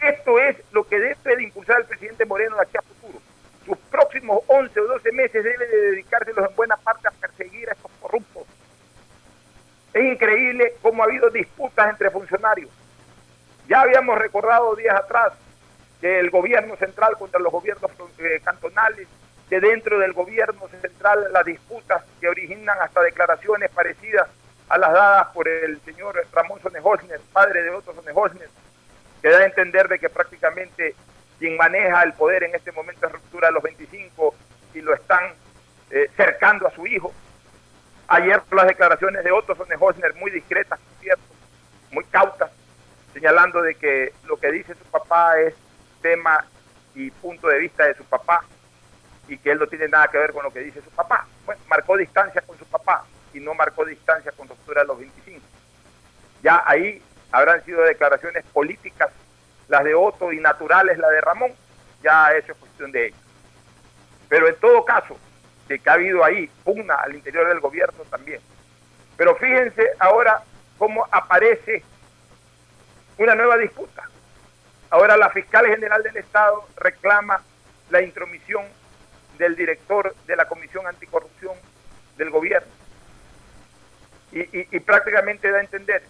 Esto 0.00 0.38
es 0.38 0.56
lo 0.72 0.84
que 0.84 0.98
debe 0.98 1.36
de 1.36 1.42
impulsar 1.44 1.80
el 1.80 1.86
presidente 1.86 2.26
Moreno 2.26 2.56
de 2.56 2.62
aquí 2.62 2.76
a 2.76 2.82
futuro. 2.82 3.20
Sus 3.64 3.78
próximos 3.90 4.40
11 4.46 4.80
o 4.80 4.86
12 4.86 5.12
meses 5.12 5.44
debe 5.44 5.66
de 5.66 5.90
dedicárselos 5.92 6.48
en 6.50 6.56
buena 6.56 6.76
parte 6.76 7.08
a 7.08 7.10
perseguir 7.10 7.68
a 7.68 7.72
estos 7.72 7.90
corruptos. 8.00 8.42
Es 9.94 10.04
increíble 10.04 10.74
cómo 10.82 11.02
ha 11.02 11.06
habido 11.06 11.30
disputas 11.30 11.88
entre 11.88 12.10
funcionarios. 12.10 12.70
Ya 13.68 13.80
habíamos 13.80 14.18
recordado 14.18 14.74
días 14.76 14.94
atrás 14.96 15.32
que 16.00 16.20
el 16.20 16.30
gobierno 16.30 16.76
central 16.76 17.16
contra 17.18 17.40
los 17.40 17.50
gobiernos 17.50 17.90
eh, 18.18 18.40
cantonales, 18.44 19.08
que 19.48 19.60
dentro 19.60 19.98
del 19.98 20.12
gobierno 20.12 20.68
central 20.68 21.32
las 21.32 21.44
disputas 21.44 22.02
que 22.20 22.28
originan 22.28 22.76
hasta 22.80 23.00
declaraciones 23.00 23.70
parecidas 23.70 24.28
a 24.68 24.78
las 24.78 24.92
dadas 24.92 25.28
por 25.28 25.48
el 25.48 25.80
señor 25.82 26.22
Ramón 26.32 26.60
Sonehosner, 26.60 27.20
padre 27.32 27.62
de 27.62 27.70
Otto 27.70 27.94
Sonehosner, 27.94 28.48
que 29.22 29.30
da 29.30 29.38
a 29.38 29.44
entender 29.44 29.88
de 29.88 29.98
que 29.98 30.10
prácticamente 30.10 30.94
quien 31.38 31.56
maneja 31.56 32.02
el 32.02 32.12
poder 32.12 32.44
en 32.44 32.54
este 32.54 32.72
momento 32.72 33.06
es 33.06 33.12
ruptura 33.12 33.48
de 33.48 33.54
los 33.54 33.62
25 33.62 34.34
y 34.74 34.80
lo 34.80 34.94
están 34.94 35.32
eh, 35.90 36.10
cercando 36.16 36.66
a 36.66 36.70
su 36.70 36.86
hijo. 36.86 37.12
Ayer 38.08 38.42
las 38.50 38.66
declaraciones 38.66 39.24
de 39.24 39.32
Otto 39.32 39.54
Sonehosner 39.54 40.14
muy 40.14 40.30
discretas, 40.30 40.78
muy 41.90 42.04
cautas, 42.04 42.50
señalando 43.14 43.62
de 43.62 43.76
que 43.76 44.12
lo 44.24 44.36
que 44.36 44.52
dice 44.52 44.74
su 44.74 44.84
papá 44.90 45.40
es 45.40 45.54
tema 46.02 46.44
y 46.94 47.10
punto 47.10 47.48
de 47.48 47.58
vista 47.58 47.86
de 47.86 47.94
su 47.94 48.04
papá 48.04 48.44
y 49.28 49.38
que 49.38 49.52
él 49.52 49.58
no 49.58 49.66
tiene 49.66 49.88
nada 49.88 50.08
que 50.08 50.18
ver 50.18 50.32
con 50.32 50.42
lo 50.42 50.52
que 50.52 50.60
dice 50.60 50.82
su 50.82 50.90
papá. 50.90 51.26
Bueno, 51.46 51.62
marcó 51.68 51.96
distancia 51.96 52.42
con 52.42 52.58
su 52.58 52.66
papá 52.66 53.06
y 53.32 53.40
no 53.40 53.54
marcó 53.54 53.84
distancia 53.84 54.32
con 54.32 54.48
ruptura 54.48 54.82
de 54.82 54.88
los 54.88 54.98
25. 54.98 55.40
Ya 56.42 56.62
ahí 56.66 57.00
habrán 57.32 57.64
sido 57.64 57.82
declaraciones 57.82 58.44
políticas, 58.52 59.10
las 59.68 59.84
de 59.84 59.94
Otto, 59.94 60.32
y 60.32 60.40
naturales, 60.40 60.98
la 60.98 61.08
de 61.08 61.20
Ramón, 61.20 61.52
ya 62.02 62.32
eso 62.32 62.52
es 62.52 62.58
cuestión 62.58 62.92
de 62.92 63.06
ellos. 63.06 63.18
Pero 64.28 64.48
en 64.48 64.56
todo 64.56 64.84
caso, 64.84 65.16
de 65.68 65.78
que 65.78 65.88
ha 65.88 65.94
habido 65.94 66.22
ahí 66.22 66.50
pugna 66.62 66.96
al 66.96 67.14
interior 67.14 67.48
del 67.48 67.60
gobierno 67.60 68.04
también. 68.10 68.40
Pero 69.16 69.34
fíjense 69.36 69.90
ahora 69.98 70.42
cómo 70.76 71.06
aparece 71.10 71.82
una 73.18 73.34
nueva 73.34 73.56
disputa. 73.56 74.08
Ahora 74.90 75.16
la 75.16 75.30
fiscal 75.30 75.66
general 75.66 76.02
del 76.02 76.16
Estado 76.16 76.68
reclama 76.76 77.42
la 77.90 78.00
intromisión 78.00 78.64
del 79.38 79.56
director 79.56 80.14
de 80.26 80.36
la 80.36 80.46
Comisión 80.46 80.86
Anticorrupción 80.86 81.54
del 82.16 82.30
gobierno. 82.30 82.68
Y, 84.32 84.80
prácticamente 84.80 85.48
da 85.48 85.58
a 85.58 85.60
entender 85.60 86.02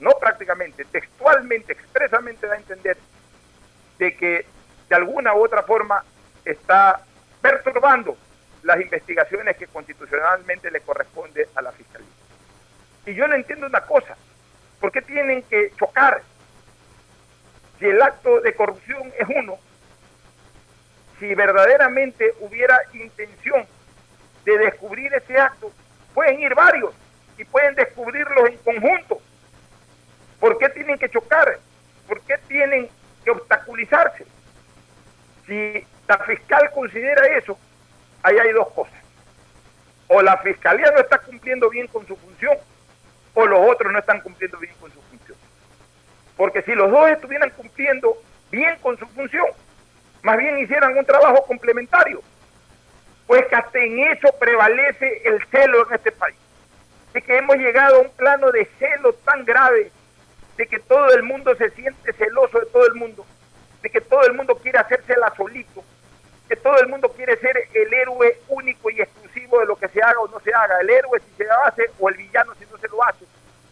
no 0.00 0.12
prácticamente, 0.18 0.84
textualmente, 0.86 1.74
expresamente 1.74 2.46
da 2.46 2.54
a 2.54 2.58
entender 2.58 2.96
de 3.98 4.16
que 4.16 4.46
de 4.88 4.96
alguna 4.96 5.34
u 5.34 5.44
otra 5.44 5.62
forma 5.62 6.02
está 6.44 7.02
perturbando 7.42 8.16
las 8.62 8.80
investigaciones 8.80 9.56
que 9.56 9.66
constitucionalmente 9.66 10.70
le 10.70 10.80
corresponde 10.80 11.48
a 11.54 11.62
la 11.62 11.72
Fiscalía. 11.72 12.08
Y 13.04 13.14
yo 13.14 13.28
no 13.28 13.34
entiendo 13.34 13.66
una 13.66 13.82
cosa, 13.82 14.16
¿por 14.80 14.90
qué 14.90 15.02
tienen 15.02 15.42
que 15.42 15.72
chocar? 15.78 16.22
Si 17.78 17.86
el 17.86 18.00
acto 18.00 18.40
de 18.40 18.54
corrupción 18.54 19.12
es 19.18 19.28
uno, 19.34 19.58
si 21.18 21.34
verdaderamente 21.34 22.32
hubiera 22.40 22.78
intención 22.92 23.66
de 24.44 24.58
descubrir 24.58 25.12
ese 25.14 25.38
acto, 25.38 25.72
pueden 26.14 26.40
ir 26.40 26.54
varios 26.54 26.94
y 27.38 27.44
pueden 27.44 27.74
descubrirlos 27.74 28.48
en 28.48 28.58
conjunto 28.58 29.20
¿Por 30.40 30.58
qué 30.58 30.68
tienen 30.68 30.98
que 30.98 31.08
chocar? 31.08 31.58
¿Por 32.06 32.20
qué 32.22 32.38
tienen 32.46 32.88
que 33.24 33.30
obstaculizarse? 33.30 34.26
Si 35.46 35.86
la 36.06 36.18
fiscal 36.18 36.70
considera 36.72 37.26
eso, 37.36 37.58
ahí 38.22 38.36
hay 38.38 38.52
dos 38.52 38.68
cosas. 38.72 38.94
O 40.08 40.22
la 40.22 40.36
fiscalía 40.38 40.90
no 40.90 40.98
está 40.98 41.18
cumpliendo 41.18 41.68
bien 41.70 41.86
con 41.88 42.06
su 42.06 42.16
función, 42.16 42.56
o 43.34 43.46
los 43.46 43.58
otros 43.70 43.92
no 43.92 43.98
están 43.98 44.20
cumpliendo 44.20 44.58
bien 44.58 44.74
con 44.78 44.90
su 44.92 45.00
función. 45.00 45.05
Porque 46.36 46.62
si 46.62 46.74
los 46.74 46.90
dos 46.90 47.08
estuvieran 47.08 47.50
cumpliendo 47.50 48.16
bien 48.50 48.76
con 48.82 48.98
su 48.98 49.06
función, 49.06 49.46
más 50.22 50.36
bien 50.38 50.58
hicieran 50.58 50.96
un 50.96 51.04
trabajo 51.04 51.44
complementario, 51.46 52.20
pues 53.26 53.46
que 53.46 53.56
hasta 53.56 53.78
en 53.78 53.98
eso 54.00 54.28
prevalece 54.38 55.22
el 55.24 55.44
celo 55.46 55.86
en 55.88 55.94
este 55.94 56.12
país. 56.12 56.36
De 57.12 57.22
que 57.22 57.38
hemos 57.38 57.56
llegado 57.56 57.96
a 57.96 58.00
un 58.00 58.10
plano 58.10 58.50
de 58.50 58.68
celo 58.78 59.12
tan 59.24 59.44
grave 59.44 59.90
de 60.56 60.66
que 60.66 60.78
todo 60.80 61.10
el 61.12 61.22
mundo 61.22 61.54
se 61.56 61.70
siente 61.70 62.12
celoso 62.12 62.58
de 62.58 62.66
todo 62.66 62.86
el 62.86 62.94
mundo, 62.94 63.26
de 63.82 63.90
que 63.90 64.00
todo 64.00 64.22
el 64.26 64.34
mundo 64.34 64.56
quiere 64.56 64.78
hacérsela 64.78 65.32
solito, 65.36 65.84
que 66.48 66.56
todo 66.56 66.78
el 66.80 66.88
mundo 66.88 67.08
quiere 67.10 67.36
ser 67.38 67.56
el 67.72 67.92
héroe 67.92 68.38
único 68.48 68.90
y 68.90 69.00
exclusivo 69.00 69.60
de 69.60 69.66
lo 69.66 69.76
que 69.76 69.88
se 69.88 70.02
haga 70.02 70.20
o 70.20 70.28
no 70.28 70.40
se 70.40 70.52
haga, 70.54 70.80
el 70.80 70.90
héroe 70.90 71.20
si 71.20 71.36
se 71.36 71.44
lo 71.44 71.64
hace 71.64 71.90
o 71.98 72.08
el 72.08 72.16
villano 72.16 72.54
si 72.54 72.64
no 72.66 72.78
se 72.78 72.88
lo 72.88 73.04
hace. 73.04 73.24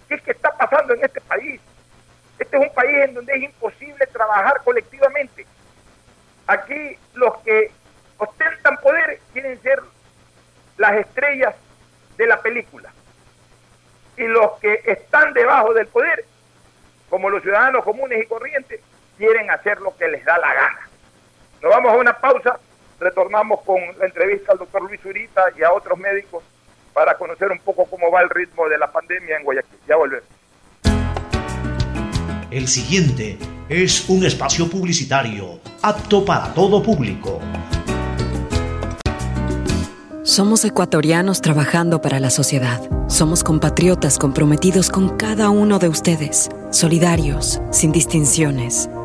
¿Qué 0.08 0.14
es 0.16 0.22
que 0.22 0.32
está 0.32 0.50
pasando 0.56 0.94
en 0.94 1.04
este 1.04 1.20
país? 1.22 1.60
Este 2.54 2.66
es 2.66 2.70
un 2.70 2.74
país 2.76 2.96
en 3.02 3.14
donde 3.14 3.32
es 3.34 3.42
imposible 3.42 4.06
trabajar 4.12 4.62
colectivamente. 4.62 5.44
Aquí 6.46 6.96
los 7.14 7.36
que 7.38 7.72
ostentan 8.16 8.76
poder 8.76 9.18
quieren 9.32 9.60
ser 9.60 9.80
las 10.76 10.92
estrellas 10.92 11.56
de 12.16 12.26
la 12.28 12.40
película. 12.40 12.92
Y 14.16 14.28
los 14.28 14.52
que 14.60 14.82
están 14.84 15.34
debajo 15.34 15.74
del 15.74 15.88
poder 15.88 16.24
como 17.10 17.28
los 17.28 17.42
ciudadanos 17.42 17.82
comunes 17.82 18.22
y 18.22 18.26
corrientes, 18.26 18.80
quieren 19.18 19.50
hacer 19.50 19.80
lo 19.80 19.96
que 19.96 20.06
les 20.06 20.24
da 20.24 20.38
la 20.38 20.54
gana. 20.54 20.88
Nos 21.60 21.72
vamos 21.72 21.92
a 21.92 21.96
una 21.96 22.16
pausa, 22.16 22.60
retornamos 23.00 23.62
con 23.62 23.80
la 23.98 24.06
entrevista 24.06 24.52
al 24.52 24.58
doctor 24.58 24.82
Luis 24.82 25.04
Urita 25.04 25.44
y 25.56 25.64
a 25.64 25.72
otros 25.72 25.98
médicos 25.98 26.44
para 26.92 27.14
conocer 27.16 27.50
un 27.50 27.58
poco 27.58 27.86
cómo 27.86 28.12
va 28.12 28.20
el 28.20 28.30
ritmo 28.30 28.68
de 28.68 28.78
la 28.78 28.92
pandemia 28.92 29.38
en 29.38 29.42
Guayaquil. 29.42 29.80
Ya 29.88 29.96
volvemos. 29.96 30.43
El 32.54 32.68
siguiente 32.68 33.36
es 33.68 34.08
un 34.08 34.24
espacio 34.24 34.70
publicitario 34.70 35.58
apto 35.82 36.24
para 36.24 36.54
todo 36.54 36.80
público. 36.80 37.40
Somos 40.22 40.64
ecuatorianos 40.64 41.40
trabajando 41.40 42.00
para 42.00 42.20
la 42.20 42.30
sociedad. 42.30 42.80
Somos 43.08 43.42
compatriotas 43.42 44.20
comprometidos 44.20 44.88
con 44.88 45.16
cada 45.16 45.50
uno 45.50 45.80
de 45.80 45.88
ustedes, 45.88 46.48
solidarios, 46.70 47.60
sin 47.72 47.90
distinciones. 47.90 48.88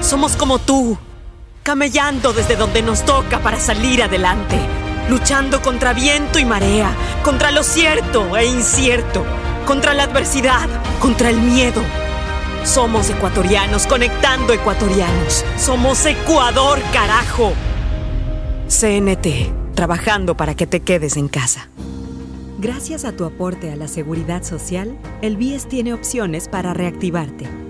Somos 0.00 0.34
como 0.34 0.58
tú, 0.58 0.96
camellando 1.62 2.32
desde 2.32 2.56
donde 2.56 2.80
nos 2.80 3.04
toca 3.04 3.38
para 3.40 3.60
salir 3.60 4.02
adelante, 4.02 4.56
luchando 5.10 5.60
contra 5.60 5.92
viento 5.92 6.38
y 6.38 6.44
marea, 6.46 6.90
contra 7.22 7.50
lo 7.50 7.62
cierto 7.62 8.34
e 8.36 8.46
incierto, 8.46 9.24
contra 9.66 9.92
la 9.92 10.04
adversidad, 10.04 10.68
contra 11.00 11.28
el 11.28 11.38
miedo. 11.40 11.82
Somos 12.64 13.10
ecuatorianos 13.10 13.86
conectando 13.86 14.54
ecuatorianos. 14.54 15.44
Somos 15.58 16.04
Ecuador, 16.06 16.78
carajo. 16.92 17.52
CNT, 18.68 19.74
trabajando 19.74 20.34
para 20.34 20.54
que 20.54 20.66
te 20.66 20.80
quedes 20.80 21.18
en 21.18 21.28
casa. 21.28 21.68
Gracias 22.58 23.04
a 23.04 23.12
tu 23.12 23.24
aporte 23.24 23.70
a 23.70 23.76
la 23.76 23.86
seguridad 23.86 24.42
social, 24.44 24.98
el 25.20 25.36
BIES 25.36 25.68
tiene 25.68 25.92
opciones 25.92 26.48
para 26.48 26.74
reactivarte 26.74 27.69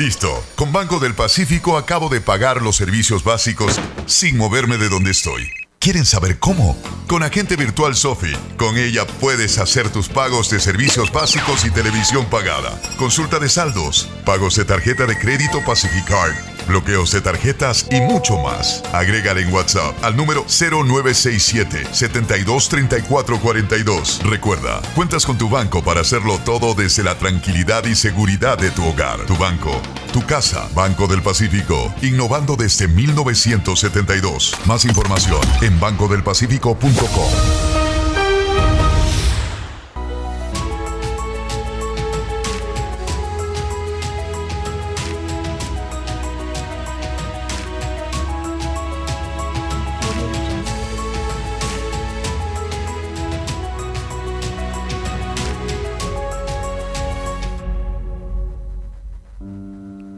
Listo. 0.00 0.42
Con 0.56 0.72
Banco 0.72 0.98
del 0.98 1.14
Pacífico 1.14 1.76
acabo 1.76 2.08
de 2.08 2.22
pagar 2.22 2.62
los 2.62 2.76
servicios 2.76 3.22
básicos 3.22 3.78
sin 4.06 4.38
moverme 4.38 4.78
de 4.78 4.88
donde 4.88 5.10
estoy. 5.10 5.50
¿Quieren 5.78 6.06
saber 6.06 6.38
cómo? 6.38 6.74
Con 7.06 7.22
Agente 7.22 7.54
Virtual 7.54 7.94
Sofi. 7.94 8.32
Con 8.56 8.78
ella 8.78 9.06
puedes 9.06 9.58
hacer 9.58 9.90
tus 9.90 10.08
pagos 10.08 10.48
de 10.48 10.58
servicios 10.58 11.12
básicos 11.12 11.66
y 11.66 11.70
televisión 11.70 12.24
pagada. 12.30 12.80
Consulta 12.96 13.38
de 13.38 13.50
saldos, 13.50 14.08
pagos 14.24 14.56
de 14.56 14.64
tarjeta 14.64 15.04
de 15.04 15.18
crédito 15.18 15.62
Pacificard 15.66 16.34
bloqueos 16.70 17.12
de 17.12 17.20
tarjetas 17.20 17.86
y 17.90 18.00
mucho 18.00 18.38
más. 18.38 18.82
Agrégale 18.92 19.42
en 19.42 19.52
WhatsApp 19.52 19.94
al 20.02 20.16
número 20.16 20.44
0967 20.48 21.86
723442. 21.92 24.20
Recuerda, 24.24 24.80
cuentas 24.94 25.26
con 25.26 25.36
tu 25.36 25.48
banco 25.48 25.82
para 25.82 26.00
hacerlo 26.00 26.38
todo 26.44 26.74
desde 26.74 27.02
la 27.02 27.16
tranquilidad 27.16 27.84
y 27.84 27.94
seguridad 27.94 28.56
de 28.56 28.70
tu 28.70 28.86
hogar. 28.86 29.26
Tu 29.26 29.36
banco, 29.36 29.80
tu 30.12 30.24
casa, 30.24 30.68
Banco 30.74 31.06
del 31.06 31.22
Pacífico, 31.22 31.92
innovando 32.02 32.56
desde 32.56 32.88
1972. 32.88 34.54
Más 34.66 34.84
información 34.84 35.40
en 35.62 35.78
bancodelpacifico.com. 35.80 37.79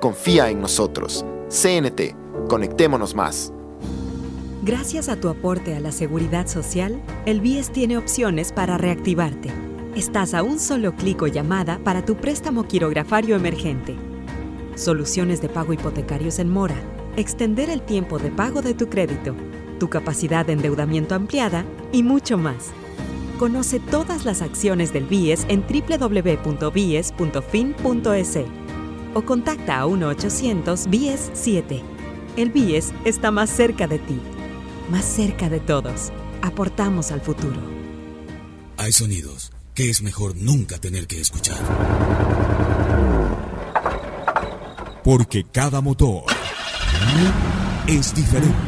Confía 0.00 0.48
en 0.48 0.60
nosotros. 0.60 1.26
CNT, 1.48 2.14
conectémonos 2.48 3.16
más. 3.16 3.52
Gracias 4.62 5.08
a 5.08 5.18
tu 5.18 5.28
aporte 5.28 5.74
a 5.74 5.80
la 5.80 5.90
seguridad 5.90 6.46
social, 6.46 7.02
el 7.26 7.40
BIES 7.40 7.72
tiene 7.72 7.96
opciones 7.96 8.52
para 8.52 8.78
reactivarte. 8.78 9.50
Estás 9.96 10.34
a 10.34 10.44
un 10.44 10.60
solo 10.60 10.94
clic 10.94 11.22
o 11.22 11.26
llamada 11.26 11.80
para 11.82 12.04
tu 12.04 12.14
préstamo 12.14 12.68
quirografario 12.68 13.34
emergente. 13.34 13.96
Soluciones 14.76 15.40
de 15.40 15.48
pago 15.48 15.72
hipotecarios 15.72 16.38
en 16.38 16.48
mora. 16.48 16.76
Extender 17.16 17.68
el 17.68 17.82
tiempo 17.82 18.20
de 18.20 18.30
pago 18.30 18.62
de 18.62 18.74
tu 18.74 18.88
crédito. 18.88 19.34
Tu 19.80 19.88
capacidad 19.88 20.46
de 20.46 20.52
endeudamiento 20.52 21.16
ampliada 21.16 21.64
y 21.90 22.04
mucho 22.04 22.38
más. 22.38 22.70
Conoce 23.36 23.80
todas 23.80 24.24
las 24.24 24.42
acciones 24.42 24.92
del 24.92 25.06
BIES 25.06 25.44
en 25.48 25.64
www.bies.fin.es 25.66 26.38
o 29.14 29.22
contacta 29.22 29.80
a 29.80 29.86
1-800-BIES-7. 29.86 31.82
El 32.36 32.50
BIES 32.50 32.92
está 33.04 33.30
más 33.30 33.50
cerca 33.50 33.86
de 33.86 33.98
ti, 33.98 34.20
más 34.90 35.04
cerca 35.04 35.48
de 35.48 35.60
todos. 35.60 36.12
Aportamos 36.42 37.10
al 37.12 37.20
futuro. 37.20 37.60
Hay 38.76 38.92
sonidos 38.92 39.52
que 39.74 39.90
es 39.90 40.02
mejor 40.02 40.36
nunca 40.36 40.78
tener 40.78 41.06
que 41.06 41.20
escuchar. 41.20 41.58
Porque 45.04 45.44
cada 45.44 45.80
motor 45.80 46.24
es 47.86 48.14
diferente. 48.14 48.67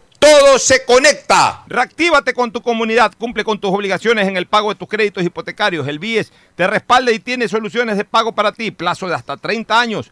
todo 0.21 0.59
se 0.59 0.85
conecta. 0.85 1.63
Reactívate 1.65 2.35
con 2.35 2.51
tu 2.51 2.61
comunidad, 2.61 3.11
cumple 3.17 3.43
con 3.43 3.59
tus 3.59 3.73
obligaciones 3.73 4.27
en 4.27 4.37
el 4.37 4.45
pago 4.45 4.69
de 4.69 4.75
tus 4.75 4.87
créditos 4.87 5.23
hipotecarios. 5.23 5.87
El 5.87 5.97
BIES 5.97 6.31
te 6.55 6.67
respalda 6.67 7.11
y 7.11 7.17
tiene 7.17 7.47
soluciones 7.47 7.97
de 7.97 8.05
pago 8.05 8.31
para 8.31 8.51
ti, 8.51 8.69
plazo 8.69 9.07
de 9.07 9.15
hasta 9.15 9.35
30 9.35 9.79
años. 9.79 10.11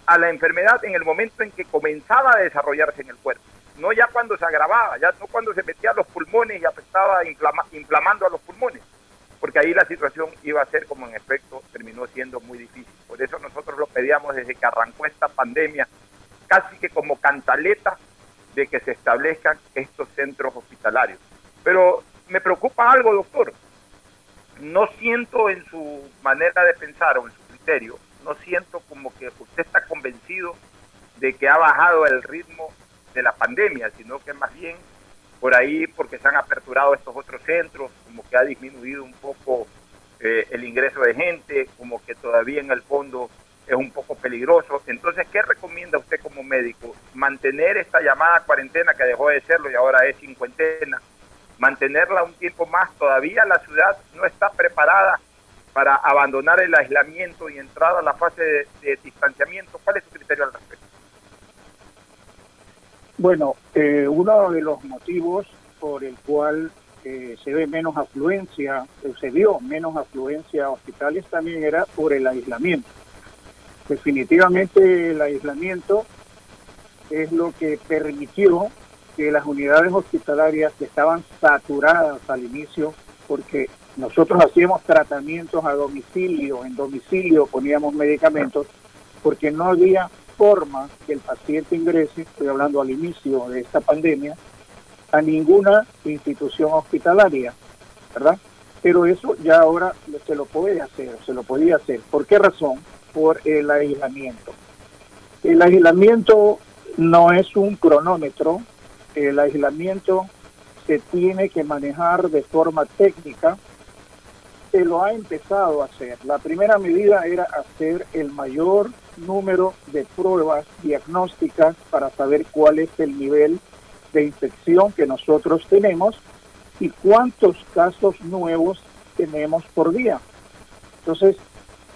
a 0.06 0.18
la 0.18 0.30
enfermedad 0.30 0.82
en 0.84 0.94
el 0.94 1.04
momento 1.04 1.42
en 1.42 1.50
que 1.50 1.64
comenzaba 1.64 2.34
a 2.34 2.38
desarrollarse 2.38 3.02
en 3.02 3.08
el 3.10 3.16
cuerpo 3.16 3.53
no 3.78 3.92
ya 3.92 4.06
cuando 4.08 4.36
se 4.36 4.44
agravaba, 4.44 4.98
ya 4.98 5.12
no 5.20 5.26
cuando 5.26 5.52
se 5.52 5.62
metía 5.62 5.90
a 5.90 5.94
los 5.94 6.06
pulmones 6.06 6.60
y 6.60 6.64
afectaba 6.64 7.22
inflamando 7.72 8.26
a 8.26 8.30
los 8.30 8.40
pulmones, 8.40 8.82
porque 9.40 9.58
ahí 9.58 9.74
la 9.74 9.84
situación 9.84 10.28
iba 10.42 10.62
a 10.62 10.66
ser 10.66 10.86
como 10.86 11.08
en 11.08 11.14
efecto 11.14 11.62
terminó 11.72 12.06
siendo 12.06 12.40
muy 12.40 12.58
difícil. 12.58 12.92
Por 13.06 13.20
eso 13.20 13.38
nosotros 13.38 13.78
lo 13.78 13.86
pedíamos 13.86 14.34
desde 14.34 14.54
que 14.54 14.66
arrancó 14.66 15.06
esta 15.06 15.28
pandemia, 15.28 15.88
casi 16.46 16.78
que 16.78 16.88
como 16.88 17.20
cantaleta 17.20 17.98
de 18.54 18.66
que 18.68 18.80
se 18.80 18.92
establezcan 18.92 19.58
estos 19.74 20.08
centros 20.10 20.54
hospitalarios. 20.54 21.18
Pero 21.64 22.04
me 22.28 22.40
preocupa 22.40 22.90
algo, 22.90 23.12
doctor. 23.14 23.52
No 24.60 24.86
siento 24.98 25.50
en 25.50 25.64
su 25.66 26.08
manera 26.22 26.62
de 26.62 26.74
pensar 26.74 27.18
o 27.18 27.26
en 27.26 27.32
su 27.32 27.40
criterio, 27.48 27.98
no 28.24 28.34
siento 28.36 28.80
como 28.88 29.12
que 29.16 29.28
usted 29.28 29.64
está 29.66 29.84
convencido 29.86 30.54
de 31.16 31.34
que 31.34 31.48
ha 31.48 31.58
bajado 31.58 32.06
el 32.06 32.22
ritmo 32.22 32.72
de 33.14 33.22
la 33.22 33.32
pandemia, 33.32 33.90
sino 33.96 34.18
que 34.18 34.32
más 34.32 34.52
bien 34.54 34.76
por 35.40 35.54
ahí 35.54 35.86
porque 35.86 36.18
se 36.18 36.28
han 36.28 36.36
aperturado 36.36 36.94
estos 36.94 37.14
otros 37.14 37.42
centros, 37.42 37.90
como 38.04 38.28
que 38.28 38.36
ha 38.36 38.42
disminuido 38.42 39.04
un 39.04 39.12
poco 39.12 39.66
eh, 40.20 40.46
el 40.50 40.64
ingreso 40.64 41.00
de 41.00 41.14
gente, 41.14 41.68
como 41.76 42.02
que 42.04 42.14
todavía 42.14 42.60
en 42.60 42.70
el 42.70 42.82
fondo 42.82 43.30
es 43.66 43.74
un 43.74 43.90
poco 43.90 44.14
peligroso. 44.14 44.82
Entonces, 44.86 45.26
¿qué 45.30 45.42
recomienda 45.42 45.98
usted 45.98 46.20
como 46.20 46.42
médico? 46.42 46.94
Mantener 47.14 47.76
esta 47.76 48.00
llamada 48.00 48.40
cuarentena 48.40 48.94
que 48.94 49.04
dejó 49.04 49.28
de 49.28 49.40
serlo 49.42 49.70
y 49.70 49.74
ahora 49.74 50.06
es 50.06 50.16
cincuentena, 50.16 51.00
mantenerla 51.58 52.22
un 52.22 52.34
tiempo 52.34 52.66
más. 52.66 52.90
Todavía 52.96 53.44
la 53.44 53.58
ciudad 53.60 53.98
no 54.14 54.24
está 54.24 54.50
preparada 54.50 55.20
para 55.72 55.96
abandonar 55.96 56.60
el 56.60 56.74
aislamiento 56.74 57.50
y 57.50 57.58
entrar 57.58 57.96
a 57.96 58.02
la 58.02 58.14
fase 58.14 58.42
de, 58.42 58.68
de 58.80 58.98
distanciamiento. 59.02 59.80
¿Cuál 59.82 59.98
es 59.98 60.04
su 60.04 60.10
criterio 60.10 60.44
al 60.44 60.52
respecto? 60.52 60.93
Bueno, 63.16 63.54
eh, 63.74 64.06
uno 64.08 64.50
de 64.50 64.60
los 64.60 64.82
motivos 64.84 65.46
por 65.78 66.02
el 66.02 66.16
cual 66.26 66.72
eh, 67.04 67.36
se 67.44 67.52
ve 67.52 67.66
menos 67.66 67.96
afluencia, 67.96 68.86
se 69.20 69.30
vio 69.30 69.60
menos 69.60 69.96
afluencia 69.96 70.66
a 70.66 70.70
hospitales 70.70 71.24
también 71.26 71.62
era 71.62 71.84
por 71.84 72.12
el 72.12 72.26
aislamiento. 72.26 72.88
Definitivamente 73.88 75.10
el 75.10 75.20
aislamiento 75.20 76.06
es 77.10 77.30
lo 77.30 77.52
que 77.52 77.78
permitió 77.86 78.68
que 79.16 79.30
las 79.30 79.46
unidades 79.46 79.92
hospitalarias 79.92 80.72
que 80.78 80.86
estaban 80.86 81.22
saturadas 81.40 82.18
al 82.28 82.42
inicio, 82.42 82.94
porque 83.28 83.68
nosotros 83.96 84.42
hacíamos 84.42 84.82
tratamientos 84.82 85.64
a 85.64 85.74
domicilio, 85.74 86.64
en 86.64 86.74
domicilio 86.74 87.46
poníamos 87.46 87.94
medicamentos, 87.94 88.66
porque 89.22 89.50
no 89.50 89.64
había 89.64 90.10
forma 90.36 90.88
que 91.06 91.14
el 91.14 91.20
paciente 91.20 91.76
ingrese, 91.76 92.22
estoy 92.22 92.48
hablando 92.48 92.80
al 92.80 92.90
inicio 92.90 93.46
de 93.48 93.60
esta 93.60 93.80
pandemia, 93.80 94.36
a 95.12 95.20
ninguna 95.22 95.86
institución 96.04 96.70
hospitalaria, 96.72 97.54
¿verdad? 98.14 98.38
Pero 98.82 99.06
eso 99.06 99.36
ya 99.42 99.60
ahora 99.60 99.94
se 100.26 100.34
lo 100.34 100.44
puede 100.44 100.82
hacer, 100.82 101.16
se 101.24 101.32
lo 101.32 101.42
podía 101.42 101.76
hacer. 101.76 102.00
¿Por 102.10 102.26
qué 102.26 102.38
razón? 102.38 102.80
Por 103.12 103.40
el 103.44 103.70
aislamiento. 103.70 104.52
El 105.42 105.62
aislamiento 105.62 106.58
no 106.96 107.32
es 107.32 107.54
un 107.56 107.76
cronómetro, 107.76 108.60
el 109.14 109.38
aislamiento 109.38 110.26
se 110.86 110.98
tiene 110.98 111.48
que 111.48 111.64
manejar 111.64 112.28
de 112.28 112.42
forma 112.42 112.84
técnica, 112.84 113.56
se 114.70 114.84
lo 114.84 115.04
ha 115.04 115.12
empezado 115.12 115.82
a 115.82 115.86
hacer. 115.86 116.18
La 116.24 116.38
primera 116.38 116.78
medida 116.78 117.22
era 117.26 117.44
hacer 117.44 118.06
el 118.12 118.30
mayor 118.32 118.90
número 119.16 119.74
de 119.88 120.04
pruebas 120.16 120.66
diagnósticas 120.82 121.76
para 121.90 122.10
saber 122.10 122.46
cuál 122.50 122.78
es 122.78 122.90
el 122.98 123.18
nivel 123.18 123.60
de 124.12 124.24
infección 124.24 124.92
que 124.92 125.06
nosotros 125.06 125.66
tenemos 125.68 126.20
y 126.80 126.90
cuántos 126.90 127.56
casos 127.74 128.20
nuevos 128.20 128.82
tenemos 129.16 129.64
por 129.74 129.92
día. 129.92 130.20
Entonces, 131.00 131.36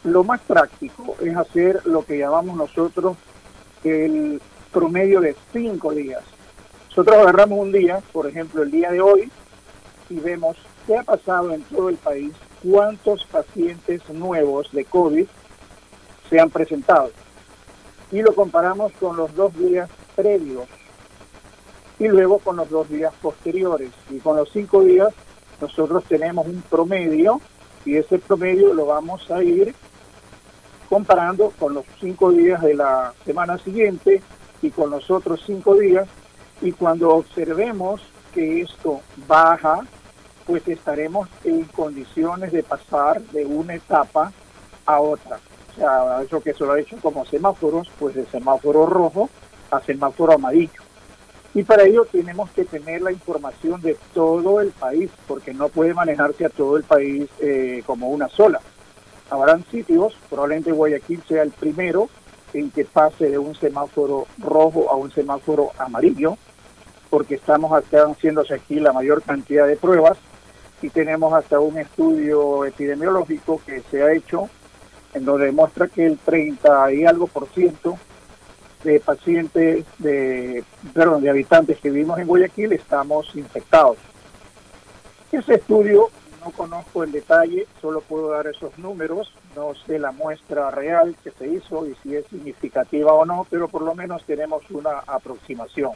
lo 0.05 0.25
más 0.25 0.41
práctico 0.41 1.17
es 1.21 1.37
hacer 1.37 1.85
lo 1.85 2.05
que 2.05 2.19
llamamos 2.19 2.57
nosotros 2.57 3.17
el 3.85 4.41
promedio 4.73 5.21
de 5.21 5.35
cinco 5.53 5.93
días. 5.93 6.23
Nosotros 6.89 7.17
agarramos 7.17 7.59
un 7.59 7.73
día, 7.73 8.01
por 8.13 8.27
ejemplo, 8.27 8.63
el 8.63 8.71
día 8.71 8.91
de 8.91 9.01
hoy, 9.01 9.31
y 10.11 10.21
vemos 10.21 10.57
qué 10.87 10.97
ha 10.97 11.03
pasado 11.03 11.53
en 11.53 11.63
todo 11.63 11.89
el 11.89 11.97
país, 11.97 12.33
cuántos 12.63 13.25
pacientes 13.27 14.09
nuevos 14.11 14.71
de 14.73 14.85
COVID 14.85 15.27
se 16.29 16.41
han 16.41 16.51
presentado. 16.51 17.11
Y 18.11 18.23
lo 18.23 18.35
comparamos 18.35 18.93
con 19.01 19.17
los 19.17 19.35
dos 19.35 19.57
días 19.57 19.91
previos 20.17 20.67
y 21.99 22.09
luego 22.09 22.39
con 22.39 22.57
los 22.57 22.71
dos 22.71 22.89
días 22.89 23.13
posteriores. 23.21 23.91
Y 24.11 24.19
con 24.19 24.37
los 24.37 24.51
cinco 24.51 24.83
días 24.83 25.09
nosotros 25.61 26.05
tenemos 26.05 26.47
un 26.47 26.63
promedio 26.63 27.41
y 27.85 27.97
ese 27.97 28.19
promedio 28.19 28.73
lo 28.75 28.87
vamos 28.87 29.31
a 29.31 29.43
ir 29.43 29.75
comparando 30.89 31.53
con 31.59 31.75
los 31.75 31.85
cinco 32.01 32.31
días 32.33 32.63
de 32.63 32.75
la 32.75 33.13
semana 33.25 33.59
siguiente 33.59 34.23
y 34.63 34.71
con 34.71 34.91
los 34.91 35.11
otros 35.11 35.43
cinco 35.47 35.77
días. 35.77 36.09
Y 36.61 36.73
cuando 36.73 37.11
observemos 37.11 38.01
que 38.35 38.63
esto 38.63 39.01
baja, 39.27 39.81
pues 40.47 40.67
estaremos 40.67 41.29
en 41.45 41.65
condiciones 41.65 42.53
de 42.53 42.63
pasar 42.63 43.21
de 43.21 43.45
una 43.45 43.75
etapa 43.75 44.33
a 44.87 45.01
otra. 45.01 45.41
Sea, 45.79 46.23
eso 46.23 46.41
que 46.41 46.55
se 46.55 46.65
lo 46.65 46.73
ha 46.73 46.81
hecho 46.81 46.97
como 47.01 47.25
semáforos, 47.25 47.89
pues 48.01 48.17
de 48.17 48.27
semáforo 48.27 48.85
rojo 48.87 49.31
a 49.71 49.81
semáforo 49.81 50.33
amarillo. 50.33 50.83
Y 51.55 51.63
para 51.63 51.85
ello 51.85 52.05
tenemos 52.11 52.51
que 52.51 52.65
tener 52.65 53.01
la 53.01 53.13
información 53.13 53.81
de 53.81 53.97
todo 54.13 54.61
el 54.61 54.71
país, 54.73 55.11
porque 55.29 55.55
no 55.55 55.69
puede 55.69 55.95
manejarse 55.95 56.47
a 56.47 56.51
todo 56.51 56.77
el 56.77 56.83
país 56.83 57.29
eh, 57.41 57.83
como 57.87 58.09
una 58.09 58.29
sola. 58.29 58.61
Habrán 59.31 59.65
sitios, 59.71 60.17
probablemente 60.29 60.73
Guayaquil 60.73 61.23
sea 61.29 61.43
el 61.43 61.51
primero 61.51 62.09
en 62.55 62.71
que 62.71 62.85
pase 62.85 63.29
de 63.29 63.39
un 63.39 63.55
semáforo 63.55 64.27
rojo 64.39 64.91
a 64.91 64.97
un 64.97 65.13
semáforo 65.13 65.71
amarillo, 65.79 66.37
porque 67.09 67.37
estamos 67.37 67.71
haciéndose 67.71 68.55
aquí 68.55 68.81
la 68.81 68.93
mayor 68.93 69.23
cantidad 69.23 69.67
de 69.67 69.77
pruebas 69.77 70.19
y 70.83 70.91
tenemos 70.91 71.33
hasta 71.33 71.61
un 71.61 71.79
estudio 71.79 72.65
epidemiológico 72.65 73.61
que 73.65 73.83
se 73.91 74.03
ha 74.03 74.13
hecho 74.13 74.49
en 75.15 75.25
donde 75.25 75.47
demuestra 75.47 75.89
que 75.89 76.07
el 76.07 76.19
30 76.19 76.93
y 76.93 77.05
algo 77.05 77.27
por 77.27 77.49
ciento 77.49 77.99
de 78.85 79.01
pacientes, 79.01 79.85
de, 79.99 80.65
perdón, 80.95 81.23
de 81.23 81.31
habitantes 81.31 81.79
que 81.79 81.91
vivimos 81.91 82.19
en 82.19 82.27
Guayaquil 82.27 82.73
estamos 82.73 83.35
infectados. 83.35 83.99
Ese 85.33 85.55
estudio 85.55 86.09
no 86.45 86.51
conozco 86.53 87.03
el 87.03 87.13
detalle, 87.13 87.67
solo 87.81 88.01
puedo 88.01 88.31
dar 88.31 88.47
esos 88.47 88.79
números, 88.79 89.33
no 89.57 89.75
sé 89.87 89.99
la 89.99 90.13
muestra 90.13 90.71
real 90.71 91.17
que 91.23 91.31
se 91.33 91.49
hizo 91.49 91.87
y 91.87 91.95
si 92.03 92.15
es 92.15 92.27
significativa 92.27 93.13
o 93.13 93.25
no, 93.25 93.47
pero 93.51 93.69
por 93.69 93.83
lo 93.83 93.95
menos 93.95 94.25
tenemos 94.25 94.63
una 94.71 95.01
aproximación. 95.01 95.93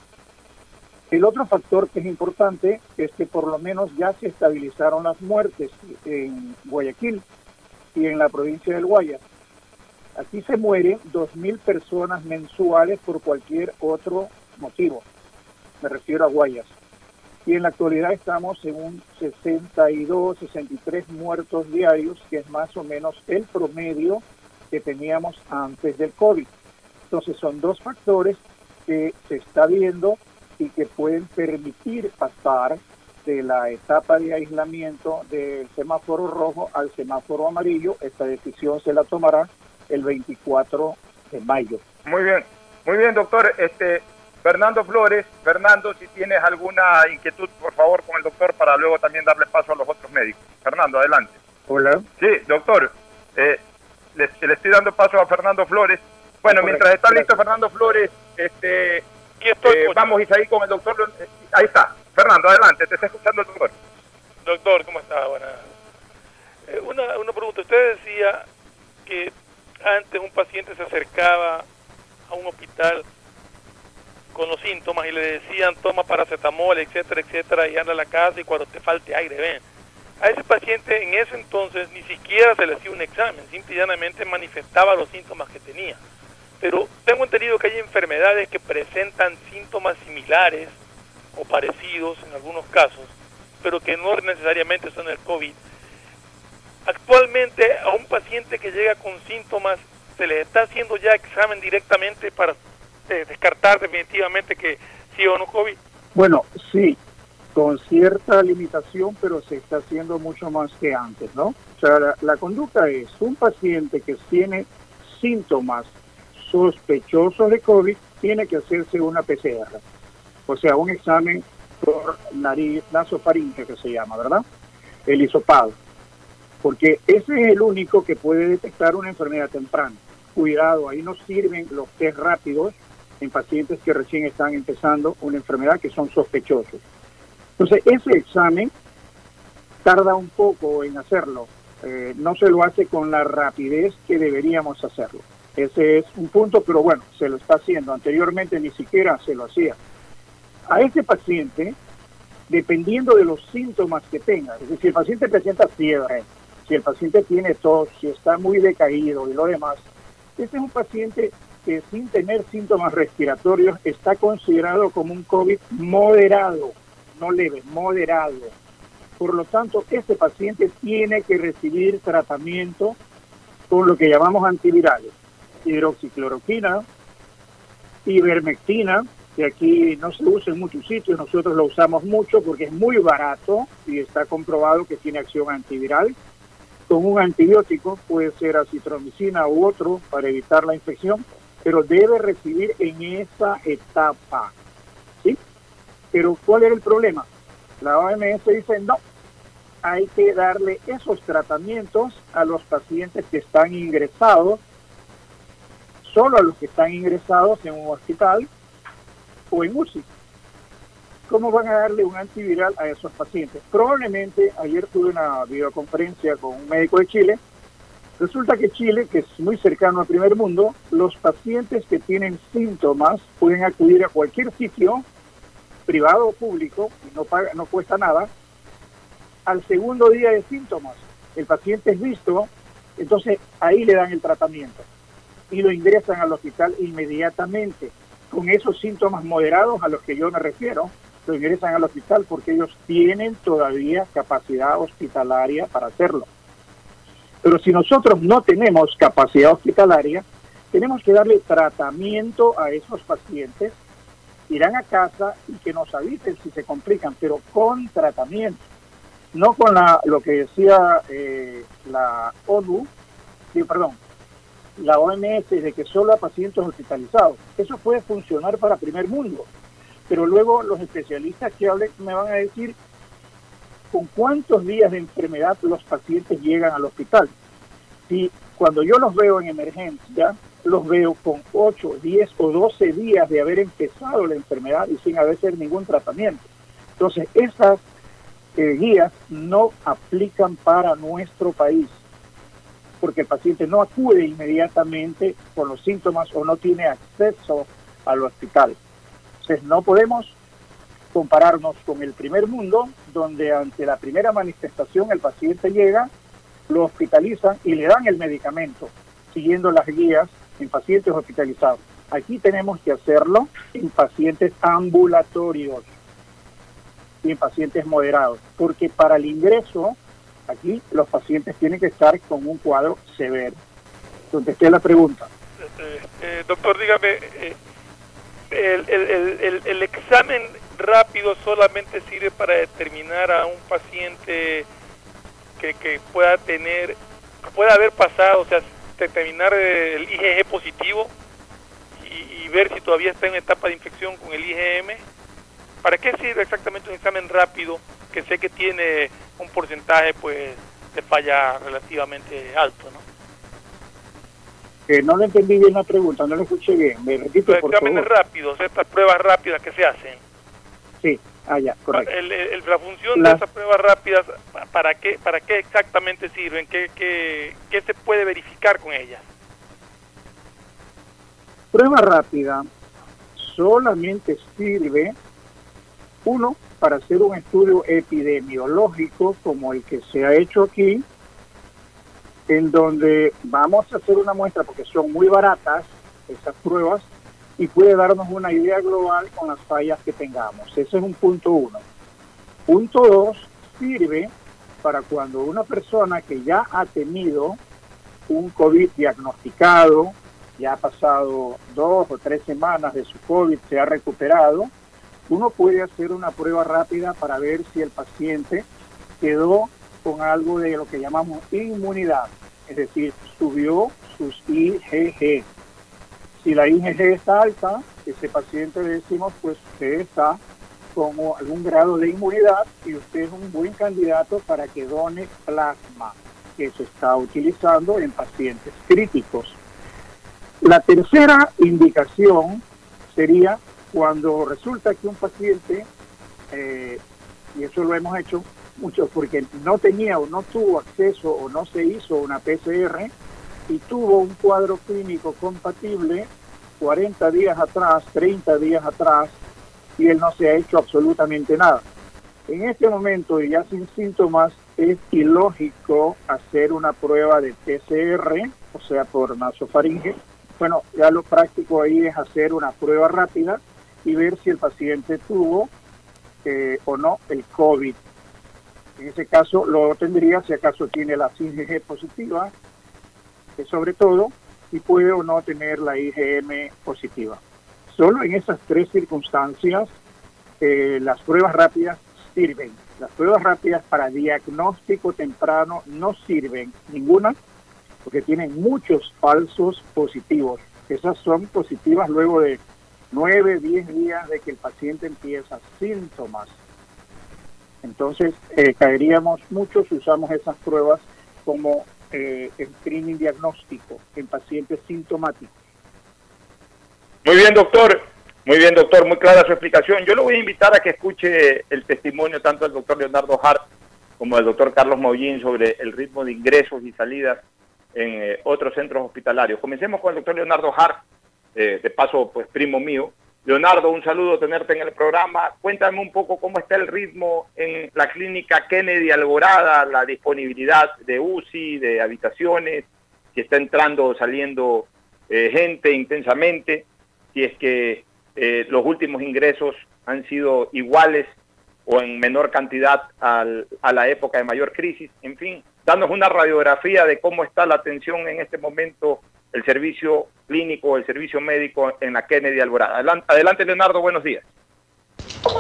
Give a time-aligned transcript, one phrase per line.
[1.11, 5.21] El otro factor que es importante es que por lo menos ya se estabilizaron las
[5.21, 5.71] muertes
[6.05, 7.23] en Guayaquil
[7.95, 9.21] y en la provincia del Guayas.
[10.17, 14.29] Aquí se mueren 2.000 personas mensuales por cualquier otro
[14.59, 15.03] motivo.
[15.83, 16.67] Me refiero a Guayas.
[17.45, 22.85] Y en la actualidad estamos en un 62, 63 muertos diarios, que es más o
[22.85, 24.23] menos el promedio
[24.71, 26.47] que teníamos antes del COVID.
[27.05, 28.37] Entonces son dos factores
[28.87, 30.19] que se está viendo
[30.59, 32.79] y que pueden permitir pasar
[33.25, 37.97] de la etapa de aislamiento del semáforo rojo al semáforo amarillo.
[38.01, 39.49] Esta decisión se la tomará
[39.89, 40.97] el 24
[41.31, 41.79] de mayo.
[42.05, 42.45] Muy bien,
[42.85, 43.55] muy bien, doctor.
[43.59, 44.03] Este
[44.43, 49.25] Fernando Flores, Fernando, si tienes alguna inquietud, por favor, con el doctor para luego también
[49.25, 50.43] darle paso a los otros médicos.
[50.63, 51.33] Fernando, adelante.
[51.69, 52.01] Hola.
[52.19, 52.91] Sí, doctor.
[53.37, 53.59] Eh,
[54.17, 56.01] le, le, estoy dando paso a Fernando Flores.
[56.43, 59.05] Bueno, mientras está listo Fernando Flores, este, eh,
[59.95, 61.13] vamos a ir con el doctor.
[61.53, 61.95] Ahí está.
[62.15, 63.71] Fernando, adelante, te está escuchando el doctor.
[64.45, 65.27] Doctor, ¿cómo está?
[65.27, 65.51] Buenas.
[66.69, 67.63] Eh, una, una pregunta.
[67.63, 68.45] Usted decía
[69.05, 69.33] que
[69.85, 71.65] antes un paciente se acercaba
[72.29, 73.03] a un hospital
[74.33, 78.41] con los síntomas y le decían toma paracetamol, etcétera, etcétera, y anda a la casa
[78.41, 79.63] y cuando te falte aire, ven.
[80.21, 84.95] A ese paciente en ese entonces ni siquiera se le hacía un examen, simplemente manifestaba
[84.95, 85.97] los síntomas que tenía.
[86.61, 90.69] Pero tengo entendido que hay enfermedades que presentan síntomas similares
[91.37, 93.05] o parecidos en algunos casos,
[93.63, 95.53] pero que no necesariamente son el COVID
[96.87, 99.79] Actualmente a un paciente que llega con síntomas
[100.17, 102.55] se le está haciendo ya examen directamente para
[103.09, 104.79] eh, descartar definitivamente que
[105.17, 105.77] sí o no COVID.
[106.15, 106.97] Bueno, sí,
[107.55, 111.55] con cierta limitación, pero se está haciendo mucho más que antes, ¿no?
[111.77, 114.67] O sea, la, la conducta es un paciente que tiene
[115.21, 115.87] síntomas
[116.51, 119.81] sospechosos de COVID, tiene que hacerse una PCR,
[120.47, 121.43] o sea, un examen
[121.85, 124.43] por nariz, nasofaringe que se llama, ¿verdad?
[125.07, 125.73] El hisopado
[126.63, 129.97] porque ese es el único que puede detectar una enfermedad temprana.
[130.33, 132.73] Cuidado, ahí no sirven los test rápidos
[133.21, 136.81] en pacientes que recién están empezando una enfermedad que son sospechosos.
[137.59, 138.71] Entonces, ese examen
[139.83, 141.49] tarda un poco en hacerlo.
[141.83, 145.21] Eh, no se lo hace con la rapidez que deberíamos hacerlo.
[145.57, 147.93] Ese es un punto, pero bueno, se lo está haciendo.
[147.93, 149.75] Anteriormente ni siquiera se lo hacía.
[150.69, 151.75] A este paciente,
[152.49, 156.23] dependiendo de los síntomas que tenga, es decir, el paciente presenta fiebre,
[156.69, 159.77] si el paciente tiene tos, si está muy decaído y lo demás,
[160.39, 161.31] este es un paciente
[161.65, 166.73] que sin tener síntomas respiratorios está considerado como un COVID moderado,
[167.21, 168.35] no leve, moderado.
[169.19, 172.97] Por lo tanto, este paciente tiene que recibir tratamiento
[173.69, 175.13] con lo que llamamos antivirales,
[175.65, 176.81] hidroxicloroquina,
[178.07, 179.05] ivermectina,
[179.37, 182.99] que aquí no se usa en muchos sitios, nosotros lo usamos mucho porque es muy
[182.99, 186.15] barato y está comprobado que tiene acción antiviral
[186.89, 191.25] con un antibiótico, puede ser acitromicina u otro para evitar la infección,
[191.63, 194.53] pero debe recibir en esa etapa.
[195.23, 195.39] ¿sí?
[196.11, 197.25] Pero ¿cuál era el problema?
[197.81, 198.99] La OMS dice no,
[199.81, 204.61] hay que darle esos tratamientos a los pacientes que están ingresados,
[206.13, 208.47] solo a los que están ingresados en un hospital
[209.53, 210.03] o en UCI.
[211.29, 213.63] ¿Cómo van a darle un antiviral a esos pacientes?
[213.71, 217.39] Probablemente, ayer tuve una videoconferencia con un médico de Chile,
[218.19, 223.21] resulta que Chile, que es muy cercano al primer mundo, los pacientes que tienen síntomas
[223.39, 225.05] pueden acudir a cualquier sitio,
[225.87, 228.29] privado o público, y no, paga, no cuesta nada,
[229.45, 230.97] al segundo día de síntomas.
[231.35, 232.47] El paciente es visto,
[232.99, 234.83] entonces ahí le dan el tratamiento
[235.51, 237.91] y lo ingresan al hospital inmediatamente
[238.33, 240.91] con esos síntomas moderados a los que yo me refiero,
[241.27, 246.27] lo ingresan al hospital porque ellos tienen todavía capacidad hospitalaria para hacerlo.
[247.43, 250.25] Pero si nosotros no tenemos capacidad hospitalaria,
[250.71, 253.73] tenemos que darle tratamiento a esos pacientes,
[254.49, 258.63] irán a casa y que nos avisen si se complican, pero con tratamiento,
[259.35, 262.87] no con la, lo que decía eh, la ONU,
[263.69, 263.93] perdón,
[264.79, 267.37] la OMS de que solo a pacientes hospitalizados.
[267.59, 269.45] Eso puede funcionar para primer mundo,
[270.09, 272.75] pero luego los especialistas que hablen me van a decir
[273.91, 277.29] con cuántos días de enfermedad los pacientes llegan al hospital.
[278.09, 283.29] Si cuando yo los veo en emergencia, los veo con 8, 10 o 12 días
[283.29, 286.43] de haber empezado la enfermedad y sin haber ningún tratamiento.
[286.93, 287.81] Entonces, esas
[288.57, 291.89] eh, guías no aplican para nuestro país
[293.03, 297.67] porque el paciente no acude inmediatamente con los síntomas o no tiene acceso
[298.05, 298.77] al hospital.
[299.41, 300.33] Entonces no podemos
[301.13, 306.11] compararnos con el primer mundo, donde ante la primera manifestación el paciente llega,
[306.69, 308.89] lo hospitalizan y le dan el medicamento,
[309.35, 310.29] siguiendo las guías
[310.61, 311.81] en pacientes hospitalizados.
[312.09, 315.83] Aquí tenemos que hacerlo en pacientes ambulatorios
[317.25, 319.97] y en pacientes moderados, porque para el ingreso
[320.49, 323.55] Aquí los pacientes tienen que estar con un cuadro severo.
[324.31, 325.29] Contesté la pregunta.
[325.79, 327.55] Eh, eh, doctor, dígame, eh,
[328.51, 330.43] el, examen
[330.79, 334.65] rápido solamente sirve para determinar a un paciente
[335.61, 336.97] que, que pueda tener,
[337.55, 338.61] pueda haber pasado, o sea,
[338.99, 341.09] determinar el IgG positivo
[342.05, 344.97] y, y, ver si todavía está en etapa de infección con el IgM.
[345.83, 347.79] ¿Para qué sirve exactamente un examen rápido
[348.13, 350.55] que sé que tiene un porcentaje pues
[350.95, 353.01] de falla relativamente alto, ¿no?
[354.87, 357.05] Que no le entendí bien la pregunta, no lo escuché bien.
[357.05, 360.15] Me repito, Los exámenes rápidos, estas pruebas rápidas que se hacen.
[361.01, 361.19] Sí,
[361.49, 362.13] ah, ya, correcto.
[362.67, 364.27] la función de estas pruebas rápidas,
[364.71, 366.67] ¿para qué, para qué exactamente sirven?
[366.67, 369.23] ¿Qué, qué, qué se puede verificar con ellas?
[371.71, 372.63] Prueba rápida
[373.57, 375.15] solamente sirve,
[376.25, 381.03] uno, para hacer un estudio epidemiológico como el que se ha hecho aquí,
[382.49, 385.85] en donde vamos a hacer una muestra porque son muy baratas
[386.29, 387.03] esas pruebas
[387.59, 390.69] y puede darnos una idea global con las fallas que tengamos.
[390.71, 391.79] Ese es un punto uno.
[392.67, 393.49] Punto dos,
[393.79, 394.31] sirve
[394.83, 397.57] para cuando una persona que ya ha tenido
[398.29, 400.13] un COVID diagnosticado,
[400.59, 404.69] ya ha pasado dos o tres semanas de su COVID, se ha recuperado,
[405.29, 408.65] uno puede hacer una prueba rápida para ver si el paciente
[409.21, 409.69] quedó
[410.03, 412.25] con algo de lo que llamamos inmunidad,
[412.69, 415.45] es decir, subió sus IgG.
[416.43, 420.39] Si la IgG está alta, ese paciente decimos pues que está
[420.95, 426.13] con algún grado de inmunidad y usted es un buen candidato para que done plasma,
[426.57, 429.55] que se está utilizando en pacientes críticos.
[430.61, 432.63] La tercera indicación
[433.15, 433.59] sería
[433.93, 435.85] cuando resulta que un paciente,
[436.53, 436.99] eh,
[437.59, 438.43] y eso lo hemos hecho
[438.79, 443.11] mucho porque no tenía o no tuvo acceso o no se hizo una PCR
[443.69, 446.27] y tuvo un cuadro clínico compatible
[446.81, 449.31] 40 días atrás, 30 días atrás,
[449.99, 451.81] y él no se ha hecho absolutamente nada.
[452.49, 458.81] En este momento, y ya sin síntomas, es ilógico hacer una prueba de PCR, o
[458.81, 460.17] sea, por nasofaringe.
[460.59, 463.61] Bueno, ya lo práctico ahí es hacer una prueba rápida
[464.05, 465.69] y ver si el paciente tuvo
[466.45, 467.95] eh, o no el COVID.
[468.99, 472.51] En ese caso lo tendría si acaso tiene la IgG positiva,
[473.57, 474.29] que sobre todo,
[474.71, 477.39] y puede o no tener la IgM positiva.
[477.97, 479.89] Solo en esas tres circunstancias
[480.61, 481.99] eh, las pruebas rápidas
[482.35, 482.73] sirven.
[483.01, 487.35] Las pruebas rápidas para diagnóstico temprano no sirven ninguna
[488.05, 490.61] porque tienen muchos falsos positivos.
[490.89, 492.59] Esas son positivas luego de
[493.13, 496.49] 9, 10 días de que el paciente empieza síntomas.
[497.83, 501.01] Entonces, eh, caeríamos mucho si usamos esas pruebas
[501.45, 502.51] como eh,
[502.81, 505.55] screening diagnóstico en pacientes sintomáticos.
[507.25, 508.03] Muy bien, doctor.
[508.45, 509.07] Muy bien, doctor.
[509.07, 510.05] Muy clara su explicación.
[510.05, 513.63] Yo lo voy a invitar a que escuche el testimonio tanto del doctor Leonardo Hart
[514.19, 517.39] como del doctor Carlos Maullín sobre el ritmo de ingresos y salidas
[517.95, 519.61] en eh, otros centros hospitalarios.
[519.61, 520.99] Comencemos con el doctor Leonardo Hart,
[521.55, 523.13] eh, de paso, pues primo mío.
[523.45, 525.51] Leonardo, un saludo tenerte en el programa.
[525.61, 531.19] Cuéntame un poco cómo está el ritmo en la clínica Kennedy Alborada, la disponibilidad de
[531.19, 532.85] UCI, de habitaciones,
[533.35, 534.87] si está entrando o saliendo
[535.29, 536.87] eh, gente intensamente,
[537.35, 538.05] si es que
[538.37, 539.75] eh, los últimos ingresos
[540.07, 541.27] han sido iguales
[541.85, 545.11] o en menor cantidad al, a la época de mayor crisis.
[545.23, 549.21] En fin, danos una radiografía de cómo está la atención en este momento,
[549.53, 553.03] el servicio clínico, el servicio médico en la Kennedy Alborada.
[553.27, 554.45] Adelante, Leonardo, buenos días.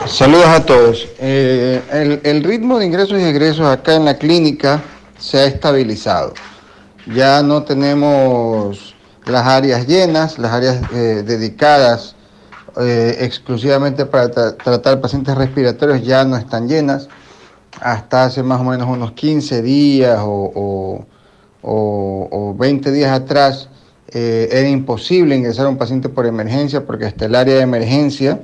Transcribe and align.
Saludos 0.07 0.47
a 0.47 0.65
todos. 0.65 1.09
Eh, 1.19 1.81
el, 1.93 2.21
el, 2.25 2.45
ritmo 2.45 2.79
de 2.79 2.87
ingresos 2.87 3.21
y 3.21 3.25
egresos 3.25 3.67
acá 3.67 3.95
en 3.95 4.05
la 4.05 4.17
clínica 4.19 4.81
se 5.19 5.39
ha 5.39 5.45
estabilizado. 5.45 6.35
Ya 7.07 7.43
no 7.43 7.63
tenemos 7.65 8.95
las 9.27 9.47
áreas 9.47 9.87
llenas, 9.87 10.39
las 10.39 10.53
áreas 10.53 10.81
eh, 10.93 11.23
dedicadas 11.25 12.17
eh, 12.81 13.17
exclusivamente 13.21 14.07
para 14.07 14.31
tra 14.31 14.57
tratar 14.57 15.01
pacientes 15.01 15.35
respiratorios 15.37 16.03
ya 16.05 16.25
no 16.25 16.37
están 16.37 16.69
llenas. 16.69 17.09
Hasta 17.81 18.25
hace 18.25 18.43
más 18.43 18.61
o 18.61 18.65
menos 18.65 18.89
unos 18.89 19.13
15 19.13 19.63
días 19.63 20.19
o, 20.21 20.53
o, 20.55 21.07
o, 21.63 22.29
o 22.31 22.55
20 22.55 22.91
días 22.91 23.11
atrás 23.11 23.69
eh, 24.15 24.49
era 24.51 24.69
imposible 24.69 25.35
ingresar 25.35 25.67
a 25.67 25.69
un 25.71 25.79
paciente 25.79 26.09
por 26.09 26.27
emergencia 26.27 26.85
porque 26.85 27.07
hasta 27.07 27.25
el 27.25 27.35
área 27.35 27.55
de 27.55 27.63
emergencia 27.63 28.41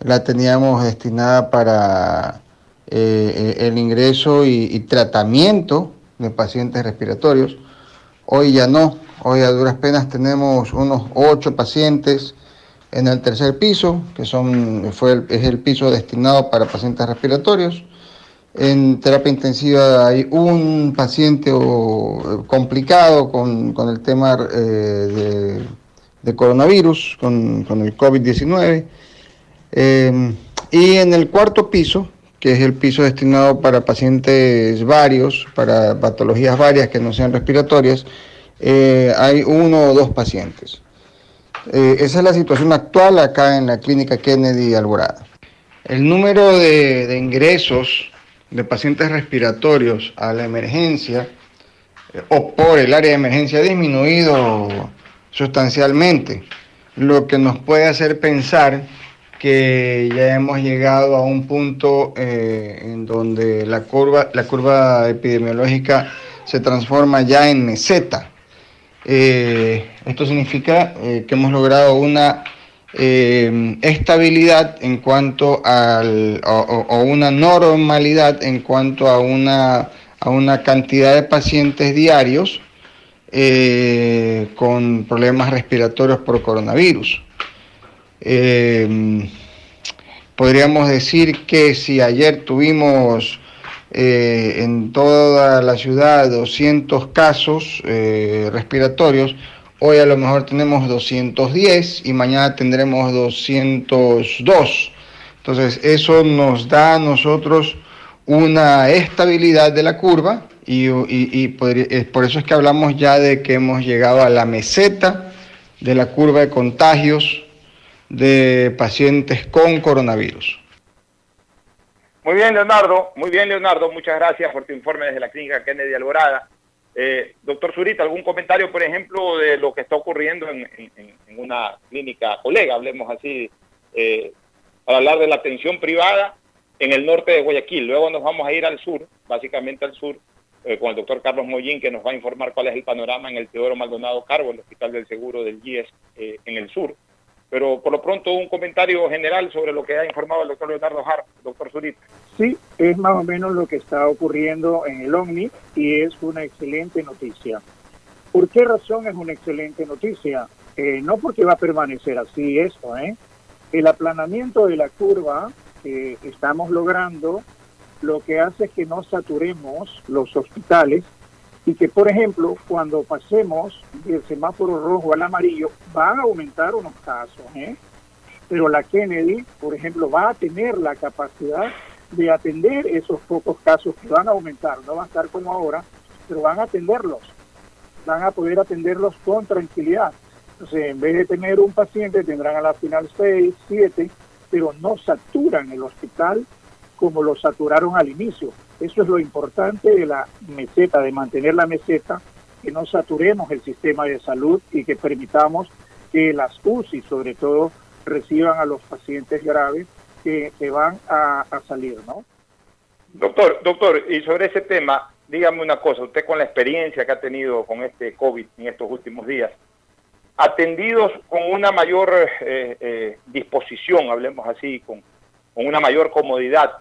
la 0.00 0.24
teníamos 0.24 0.82
destinada 0.82 1.50
para 1.50 2.40
eh, 2.88 3.56
el 3.60 3.78
ingreso 3.78 4.44
y, 4.44 4.80
tratamiento 4.80 5.92
de 6.18 6.30
pacientes 6.30 6.82
respiratorios. 6.82 7.56
Hoy 8.26 8.52
ya 8.52 8.66
no, 8.66 8.98
hoy 9.22 9.40
a 9.40 9.50
duras 9.50 9.74
penas 9.74 10.08
tenemos 10.08 10.72
unos 10.72 11.04
ocho 11.14 11.54
pacientes 11.54 12.34
en 12.90 13.06
el 13.06 13.20
tercer 13.20 13.58
piso, 13.58 14.02
que 14.14 14.24
son, 14.24 14.92
fue 14.92 15.24
es 15.28 15.44
el 15.44 15.58
piso 15.58 15.90
destinado 15.90 16.50
para 16.50 16.66
pacientes 16.66 17.06
respiratorios. 17.06 17.84
En 18.56 19.00
terapia 19.00 19.30
intensiva 19.30 20.06
hay 20.06 20.28
un 20.30 20.92
paciente 20.96 21.50
o, 21.52 22.44
complicado 22.46 23.30
con, 23.32 23.72
con, 23.72 23.88
el 23.88 24.00
tema 24.00 24.38
eh, 24.52 24.56
de, 24.56 25.62
de, 26.22 26.36
coronavirus, 26.36 27.16
con, 27.20 27.64
con 27.64 27.82
el 27.82 27.96
COVID-19. 27.96 28.84
Eh, 29.72 30.34
y 30.70 30.96
en 30.96 31.14
el 31.14 31.30
cuarto 31.30 31.68
piso, 31.68 32.08
que 32.38 32.52
es 32.52 32.60
el 32.60 32.74
piso 32.74 33.02
destinado 33.02 33.60
para 33.60 33.84
pacientes 33.84 34.84
varios, 34.84 35.46
para 35.54 35.98
patologías 35.98 36.56
varias 36.56 36.88
que 36.88 37.00
no 37.00 37.12
sean 37.12 37.32
respiratorias, 37.32 38.06
eh, 38.60 39.12
hay 39.16 39.42
uno 39.42 39.90
o 39.90 39.94
dos 39.94 40.10
pacientes. 40.10 40.80
Eh, 41.72 41.96
esa 41.98 42.18
es 42.18 42.24
la 42.24 42.34
situación 42.34 42.72
actual 42.72 43.18
acá 43.18 43.56
en 43.56 43.66
la 43.66 43.78
clínica 43.78 44.16
Kennedy 44.16 44.74
Alborada. 44.74 45.26
El 45.84 46.08
número 46.08 46.56
de, 46.56 47.06
de 47.06 47.18
ingresos 47.18 48.10
de 48.50 48.64
pacientes 48.64 49.10
respiratorios 49.10 50.12
a 50.16 50.32
la 50.32 50.44
emergencia 50.44 51.28
eh, 52.12 52.22
o 52.28 52.54
por 52.54 52.78
el 52.78 52.94
área 52.94 53.10
de 53.10 53.16
emergencia 53.16 53.58
ha 53.58 53.62
disminuido 53.62 54.90
sustancialmente, 55.30 56.44
lo 56.96 57.26
que 57.26 57.38
nos 57.38 57.58
puede 57.58 57.86
hacer 57.86 58.20
pensar 58.20 58.82
que 59.40 60.08
ya 60.14 60.36
hemos 60.36 60.60
llegado 60.60 61.16
a 61.16 61.22
un 61.22 61.46
punto 61.46 62.14
eh, 62.16 62.80
en 62.82 63.04
donde 63.04 63.66
la 63.66 63.80
curva, 63.80 64.30
la 64.32 64.44
curva 64.44 65.08
epidemiológica 65.08 66.12
se 66.44 66.60
transforma 66.60 67.22
ya 67.22 67.50
en 67.50 67.66
meseta. 67.66 68.30
Eh, 69.04 69.90
esto 70.06 70.24
significa 70.24 70.94
que 70.94 71.26
hemos 71.28 71.52
logrado 71.52 71.96
una 71.96 72.44
eh, 72.96 73.76
estabilidad 73.82 74.76
en 74.80 74.98
cuanto 74.98 75.64
al, 75.64 76.40
o, 76.44 77.02
una 77.02 77.30
normalidad 77.30 78.42
en 78.42 78.60
cuanto 78.60 79.08
a 79.08 79.18
una, 79.18 79.88
a 80.20 80.30
una 80.30 80.62
cantidad 80.62 81.14
de 81.14 81.24
pacientes 81.24 81.94
diarios 81.94 82.60
eh, 83.32 84.48
con 84.54 85.06
problemas 85.08 85.50
respiratorios 85.50 86.18
por 86.18 86.40
coronavirus. 86.42 87.20
Eh, 88.20 89.28
podríamos 90.36 90.88
decir 90.88 91.46
que 91.46 91.74
si 91.74 92.00
ayer 92.00 92.44
tuvimos 92.44 93.40
en 93.96 94.92
toda 94.92 95.62
la 95.62 95.76
ciudad 95.76 96.28
200 96.28 97.08
casos 97.08 97.80
respiratorios, 97.84 99.36
Hoy 99.80 99.98
a 99.98 100.06
lo 100.06 100.16
mejor 100.16 100.46
tenemos 100.46 100.88
210 100.88 102.06
y 102.06 102.12
mañana 102.12 102.54
tendremos 102.54 103.12
202. 103.12 104.92
Entonces 105.38 105.80
eso 105.84 106.22
nos 106.22 106.68
da 106.68 106.94
a 106.94 106.98
nosotros 106.98 107.76
una 108.26 108.88
estabilidad 108.88 109.72
de 109.72 109.82
la 109.82 109.98
curva 109.98 110.46
y, 110.64 111.48
por, 111.48 111.74
por, 112.12 112.24
eso 112.24 112.38
es 112.38 112.44
que 112.44 112.54
hablamos 112.54 112.96
ya 112.96 113.18
de 113.18 113.42
que 113.42 113.54
hemos 113.54 113.84
llegado 113.84 114.22
a 114.22 114.30
la 114.30 114.46
meseta 114.46 115.32
de 115.80 115.94
la 115.94 116.06
curva 116.06 116.40
de 116.40 116.48
contagios 116.48 117.44
de 118.08 118.74
pacientes 118.78 119.46
con 119.48 119.80
coronavirus. 119.80 120.60
Muy 122.22 122.34
bien, 122.34 122.54
Leonardo. 122.54 123.12
Muy 123.16 123.30
bien, 123.30 123.50
Leonardo. 123.50 123.92
Muchas 123.92 124.16
gracias 124.16 124.50
por 124.50 124.64
tu 124.64 124.72
informe 124.72 125.06
desde 125.06 125.20
la 125.20 125.30
clínica 125.30 125.62
Kennedy 125.62 125.92
Alborada. 125.92 126.48
Eh, 126.94 127.34
doctor 127.42 127.74
Zurita, 127.74 128.02
¿algún 128.04 128.22
comentario, 128.22 128.70
por 128.70 128.82
ejemplo, 128.82 129.38
de 129.38 129.56
lo 129.56 129.74
que 129.74 129.80
está 129.80 129.96
ocurriendo 129.96 130.48
en, 130.48 130.68
una 131.36 131.76
clínica 131.90 132.38
colega, 132.42 132.74
hablemos 132.74 133.10
así, 133.10 133.50
eh, 133.94 134.32
para 134.84 134.98
hablar 134.98 135.18
de 135.18 135.26
la 135.26 135.36
atención 135.36 135.80
privada 135.80 136.36
en 136.78 136.92
el 136.92 137.04
norte 137.04 137.32
de 137.32 137.42
Guayaquil? 137.42 137.86
Luego 137.86 138.10
nos 138.10 138.22
vamos 138.22 138.46
a 138.46 138.52
ir 138.52 138.64
al 138.64 138.78
sur, 138.78 139.08
básicamente 139.26 139.84
al 139.84 139.94
sur, 139.94 140.18
eh, 140.64 140.78
con 140.78 140.90
el 140.90 140.96
doctor 140.96 141.20
Carlos 141.20 141.46
Mollín, 141.46 141.80
que 141.80 141.90
nos 141.90 142.04
va 142.04 142.12
a 142.12 142.14
informar 142.14 142.54
cuál 142.54 142.68
es 142.68 142.74
el 142.74 142.84
panorama 142.84 143.28
en 143.28 143.36
el 143.36 143.48
Teodoro 143.48 143.76
Maldonado 143.76 144.24
Carbo, 144.24 144.50
el 144.50 144.60
Hospital 144.60 144.92
del 144.92 145.06
Seguro 145.06 145.44
del 145.44 145.60
GIES 145.60 145.88
eh, 146.16 146.38
en 146.46 146.56
el 146.56 146.70
sur. 146.70 146.96
Pero 147.54 147.80
por 147.80 147.92
lo 147.92 148.02
pronto 148.02 148.32
un 148.32 148.48
comentario 148.48 149.08
general 149.08 149.48
sobre 149.52 149.72
lo 149.72 149.84
que 149.84 149.96
ha 149.96 150.04
informado 150.04 150.42
el 150.42 150.48
doctor 150.48 150.70
Leonardo 150.70 151.06
Hart, 151.06 151.24
doctor 151.44 151.70
Zurita. 151.70 152.00
Sí, 152.36 152.58
es 152.78 152.98
más 152.98 153.14
o 153.14 153.22
menos 153.22 153.52
lo 153.52 153.68
que 153.68 153.76
está 153.76 154.08
ocurriendo 154.08 154.84
en 154.86 155.02
el 155.02 155.14
OVNI 155.14 155.52
y 155.76 156.00
es 156.00 156.20
una 156.20 156.42
excelente 156.42 157.04
noticia. 157.04 157.62
¿Por 158.32 158.48
qué 158.48 158.64
razón 158.64 159.06
es 159.06 159.14
una 159.14 159.34
excelente 159.34 159.86
noticia? 159.86 160.48
Eh, 160.76 161.00
no 161.00 161.16
porque 161.18 161.44
va 161.44 161.52
a 161.52 161.56
permanecer 161.56 162.18
así 162.18 162.58
esto, 162.58 162.96
¿eh? 162.96 163.14
El 163.70 163.86
aplanamiento 163.86 164.66
de 164.66 164.74
la 164.74 164.88
curva 164.88 165.52
que 165.84 166.18
estamos 166.24 166.70
logrando 166.70 167.44
lo 168.02 168.18
que 168.18 168.40
hace 168.40 168.64
es 168.64 168.72
que 168.72 168.84
no 168.84 169.04
saturemos 169.04 170.02
los 170.08 170.34
hospitales 170.34 171.04
y 171.66 171.74
que, 171.74 171.88
por 171.88 172.10
ejemplo, 172.10 172.56
cuando 172.68 173.02
pasemos 173.02 173.82
del 174.04 174.22
semáforo 174.24 174.78
rojo 174.78 175.14
al 175.14 175.22
amarillo, 175.22 175.70
van 175.92 176.18
a 176.18 176.22
aumentar 176.22 176.74
unos 176.74 176.92
casos, 177.04 177.44
¿eh? 177.54 177.76
Pero 178.48 178.68
la 178.68 178.82
Kennedy, 178.82 179.44
por 179.60 179.74
ejemplo, 179.74 180.10
va 180.10 180.30
a 180.30 180.34
tener 180.34 180.76
la 180.76 180.94
capacidad 180.94 181.72
de 182.10 182.30
atender 182.30 182.86
esos 182.86 183.18
pocos 183.20 183.56
casos 183.64 183.94
que 184.00 184.08
van 184.08 184.28
a 184.28 184.32
aumentar, 184.32 184.78
no 184.86 184.96
va 184.96 185.04
a 185.04 185.06
estar 185.06 185.28
como 185.28 185.52
ahora, 185.52 185.82
pero 186.28 186.42
van 186.42 186.60
a 186.60 186.64
atenderlos, 186.64 187.22
van 188.04 188.22
a 188.22 188.30
poder 188.30 188.60
atenderlos 188.60 189.14
con 189.24 189.46
tranquilidad. 189.46 190.12
Entonces, 190.52 190.90
en 190.90 191.00
vez 191.00 191.14
de 191.16 191.24
tener 191.24 191.58
un 191.58 191.72
paciente, 191.72 192.22
tendrán 192.22 192.56
a 192.56 192.60
la 192.60 192.74
final 192.74 193.08
6, 193.16 193.54
7, 193.68 194.10
pero 194.50 194.72
no 194.80 194.96
saturan 194.98 195.72
el 195.72 195.82
hospital 195.82 196.46
como 196.96 197.22
lo 197.22 197.34
saturaron 197.34 197.96
al 197.96 198.08
inicio. 198.08 198.52
Eso 198.80 199.02
es 199.02 199.08
lo 199.08 199.18
importante 199.18 199.90
de 199.90 200.06
la 200.06 200.26
meseta, 200.48 201.00
de 201.00 201.12
mantener 201.12 201.54
la 201.54 201.66
meseta, 201.66 202.20
que 202.62 202.72
no 202.72 202.86
saturemos 202.86 203.50
el 203.50 203.60
sistema 203.62 204.04
de 204.04 204.18
salud 204.20 204.60
y 204.72 204.84
que 204.84 204.96
permitamos 204.96 205.68
que 206.12 206.32
las 206.32 206.58
UCI, 206.64 207.02
sobre 207.02 207.34
todo, 207.34 207.70
reciban 208.04 208.58
a 208.58 208.64
los 208.64 208.80
pacientes 208.82 209.44
graves 209.44 209.86
que, 210.22 210.52
que 210.58 210.70
van 210.70 210.98
a, 211.08 211.44
salir, 211.66 211.98
¿no? 212.06 212.24
Doctor, 213.12 213.60
doctor, 213.62 214.04
y 214.08 214.22
sobre 214.22 214.46
ese 214.46 214.62
tema, 214.62 215.10
dígame 215.28 215.62
una 215.62 215.80
cosa, 215.80 216.02
usted 216.02 216.24
con 216.24 216.38
la 216.38 216.44
experiencia 216.44 217.04
que 217.04 217.12
ha 217.12 217.20
tenido 217.20 217.64
con 217.64 217.82
este 217.82 218.14
COVID 218.14 218.46
en 218.58 218.68
estos 218.68 218.90
últimos 218.90 219.26
días, 219.26 219.52
atendidos 220.36 221.12
con 221.28 221.42
una 221.52 221.70
mayor 221.70 222.12
eh, 222.40 222.76
eh, 222.80 223.18
disposición, 223.26 224.10
hablemos 224.10 224.48
así, 224.48 224.80
con, 224.80 225.02
con 225.54 225.66
una 225.66 225.78
mayor 225.78 226.10
comodidad, 226.10 226.78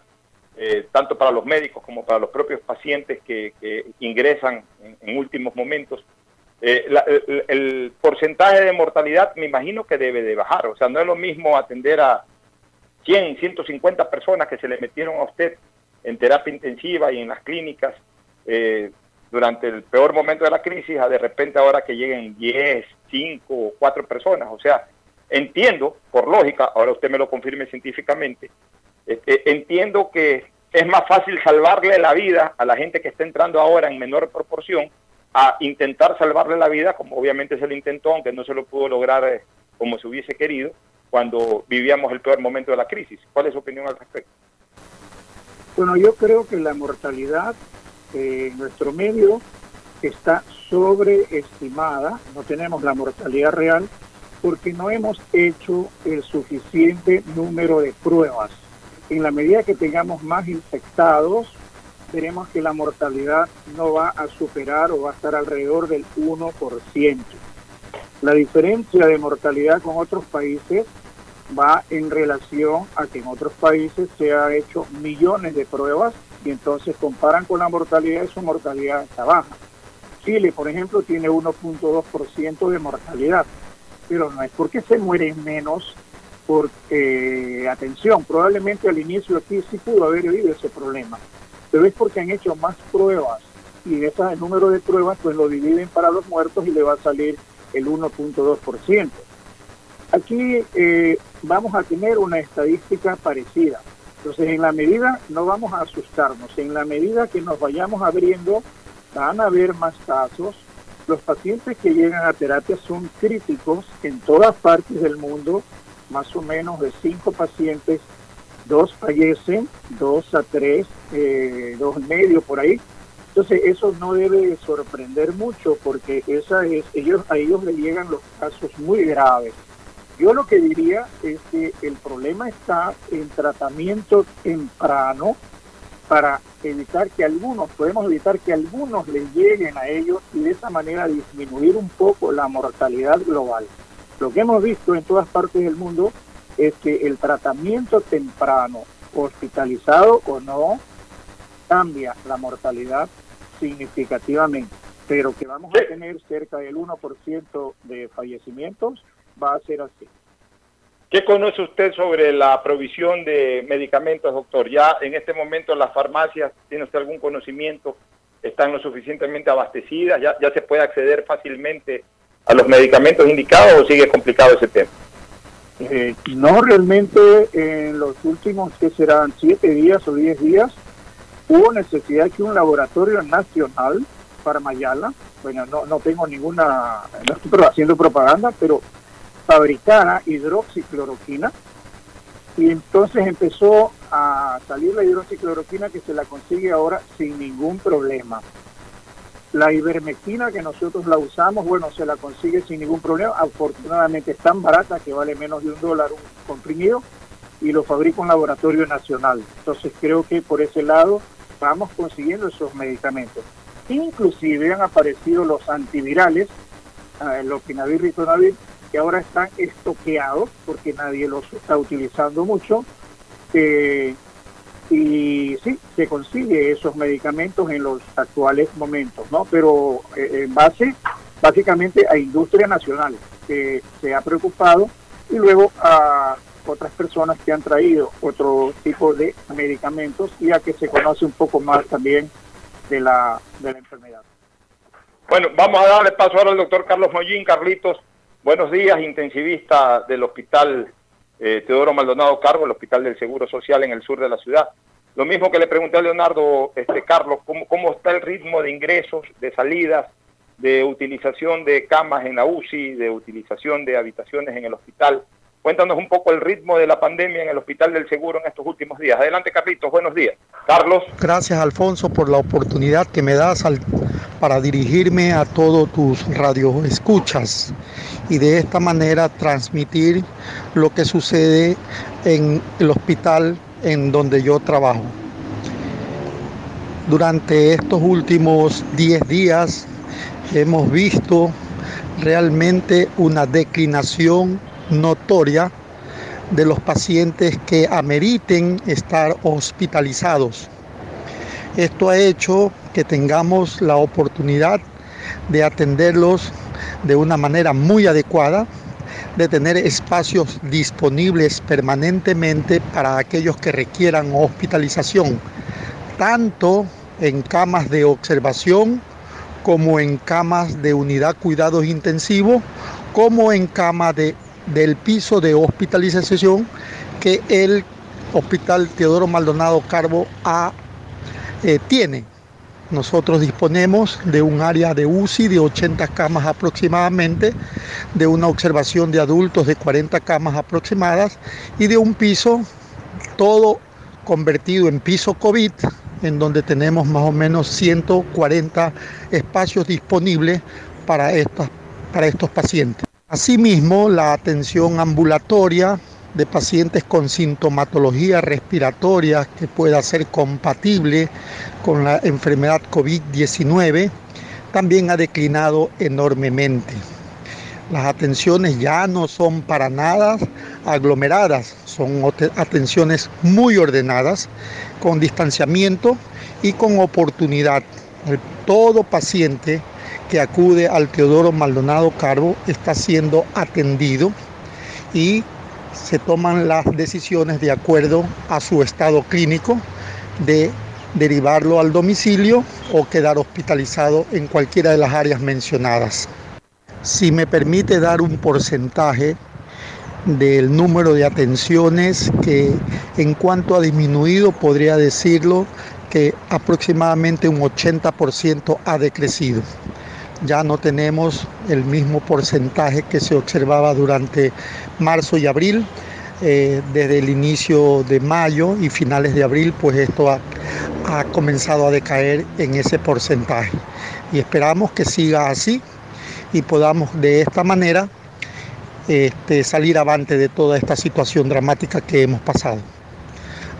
eh, 0.55 0.87
tanto 0.91 1.17
para 1.17 1.31
los 1.31 1.45
médicos 1.45 1.83
como 1.83 2.05
para 2.05 2.19
los 2.19 2.29
propios 2.29 2.61
pacientes 2.61 3.21
que, 3.23 3.53
ingresan 3.99 4.63
en, 5.01 5.17
últimos 5.17 5.55
momentos, 5.55 6.05
eh, 6.61 6.85
el, 7.47 7.91
porcentaje 7.99 8.61
de 8.61 8.71
mortalidad 8.71 9.35
me 9.35 9.47
imagino 9.47 9.83
que 9.83 9.97
debe 9.97 10.21
de 10.21 10.35
bajar. 10.35 10.67
O 10.67 10.75
sea, 10.75 10.89
no 10.89 10.99
es 10.99 11.05
lo 11.05 11.15
mismo 11.15 11.57
atender 11.57 11.99
a 11.99 12.23
100, 13.05 13.37
150 13.37 14.09
personas 14.09 14.47
que 14.47 14.57
se 14.57 14.67
le 14.67 14.77
metieron 14.77 15.19
a 15.19 15.23
usted 15.23 15.57
en 16.03 16.17
terapia 16.17 16.53
intensiva 16.53 17.11
y 17.11 17.19
en 17.19 17.29
las 17.29 17.41
clínicas 17.41 17.95
eh, 18.45 18.91
durante 19.31 19.67
el 19.67 19.83
peor 19.83 20.13
momento 20.13 20.43
de 20.43 20.51
la 20.51 20.61
crisis, 20.61 20.99
a 20.99 21.09
de 21.09 21.17
repente 21.17 21.57
ahora 21.57 21.83
que 21.83 21.95
lleguen 21.95 22.37
10, 22.37 22.85
5 23.09 23.43
o 23.49 23.73
4 23.79 24.05
personas. 24.07 24.49
O 24.51 24.59
sea, 24.59 24.87
entiendo, 25.29 25.97
por 26.11 26.27
lógica, 26.27 26.71
ahora 26.75 26.91
usted 26.91 27.09
me 27.09 27.17
lo 27.17 27.29
confirme 27.29 27.65
científicamente, 27.65 28.51
este, 29.05 29.49
entiendo 29.51 30.09
que 30.11 30.45
es 30.71 30.87
más 30.87 31.07
fácil 31.07 31.39
salvarle 31.43 31.99
la 31.99 32.13
vida 32.13 32.55
a 32.57 32.65
la 32.65 32.75
gente 32.75 33.01
que 33.01 33.09
está 33.09 33.23
entrando 33.23 33.59
ahora 33.59 33.89
en 33.89 33.99
menor 33.99 34.29
proporción 34.29 34.89
a 35.33 35.57
intentar 35.59 36.17
salvarle 36.17 36.57
la 36.57 36.69
vida, 36.69 36.93
como 36.93 37.15
obviamente 37.15 37.57
se 37.57 37.67
lo 37.67 37.73
intentó, 37.73 38.13
aunque 38.13 38.31
no 38.31 38.43
se 38.43 38.53
lo 38.53 38.65
pudo 38.65 38.87
lograr 38.87 39.23
eh, 39.25 39.41
como 39.77 39.97
se 39.97 40.07
hubiese 40.07 40.35
querido, 40.35 40.71
cuando 41.09 41.65
vivíamos 41.67 42.11
el 42.11 42.21
peor 42.21 42.39
momento 42.39 42.71
de 42.71 42.77
la 42.77 42.87
crisis. 42.87 43.19
¿Cuál 43.33 43.47
es 43.47 43.53
su 43.53 43.59
opinión 43.59 43.87
al 43.87 43.97
respecto? 43.97 44.29
Bueno, 45.75 45.95
yo 45.95 46.15
creo 46.15 46.47
que 46.47 46.57
la 46.57 46.73
mortalidad 46.73 47.55
en 48.13 48.57
nuestro 48.57 48.91
medio 48.91 49.41
está 50.03 50.43
sobreestimada, 50.69 52.19
no 52.35 52.43
tenemos 52.43 52.83
la 52.83 52.93
mortalidad 52.93 53.51
real, 53.51 53.87
porque 54.41 54.73
no 54.73 54.91
hemos 54.91 55.19
hecho 55.31 55.89
el 56.05 56.21
suficiente 56.21 57.23
número 57.35 57.79
de 57.79 57.93
pruebas. 58.03 58.51
En 59.13 59.21
la 59.21 59.29
medida 59.29 59.61
que 59.61 59.75
tengamos 59.75 60.23
más 60.23 60.47
infectados, 60.47 61.47
veremos 62.11 62.47
que 62.47 62.63
la 62.63 62.73
mortalidad 62.73 63.47
no 63.77 63.93
va 63.93 64.09
a 64.09 64.27
superar 64.27 64.89
o 64.91 65.03
va 65.03 65.11
a 65.11 65.13
estar 65.13 65.35
alrededor 65.35 65.87
del 65.87 66.03
1%. 66.17 67.17
La 68.23 68.33
diferencia 68.33 69.05
de 69.05 69.19
mortalidad 69.19 69.83
con 69.83 69.97
otros 69.97 70.25
países 70.25 70.87
va 71.55 71.83
en 71.91 72.09
relación 72.09 72.87
a 72.95 73.05
que 73.05 73.19
en 73.19 73.27
otros 73.27 73.53
países 73.53 74.09
se 74.17 74.33
ha 74.33 74.51
hecho 74.51 74.87
millones 74.99 75.53
de 75.53 75.67
pruebas 75.67 76.15
y 76.43 76.49
entonces 76.49 76.95
comparan 76.99 77.45
con 77.45 77.59
la 77.59 77.69
mortalidad 77.69 78.23
y 78.23 78.29
su 78.29 78.41
mortalidad 78.41 79.03
está 79.03 79.25
baja. 79.25 79.55
Chile, 80.25 80.51
por 80.51 80.67
ejemplo, 80.67 81.03
tiene 81.03 81.29
1.2% 81.29 82.67
de 82.67 82.79
mortalidad, 82.79 83.45
pero 84.09 84.31
no 84.31 84.41
es 84.41 84.49
porque 84.57 84.81
se 84.81 84.97
mueren 84.97 85.43
menos, 85.43 85.95
porque, 86.45 87.67
atención, 87.71 88.23
probablemente 88.23 88.89
al 88.89 88.97
inicio 88.97 89.37
aquí 89.37 89.63
sí 89.69 89.77
pudo 89.77 90.05
haber 90.05 90.27
habido 90.27 90.51
ese 90.51 90.69
problema, 90.69 91.17
pero 91.71 91.85
es 91.85 91.93
porque 91.93 92.19
han 92.19 92.31
hecho 92.31 92.55
más 92.55 92.75
pruebas 92.91 93.41
y 93.85 94.03
ese 94.05 94.35
número 94.37 94.69
de 94.69 94.79
pruebas 94.79 95.17
pues 95.21 95.35
lo 95.35 95.47
dividen 95.49 95.87
para 95.89 96.11
los 96.11 96.27
muertos 96.27 96.65
y 96.65 96.71
le 96.71 96.83
va 96.83 96.93
a 96.93 96.97
salir 96.97 97.37
el 97.73 97.85
1.2%. 97.85 99.09
Aquí 100.11 100.63
eh, 100.75 101.17
vamos 101.41 101.73
a 101.73 101.83
tener 101.83 102.19
una 102.19 102.39
estadística 102.39 103.15
parecida. 103.15 103.81
Entonces, 104.17 104.49
en 104.49 104.61
la 104.61 104.71
medida, 104.71 105.19
no 105.27 105.45
vamos 105.45 105.73
a 105.73 105.81
asustarnos, 105.81 106.57
en 106.57 106.73
la 106.73 106.85
medida 106.85 107.27
que 107.27 107.41
nos 107.41 107.59
vayamos 107.59 108.01
abriendo, 108.01 108.63
van 109.13 109.41
a 109.41 109.45
haber 109.45 109.73
más 109.73 109.95
casos. 110.05 110.55
Los 111.07 111.19
pacientes 111.19 111.77
que 111.77 111.93
llegan 111.93 112.25
a 112.25 112.31
terapia 112.31 112.77
son 112.77 113.09
críticos 113.19 113.85
en 114.01 114.21
todas 114.21 114.55
partes 114.55 115.01
del 115.01 115.17
mundo, 115.17 115.61
más 116.13 116.33
o 116.35 116.41
menos 116.41 116.79
de 116.79 116.93
cinco 117.01 117.31
pacientes, 117.31 117.99
dos 118.65 118.93
fallecen, 118.93 119.67
dos 119.99 120.33
a 120.33 120.43
tres, 120.43 120.87
eh, 121.11 121.75
dos 121.77 121.99
medio 122.07 122.41
por 122.41 122.59
ahí. 122.59 122.79
Entonces 123.29 123.61
eso 123.65 123.93
no 123.99 124.13
debe 124.13 124.55
sorprender 124.57 125.33
mucho 125.33 125.75
porque 125.83 126.23
esa 126.27 126.65
es, 126.67 126.85
ellos, 126.93 127.23
a 127.29 127.37
ellos 127.37 127.63
le 127.63 127.73
llegan 127.73 128.11
los 128.11 128.21
casos 128.39 128.71
muy 128.77 129.03
graves. 129.05 129.53
Yo 130.19 130.33
lo 130.35 130.45
que 130.45 130.59
diría 130.59 131.07
es 131.23 131.39
que 131.49 131.73
el 131.81 131.93
problema 131.93 132.47
está 132.47 132.93
en 133.11 133.27
tratamiento 133.29 134.25
temprano 134.43 135.35
para 136.07 136.39
evitar 136.63 137.09
que 137.09 137.23
algunos, 137.23 137.71
podemos 137.71 138.05
evitar 138.05 138.37
que 138.37 138.53
algunos 138.53 139.07
les 139.07 139.33
lleguen 139.33 139.77
a 139.77 139.87
ellos 139.87 140.21
y 140.33 140.41
de 140.41 140.51
esa 140.51 140.69
manera 140.69 141.07
disminuir 141.07 141.75
un 141.75 141.89
poco 141.89 142.31
la 142.31 142.47
mortalidad 142.47 143.19
global. 143.25 143.65
Lo 144.19 144.31
que 144.31 144.41
hemos 144.41 144.61
visto 144.61 144.95
en 144.95 145.03
todas 145.03 145.27
partes 145.27 145.63
del 145.63 145.75
mundo 145.75 146.11
es 146.57 146.73
que 146.75 147.07
el 147.07 147.17
tratamiento 147.17 148.01
temprano, 148.01 148.83
hospitalizado 149.15 150.21
o 150.27 150.39
no, 150.39 150.79
cambia 151.67 152.15
la 152.27 152.37
mortalidad 152.37 153.09
significativamente, 153.59 154.75
pero 155.07 155.33
que 155.33 155.47
vamos 155.47 155.73
a 155.75 155.87
tener 155.87 156.21
cerca 156.27 156.57
del 156.57 156.75
1% 156.75 157.73
de 157.83 158.07
fallecimientos 158.09 159.03
va 159.41 159.55
a 159.55 159.59
ser 159.61 159.81
así. 159.81 160.07
¿Qué 161.09 161.23
conoce 161.23 161.61
usted 161.61 161.93
sobre 161.93 162.33
la 162.33 162.61
provisión 162.63 163.23
de 163.23 163.63
medicamentos, 163.69 164.33
doctor? 164.33 164.67
Ya 164.69 164.97
en 165.01 165.13
este 165.13 165.33
momento 165.33 165.75
las 165.75 165.93
farmacias, 165.93 166.51
¿tiene 166.69 166.85
usted 166.85 166.99
algún 166.99 167.19
conocimiento? 167.19 167.95
¿Están 168.41 168.71
lo 168.71 168.79
suficientemente 168.79 169.51
abastecidas? 169.51 170.19
¿Ya, 170.19 170.35
ya 170.41 170.51
se 170.51 170.63
puede 170.63 170.81
acceder 170.81 171.23
fácilmente 171.23 172.03
a 172.45 172.53
los 172.53 172.67
medicamentos 172.67 173.27
indicados 173.27 173.81
o 173.81 173.85
sigue 173.85 174.07
complicado 174.07 174.55
ese 174.55 174.67
tema? 174.67 174.89
Eh, 175.79 176.15
no, 176.35 176.61
realmente 176.61 177.19
en 177.53 177.99
los 177.99 178.15
últimos, 178.23 178.73
que 178.79 178.89
serán 178.89 179.33
siete 179.39 179.69
días 179.69 180.07
o 180.07 180.13
diez 180.13 180.39
días, 180.39 180.71
hubo 181.49 181.73
necesidad 181.73 182.29
que 182.29 182.43
un 182.43 182.53
laboratorio 182.53 183.21
nacional, 183.23 184.05
para 184.43 184.59
Mayala, 184.59 185.13
bueno, 185.41 185.65
no, 185.65 185.85
no 185.85 185.99
tengo 185.99 186.27
ninguna, 186.27 187.01
no 187.27 187.35
estoy 187.35 187.63
haciendo 187.63 187.95
propaganda, 187.95 188.51
pero 188.59 188.81
fabricara 189.45 190.21
hidroxicloroquina 190.25 191.51
y 192.57 192.69
entonces 192.69 193.25
empezó 193.25 193.91
a 194.11 194.59
salir 194.67 194.93
la 194.93 195.03
hidroxicloroquina 195.03 195.89
que 195.89 196.01
se 196.01 196.13
la 196.13 196.23
consigue 196.23 196.71
ahora 196.71 197.01
sin 197.17 197.39
ningún 197.39 197.79
problema. 197.79 198.41
La 199.53 199.71
ivermectina 199.71 200.51
que 200.51 200.63
nosotros 200.63 201.05
la 201.05 201.17
usamos, 201.19 201.65
bueno, 201.65 201.91
se 201.91 202.07
la 202.07 202.15
consigue 202.15 202.63
sin 202.63 202.79
ningún 202.79 202.99
problema. 202.99 203.33
Afortunadamente 203.37 204.31
es 204.31 204.37
tan 204.37 204.63
barata 204.63 204.99
que 204.99 205.13
vale 205.13 205.35
menos 205.35 205.63
de 205.63 205.71
un 205.71 205.79
dólar 205.79 206.11
un 206.11 206.19
comprimido 206.47 207.03
y 207.61 207.71
lo 207.71 207.83
fabrica 207.83 208.21
un 208.21 208.29
laboratorio 208.29 208.87
nacional. 208.87 209.43
Entonces 209.59 209.93
creo 210.01 210.23
que 210.23 210.41
por 210.41 210.61
ese 210.61 210.81
lado 210.81 211.21
vamos 211.59 211.91
consiguiendo 211.95 212.47
esos 212.47 212.73
medicamentos. 212.73 213.43
Inclusive 213.89 214.73
han 214.73 214.81
aparecido 214.81 215.45
los 215.45 215.69
antivirales, 215.69 216.47
eh, 217.21 217.43
los 217.43 217.61
pinavir, 217.61 218.01
ritonavir, 218.01 218.55
que 218.91 218.97
ahora 218.97 219.19
están 219.19 219.49
estoqueados 219.57 220.49
porque 220.65 220.93
nadie 220.93 221.27
los 221.27 221.51
está 221.53 221.77
utilizando 221.77 222.43
mucho. 222.43 222.83
Eh, 223.53 224.15
y 224.89 225.57
sí, 225.63 225.79
se 225.95 226.07
consigue 226.07 226.71
esos 226.71 226.95
medicamentos 226.95 227.69
en 227.69 227.83
los 227.83 228.01
actuales 228.15 228.69
momentos, 228.75 229.31
¿no? 229.31 229.45
Pero 229.45 230.01
eh, 230.15 230.43
en 230.43 230.53
base 230.53 230.95
básicamente 231.41 232.05
a 232.09 232.17
industria 232.17 232.67
nacional 232.67 233.15
que 233.47 233.81
se 233.99 234.13
ha 234.13 234.21
preocupado 234.21 234.89
y 235.29 235.35
luego 235.35 235.71
a 235.81 236.35
otras 236.65 236.91
personas 236.93 237.37
que 237.43 237.51
han 237.51 237.61
traído 237.61 238.11
otro 238.21 238.73
tipo 238.83 239.13
de 239.13 239.35
medicamentos 239.53 240.31
y 240.39 240.51
a 240.51 240.59
que 240.59 240.73
se 240.73 240.87
conoce 240.87 241.25
un 241.25 241.33
poco 241.33 241.59
más 241.59 241.85
también 241.85 242.29
de 242.89 243.01
la, 243.01 243.39
de 243.59 243.73
la 243.73 243.79
enfermedad. 243.79 244.21
Bueno, 245.27 245.49
vamos 245.55 245.81
a 245.81 245.89
darle 245.89 246.11
paso 246.11 246.37
ahora 246.37 246.51
al 246.51 246.57
doctor 246.57 246.85
Carlos 246.85 247.11
Mollín. 247.11 247.43
Carlitos, 247.43 247.97
buenos 248.43 248.71
días, 248.71 248.99
intensivista 249.01 250.01
del 250.07 250.23
Hospital 250.23 250.93
eh, 251.39 251.63
Teodoro 251.65 251.93
Maldonado 251.93 252.39
Cargo, 252.39 252.65
el 252.65 252.71
Hospital 252.71 253.03
del 253.03 253.19
Seguro 253.19 253.47
Social 253.47 253.83
en 253.83 253.91
el 253.91 254.01
sur 254.01 254.19
de 254.19 254.29
la 254.29 254.37
ciudad. 254.37 254.69
Lo 255.15 255.25
mismo 255.25 255.51
que 255.51 255.59
le 255.59 255.67
pregunté 255.67 255.97
a 255.97 256.01
Leonardo, 256.01 256.71
este 256.75 257.03
Carlos, 257.03 257.39
¿cómo, 257.45 257.67
cómo 257.67 257.91
está 257.91 258.11
el 258.11 258.21
ritmo 258.21 258.61
de 258.61 258.71
ingresos, 258.71 259.25
de 259.39 259.51
salidas, 259.51 260.07
de 260.57 260.83
utilización 260.83 261.65
de 261.65 261.85
camas 261.85 262.25
en 262.25 262.35
la 262.35 262.45
UCI, 262.45 262.93
de 262.95 263.09
utilización 263.09 263.85
de 263.85 263.97
habitaciones 263.97 264.55
en 264.55 264.65
el 264.65 264.73
hospital? 264.73 265.23
Cuéntanos 265.63 265.97
un 265.97 266.09
poco 266.09 266.33
el 266.33 266.41
ritmo 266.41 266.77
de 266.77 266.85
la 266.85 266.99
pandemia 266.99 267.41
en 267.41 267.47
el 267.47 267.57
Hospital 267.57 267.93
del 267.93 268.09
Seguro 268.09 268.37
en 268.37 268.47
estos 268.47 268.67
últimos 268.67 268.99
días. 268.99 269.17
Adelante, 269.17 269.49
Carlitos, 269.49 269.89
buenos 269.89 270.13
días. 270.13 270.35
Carlos. 270.67 271.03
Gracias, 271.21 271.57
Alfonso, 271.57 272.09
por 272.09 272.27
la 272.27 272.35
oportunidad 272.35 273.07
que 273.07 273.21
me 273.21 273.33
das 273.33 273.63
para 274.41 274.59
dirigirme 274.59 275.31
a 275.31 275.45
todos 275.45 275.89
tus 275.93 276.27
radioescuchas 276.35 277.73
y 278.27 278.39
de 278.39 278.57
esta 278.57 278.81
manera 278.81 279.29
transmitir 279.29 280.25
lo 280.73 280.93
que 280.93 281.05
sucede 281.05 281.77
en 282.25 282.61
el 282.79 282.89
hospital 282.89 283.55
en 283.83 284.11
donde 284.11 284.43
yo 284.43 284.59
trabajo. 284.59 285.03
Durante 287.07 287.75
estos 287.75 288.01
últimos 288.01 288.83
10 288.97 289.29
días 289.29 289.87
hemos 290.53 290.91
visto 290.91 291.51
realmente 292.19 293.07
una 293.17 293.45
declinación 293.45 294.59
notoria 294.89 295.71
de 296.51 296.65
los 296.65 296.79
pacientes 296.79 297.57
que 297.65 297.87
ameriten 297.89 298.81
estar 298.85 299.35
hospitalizados. 299.43 300.69
Esto 301.77 302.09
ha 302.09 302.17
hecho 302.17 302.71
que 302.93 303.03
tengamos 303.03 303.81
la 303.81 303.95
oportunidad 303.95 304.79
de 305.49 305.63
atenderlos 305.63 306.51
de 307.03 307.15
una 307.15 307.37
manera 307.37 307.73
muy 307.73 308.05
adecuada, 308.05 308.67
de 309.37 309.47
tener 309.47 309.77
espacios 309.77 310.59
disponibles 310.63 311.61
permanentemente 311.61 312.79
para 312.93 313.17
aquellos 313.17 313.57
que 313.57 313.71
requieran 313.71 314.31
hospitalización, 314.33 315.39
tanto 316.17 316.85
en 317.19 317.41
camas 317.41 317.89
de 317.89 318.03
observación 318.03 319.01
como 319.63 319.99
en 319.99 320.17
camas 320.17 320.81
de 320.81 320.93
unidad 320.93 321.35
cuidados 321.41 321.85
intensivos, 321.85 322.61
como 323.13 323.51
en 323.51 323.65
camas 323.65 324.15
de, 324.15 324.35
del 324.67 324.95
piso 324.95 325.41
de 325.41 325.53
hospitalización 325.53 326.67
que 327.19 327.41
el 327.49 327.83
Hospital 328.33 328.89
Teodoro 328.89 329.27
Maldonado 329.27 329.81
Carbo 329.87 330.25
eh, 331.63 331.79
tiene. 331.87 332.23
Nosotros 332.91 333.41
disponemos 333.41 334.19
de 334.25 334.41
un 334.41 334.61
área 334.61 334.93
de 334.93 335.05
UCI 335.05 335.47
de 335.47 335.59
80 335.59 336.07
camas 336.09 336.45
aproximadamente, 336.45 337.53
de 338.13 338.27
una 338.27 338.47
observación 338.47 339.11
de 339.11 339.19
adultos 339.19 339.65
de 339.65 339.75
40 339.75 340.19
camas 340.19 340.55
aproximadas 340.55 341.37
y 341.79 341.87
de 341.87 341.97
un 341.97 342.13
piso 342.13 342.61
todo 343.37 343.79
convertido 344.25 344.87
en 344.87 344.99
piso 344.99 345.33
COVID 345.33 345.71
en 346.21 346.39
donde 346.39 346.61
tenemos 346.61 347.05
más 347.07 347.23
o 347.23 347.31
menos 347.31 347.67
140 347.67 348.93
espacios 349.31 349.87
disponibles 349.87 350.61
para, 351.05 351.31
para 352.13 352.27
estos 352.27 352.49
pacientes. 352.49 353.12
Asimismo, 353.33 354.09
la 354.09 354.33
atención 354.33 354.99
ambulatoria 354.99 355.99
de 356.35 356.45
pacientes 356.45 357.03
con 357.03 357.29
sintomatología 357.29 358.41
respiratoria 358.41 359.47
que 359.57 359.67
pueda 359.67 360.03
ser 360.03 360.27
compatible 360.27 361.29
con 361.83 362.03
la 362.03 362.19
enfermedad 362.21 362.79
COVID-19 362.91 364.11
también 364.71 365.09
ha 365.09 365.17
declinado 365.17 365.89
enormemente. 365.97 366.93
Las 367.91 368.05
atenciones 368.05 368.79
ya 368.79 369.07
no 369.07 369.27
son 369.27 369.63
para 369.63 369.89
nada 369.89 370.37
aglomeradas, 370.85 371.73
son 371.85 372.21
atenciones 372.55 373.31
muy 373.41 373.77
ordenadas, 373.77 374.47
con 375.01 375.19
distanciamiento 375.19 376.15
y 376.61 376.73
con 376.73 376.99
oportunidad. 376.99 377.81
Todo 378.67 379.01
paciente 379.01 379.81
acude 380.39 380.87
al 380.87 381.09
Teodoro 381.09 381.51
Maldonado 381.51 382.11
Carbo 382.11 382.55
está 382.67 382.93
siendo 382.95 383.45
atendido 383.55 384.31
y 385.13 385.43
se 385.93 386.19
toman 386.19 386.67
las 386.67 386.85
decisiones 386.97 387.61
de 387.61 387.71
acuerdo 387.71 388.25
a 388.49 388.59
su 388.59 388.81
estado 388.81 389.23
clínico 389.23 389.79
de 390.45 390.71
derivarlo 391.13 391.79
al 391.79 391.91
domicilio 391.93 392.63
o 392.91 393.07
quedar 393.07 393.37
hospitalizado 393.37 394.25
en 394.31 394.47
cualquiera 394.47 394.91
de 394.91 394.97
las 394.97 395.13
áreas 395.13 395.39
mencionadas. 395.39 396.27
Si 397.03 397.31
me 397.31 397.45
permite 397.45 397.99
dar 397.99 398.21
un 398.21 398.37
porcentaje 398.37 399.35
del 400.25 400.75
número 400.75 401.13
de 401.13 401.25
atenciones 401.25 402.31
que 402.41 402.71
en 403.17 403.33
cuanto 403.33 403.75
ha 403.75 403.81
disminuido, 403.81 404.51
podría 404.51 404.97
decirlo 404.97 405.65
que 406.09 406.33
aproximadamente 406.49 407.47
un 407.47 407.59
80% 407.59 408.77
ha 408.85 408.97
decrecido. 408.97 409.61
Ya 410.45 410.63
no 410.63 410.77
tenemos 410.77 411.47
el 411.69 411.83
mismo 411.85 412.19
porcentaje 412.19 413.03
que 413.03 413.19
se 413.19 413.35
observaba 413.35 413.93
durante 413.93 414.51
marzo 414.99 415.37
y 415.37 415.47
abril. 415.47 415.85
Eh, 416.41 416.81
desde 416.93 417.19
el 417.19 417.29
inicio 417.29 418.03
de 418.03 418.19
mayo 418.19 418.75
y 418.81 418.89
finales 418.89 419.33
de 419.33 419.43
abril, 419.43 419.73
pues 419.79 419.95
esto 419.95 420.29
ha, 420.29 420.39
ha 421.07 421.23
comenzado 421.25 421.87
a 421.87 421.91
decaer 421.91 422.45
en 422.57 422.75
ese 422.75 422.99
porcentaje. 422.99 423.71
Y 424.33 424.39
esperamos 424.39 424.91
que 424.91 425.05
siga 425.05 425.49
así 425.49 425.81
y 426.51 426.61
podamos 426.61 427.09
de 427.21 427.41
esta 427.41 427.63
manera 427.63 428.09
este, 429.07 429.63
salir 429.63 429.97
avante 429.97 430.37
de 430.37 430.47
toda 430.47 430.77
esta 430.77 430.95
situación 430.95 431.49
dramática 431.49 431.99
que 431.99 432.21
hemos 432.23 432.41
pasado. 432.41 432.79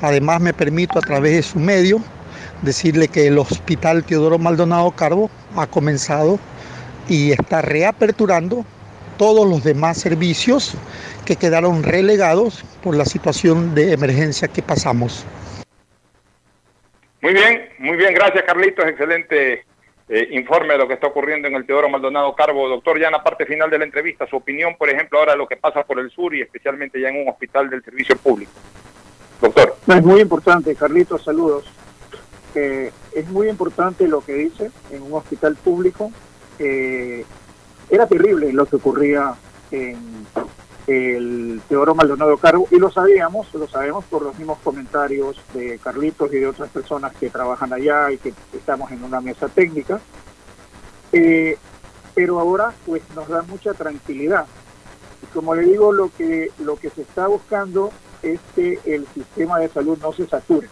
Además 0.01 0.41
me 0.41 0.53
permito 0.53 0.99
a 0.99 1.01
través 1.01 1.33
de 1.33 1.43
su 1.43 1.59
medio 1.59 2.01
decirle 2.61 3.07
que 3.07 3.27
el 3.27 3.37
Hospital 3.37 4.03
Teodoro 4.03 4.37
Maldonado 4.37 4.91
Carbo 4.91 5.29
ha 5.55 5.67
comenzado 5.67 6.39
y 7.07 7.31
está 7.31 7.61
reaperturando 7.61 8.65
todos 9.17 9.47
los 9.47 9.63
demás 9.63 9.99
servicios 9.99 10.75
que 11.25 11.35
quedaron 11.35 11.83
relegados 11.83 12.63
por 12.83 12.95
la 12.95 13.05
situación 13.05 13.75
de 13.75 13.93
emergencia 13.93 14.47
que 14.47 14.61
pasamos. 14.61 15.25
Muy 17.21 17.33
bien, 17.33 17.69
muy 17.79 17.95
bien, 17.95 18.13
gracias 18.13 18.43
Carlitos, 18.43 18.85
excelente 18.85 19.63
eh, 20.09 20.27
informe 20.31 20.73
de 20.73 20.79
lo 20.79 20.87
que 20.87 20.95
está 20.95 21.07
ocurriendo 21.07 21.47
en 21.47 21.55
el 21.55 21.65
Teodoro 21.65 21.89
Maldonado 21.89 22.35
Carbo. 22.35 22.67
Doctor, 22.67 22.99
ya 22.99 23.07
en 23.07 23.13
la 23.13 23.23
parte 23.23 23.45
final 23.45 23.69
de 23.69 23.77
la 23.77 23.85
entrevista, 23.85 24.27
su 24.27 24.35
opinión, 24.35 24.75
por 24.77 24.89
ejemplo, 24.89 25.19
ahora 25.19 25.31
de 25.31 25.37
lo 25.37 25.47
que 25.47 25.55
pasa 25.55 25.83
por 25.83 25.99
el 25.99 26.11
sur 26.11 26.35
y 26.35 26.41
especialmente 26.41 26.99
ya 26.99 27.09
en 27.09 27.21
un 27.21 27.29
hospital 27.29 27.69
del 27.69 27.83
servicio 27.83 28.17
público. 28.17 28.51
Doctor. 29.41 29.75
es 29.87 30.03
muy 30.03 30.21
importante, 30.21 30.75
Carlitos, 30.75 31.23
saludos. 31.23 31.65
Eh, 32.55 32.91
es 33.15 33.27
muy 33.29 33.49
importante 33.49 34.07
lo 34.07 34.23
que 34.23 34.33
dice 34.33 34.69
en 34.91 35.01
un 35.03 35.13
hospital 35.13 35.55
público. 35.55 36.11
Eh, 36.65 37.25
era 37.89 38.07
terrible 38.07 38.53
lo 38.53 38.65
que 38.65 38.77
ocurría 38.77 39.33
en 39.69 40.25
el 40.87 41.61
Teodoro 41.67 41.93
Maldonado 41.93 42.37
Carbo 42.37 42.67
y 42.71 42.77
lo 42.77 42.89
sabíamos, 42.89 43.53
lo 43.53 43.67
sabemos 43.67 44.05
por 44.05 44.21
los 44.21 44.37
mismos 44.37 44.59
comentarios 44.63 45.41
de 45.53 45.77
Carlitos 45.79 46.33
y 46.33 46.37
de 46.37 46.47
otras 46.47 46.69
personas 46.69 47.13
que 47.15 47.29
trabajan 47.29 47.73
allá 47.73 48.11
y 48.11 48.17
que 48.17 48.33
estamos 48.53 48.91
en 48.91 49.03
una 49.03 49.19
mesa 49.19 49.49
técnica. 49.49 49.99
Eh, 51.11 51.57
pero 52.15 52.39
ahora 52.39 52.73
pues 52.85 53.01
nos 53.13 53.27
da 53.27 53.41
mucha 53.41 53.73
tranquilidad. 53.73 54.45
Y 55.21 55.25
como 55.27 55.55
le 55.55 55.63
digo, 55.63 55.91
lo 55.91 56.11
que, 56.15 56.49
lo 56.59 56.77
que 56.77 56.89
se 56.91 57.01
está 57.01 57.27
buscando 57.27 57.91
es 58.21 58.39
que 58.55 58.79
el 58.85 59.05
sistema 59.13 59.59
de 59.59 59.67
salud 59.67 59.97
no 60.01 60.13
se 60.13 60.27
sature. 60.27 60.69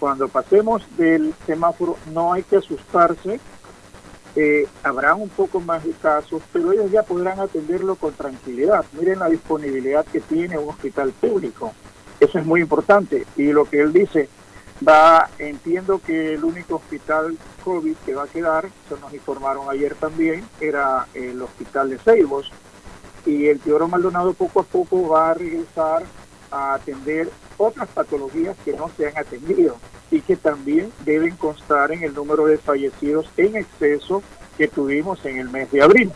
Cuando 0.00 0.26
pasemos 0.26 0.84
del 0.96 1.32
semáforo 1.46 1.96
no 2.12 2.32
hay 2.32 2.42
que 2.42 2.56
asustarse 2.56 3.38
eh, 4.34 4.66
habrá 4.82 5.14
un 5.14 5.28
poco 5.28 5.60
más 5.60 5.84
de 5.84 5.92
casos, 5.92 6.42
pero 6.52 6.72
ellos 6.72 6.90
ya 6.90 7.02
podrán 7.02 7.38
atenderlo 7.40 7.96
con 7.96 8.14
tranquilidad. 8.14 8.84
Miren 8.98 9.18
la 9.18 9.28
disponibilidad 9.28 10.06
que 10.06 10.20
tiene 10.20 10.56
un 10.58 10.70
hospital 10.70 11.12
público. 11.12 11.72
Eso 12.18 12.38
es 12.38 12.46
muy 12.46 12.60
importante. 12.62 13.26
Y 13.36 13.52
lo 13.52 13.66
que 13.66 13.80
él 13.80 13.92
dice, 13.92 14.28
va, 14.86 15.28
entiendo 15.38 16.00
que 16.04 16.34
el 16.34 16.44
único 16.44 16.76
hospital 16.76 17.36
COVID 17.64 17.96
que 18.06 18.14
va 18.14 18.24
a 18.24 18.28
quedar, 18.28 18.70
se 18.88 18.98
nos 18.98 19.12
informaron 19.12 19.68
ayer 19.68 19.94
también, 19.96 20.46
era 20.60 21.06
el 21.14 21.42
hospital 21.42 21.90
de 21.90 21.98
Seibos. 21.98 22.50
Y 23.26 23.46
el 23.46 23.60
Teodoro 23.60 23.86
Maldonado 23.86 24.32
poco 24.32 24.60
a 24.60 24.64
poco 24.64 25.08
va 25.08 25.30
a 25.30 25.34
regresar 25.34 26.04
a 26.50 26.74
atender 26.74 27.30
otras 27.58 27.88
patologías 27.88 28.56
que 28.64 28.72
no 28.72 28.90
se 28.96 29.08
han 29.08 29.18
atendido 29.18 29.76
y 30.12 30.20
que 30.20 30.36
también 30.36 30.92
deben 31.04 31.36
constar 31.36 31.90
en 31.90 32.02
el 32.02 32.14
número 32.14 32.44
de 32.44 32.58
fallecidos 32.58 33.26
en 33.36 33.56
exceso 33.56 34.22
que 34.58 34.68
tuvimos 34.68 35.24
en 35.24 35.38
el 35.38 35.48
mes 35.48 35.70
de 35.72 35.82
abril. 35.82 36.12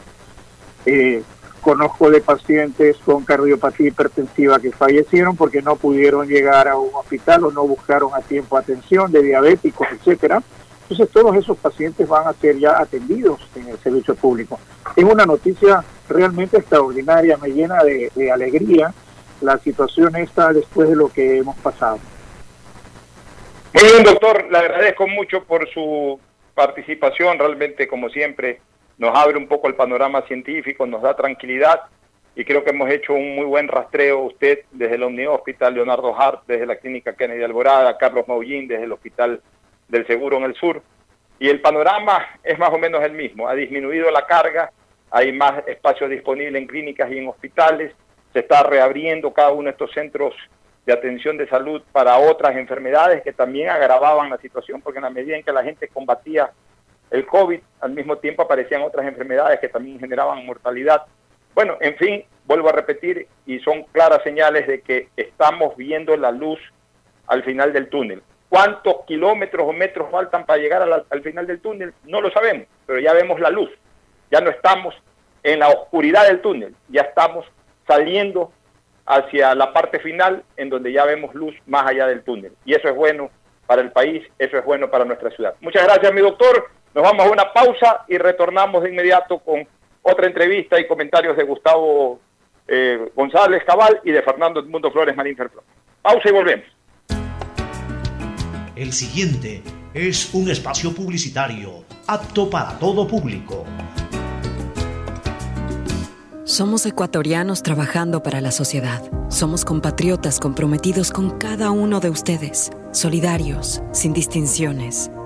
Eh, 0.84 1.22
conozco 1.62 2.10
de 2.10 2.20
pacientes 2.20 2.96
con 2.98 3.24
cardiopatía 3.24 3.88
hipertensiva 3.88 4.60
que 4.60 4.70
fallecieron 4.70 5.34
porque 5.34 5.62
no 5.62 5.76
pudieron 5.76 6.28
llegar 6.28 6.68
a 6.68 6.76
un 6.76 6.90
hospital 6.94 7.44
o 7.44 7.50
no 7.50 7.66
buscaron 7.66 8.10
a 8.14 8.20
tiempo 8.20 8.56
atención 8.56 9.10
de 9.10 9.22
diabéticos, 9.22 9.88
etcétera. 9.90 10.42
Entonces 10.82 11.08
todos 11.10 11.34
esos 11.34 11.56
pacientes 11.56 12.06
van 12.06 12.28
a 12.28 12.34
ser 12.34 12.58
ya 12.58 12.78
atendidos 12.78 13.40
en 13.56 13.68
el 13.68 13.78
servicio 13.78 14.14
público. 14.14 14.60
Es 14.94 15.04
una 15.04 15.24
noticia 15.24 15.82
realmente 16.08 16.58
extraordinaria, 16.58 17.36
me 17.38 17.48
llena 17.48 17.82
de, 17.82 18.12
de 18.14 18.30
alegría 18.30 18.94
la 19.40 19.58
situación 19.58 20.14
esta 20.16 20.52
después 20.52 20.88
de 20.88 20.96
lo 20.96 21.08
que 21.08 21.38
hemos 21.38 21.56
pasado. 21.56 21.98
Muy 23.76 23.90
bien, 23.90 24.04
doctor, 24.04 24.50
le 24.50 24.56
agradezco 24.56 25.06
mucho 25.06 25.44
por 25.44 25.68
su 25.68 26.18
participación, 26.54 27.38
realmente 27.38 27.86
como 27.86 28.08
siempre 28.08 28.62
nos 28.96 29.14
abre 29.14 29.36
un 29.36 29.46
poco 29.46 29.68
el 29.68 29.74
panorama 29.74 30.22
científico, 30.22 30.86
nos 30.86 31.02
da 31.02 31.14
tranquilidad 31.14 31.82
y 32.34 32.46
creo 32.46 32.64
que 32.64 32.70
hemos 32.70 32.88
hecho 32.88 33.12
un 33.12 33.36
muy 33.36 33.44
buen 33.44 33.68
rastreo 33.68 34.20
usted 34.20 34.60
desde 34.70 34.94
el 34.94 35.02
Omni 35.02 35.26
Hospital, 35.26 35.74
Leonardo 35.74 36.18
Hart 36.18 36.44
desde 36.46 36.64
la 36.64 36.76
Clínica 36.76 37.12
Kennedy 37.12 37.42
Alborada, 37.42 37.98
Carlos 37.98 38.26
Maullín 38.26 38.66
desde 38.66 38.84
el 38.84 38.92
Hospital 38.92 39.42
del 39.88 40.06
Seguro 40.06 40.38
en 40.38 40.44
el 40.44 40.54
Sur. 40.54 40.80
Y 41.38 41.50
el 41.50 41.60
panorama 41.60 42.26
es 42.42 42.58
más 42.58 42.70
o 42.70 42.78
menos 42.78 43.04
el 43.04 43.12
mismo, 43.12 43.46
ha 43.46 43.54
disminuido 43.54 44.10
la 44.10 44.24
carga, 44.24 44.72
hay 45.10 45.34
más 45.34 45.68
espacios 45.68 46.08
disponibles 46.08 46.62
en 46.62 46.66
clínicas 46.66 47.12
y 47.12 47.18
en 47.18 47.28
hospitales, 47.28 47.92
se 48.32 48.38
está 48.38 48.62
reabriendo 48.62 49.34
cada 49.34 49.50
uno 49.50 49.64
de 49.64 49.72
estos 49.72 49.92
centros 49.92 50.34
de 50.86 50.92
atención 50.92 51.36
de 51.36 51.48
salud 51.48 51.82
para 51.92 52.16
otras 52.16 52.56
enfermedades 52.56 53.22
que 53.22 53.32
también 53.32 53.68
agravaban 53.68 54.30
la 54.30 54.38
situación, 54.38 54.80
porque 54.80 54.98
en 54.98 55.04
la 55.04 55.10
medida 55.10 55.36
en 55.36 55.42
que 55.42 55.52
la 55.52 55.64
gente 55.64 55.88
combatía 55.88 56.50
el 57.10 57.26
COVID, 57.26 57.60
al 57.80 57.90
mismo 57.90 58.16
tiempo 58.18 58.42
aparecían 58.42 58.82
otras 58.82 59.06
enfermedades 59.06 59.58
que 59.60 59.68
también 59.68 59.98
generaban 59.98 60.46
mortalidad. 60.46 61.02
Bueno, 61.54 61.76
en 61.80 61.96
fin, 61.96 62.24
vuelvo 62.44 62.68
a 62.68 62.72
repetir, 62.72 63.26
y 63.46 63.58
son 63.60 63.82
claras 63.92 64.22
señales 64.22 64.66
de 64.66 64.80
que 64.80 65.08
estamos 65.16 65.76
viendo 65.76 66.16
la 66.16 66.30
luz 66.30 66.60
al 67.26 67.42
final 67.42 67.72
del 67.72 67.88
túnel. 67.88 68.22
¿Cuántos 68.48 69.04
kilómetros 69.06 69.68
o 69.68 69.72
metros 69.72 70.08
faltan 70.10 70.46
para 70.46 70.60
llegar 70.62 70.82
al 70.82 71.22
final 71.22 71.48
del 71.48 71.60
túnel? 71.60 71.94
No 72.04 72.20
lo 72.20 72.30
sabemos, 72.30 72.68
pero 72.86 73.00
ya 73.00 73.12
vemos 73.12 73.40
la 73.40 73.50
luz. 73.50 73.70
Ya 74.30 74.40
no 74.40 74.50
estamos 74.50 74.94
en 75.42 75.58
la 75.58 75.68
oscuridad 75.68 76.26
del 76.26 76.40
túnel, 76.40 76.74
ya 76.88 77.02
estamos 77.02 77.44
saliendo 77.86 78.52
hacia 79.06 79.54
la 79.54 79.72
parte 79.72 80.00
final 80.00 80.44
en 80.56 80.68
donde 80.68 80.92
ya 80.92 81.04
vemos 81.04 81.34
luz 81.34 81.54
más 81.66 81.88
allá 81.88 82.06
del 82.06 82.22
túnel. 82.22 82.52
Y 82.64 82.74
eso 82.74 82.88
es 82.88 82.94
bueno 82.94 83.30
para 83.66 83.82
el 83.82 83.92
país, 83.92 84.26
eso 84.38 84.58
es 84.58 84.64
bueno 84.64 84.90
para 84.90 85.04
nuestra 85.04 85.30
ciudad. 85.30 85.54
Muchas 85.60 85.84
gracias, 85.84 86.12
mi 86.12 86.20
doctor. 86.20 86.70
Nos 86.94 87.04
vamos 87.04 87.26
a 87.26 87.30
una 87.30 87.52
pausa 87.52 88.04
y 88.08 88.18
retornamos 88.18 88.82
de 88.82 88.90
inmediato 88.90 89.38
con 89.38 89.66
otra 90.02 90.26
entrevista 90.26 90.78
y 90.78 90.86
comentarios 90.86 91.36
de 91.36 91.44
Gustavo 91.44 92.20
eh, 92.68 93.10
González 93.14 93.62
Cabal 93.64 94.00
y 94.04 94.12
de 94.12 94.22
Fernando 94.22 94.60
Edmundo 94.60 94.90
Flores 94.90 95.16
Marín 95.16 95.36
Ferflón. 95.36 95.64
Pausa 96.02 96.28
y 96.28 96.32
volvemos. 96.32 96.66
El 98.76 98.92
siguiente 98.92 99.62
es 99.94 100.34
un 100.34 100.50
espacio 100.50 100.94
publicitario 100.94 101.84
apto 102.06 102.50
para 102.50 102.78
todo 102.78 103.06
público. 103.06 103.64
Somos 106.48 106.86
ecuatorianos 106.86 107.64
trabajando 107.64 108.22
para 108.22 108.40
la 108.40 108.52
sociedad. 108.52 109.02
Somos 109.30 109.64
compatriotas 109.64 110.38
comprometidos 110.38 111.10
con 111.10 111.38
cada 111.38 111.72
uno 111.72 111.98
de 111.98 112.08
ustedes, 112.08 112.70
solidarios, 112.92 113.82
sin 113.92 114.12
distinciones. 114.12 115.10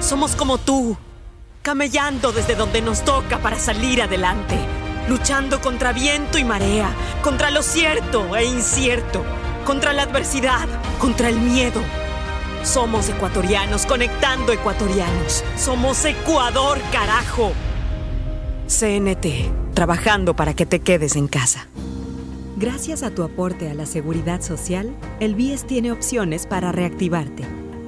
Somos 0.00 0.34
como 0.34 0.56
tú, 0.56 0.96
camellando 1.60 2.32
desde 2.32 2.54
donde 2.54 2.80
nos 2.80 3.04
toca 3.04 3.38
para 3.38 3.58
salir 3.58 4.00
adelante, 4.00 4.56
luchando 5.08 5.60
contra 5.60 5.92
viento 5.92 6.38
y 6.38 6.44
marea, 6.44 6.90
contra 7.22 7.50
lo 7.50 7.62
cierto 7.62 8.34
e 8.34 8.46
incierto, 8.46 9.22
contra 9.66 9.92
la 9.92 10.04
adversidad, 10.04 10.66
contra 10.98 11.28
el 11.28 11.38
miedo. 11.38 11.82
Somos 12.62 13.10
ecuatorianos 13.10 13.84
conectando 13.84 14.52
ecuatorianos. 14.52 15.44
Somos 15.58 16.02
Ecuador, 16.06 16.78
carajo. 16.92 17.52
CNT, 18.68 19.74
trabajando 19.74 20.34
para 20.34 20.54
que 20.54 20.64
te 20.64 20.80
quedes 20.80 21.14
en 21.14 21.28
casa. 21.28 21.68
Gracias 22.56 23.02
a 23.02 23.10
tu 23.10 23.22
aporte 23.22 23.70
a 23.70 23.74
la 23.74 23.84
seguridad 23.84 24.40
social, 24.40 24.94
el 25.20 25.34
BIES 25.34 25.66
tiene 25.66 25.92
opciones 25.92 26.46
para 26.46 26.72
reactivarte 26.72 27.59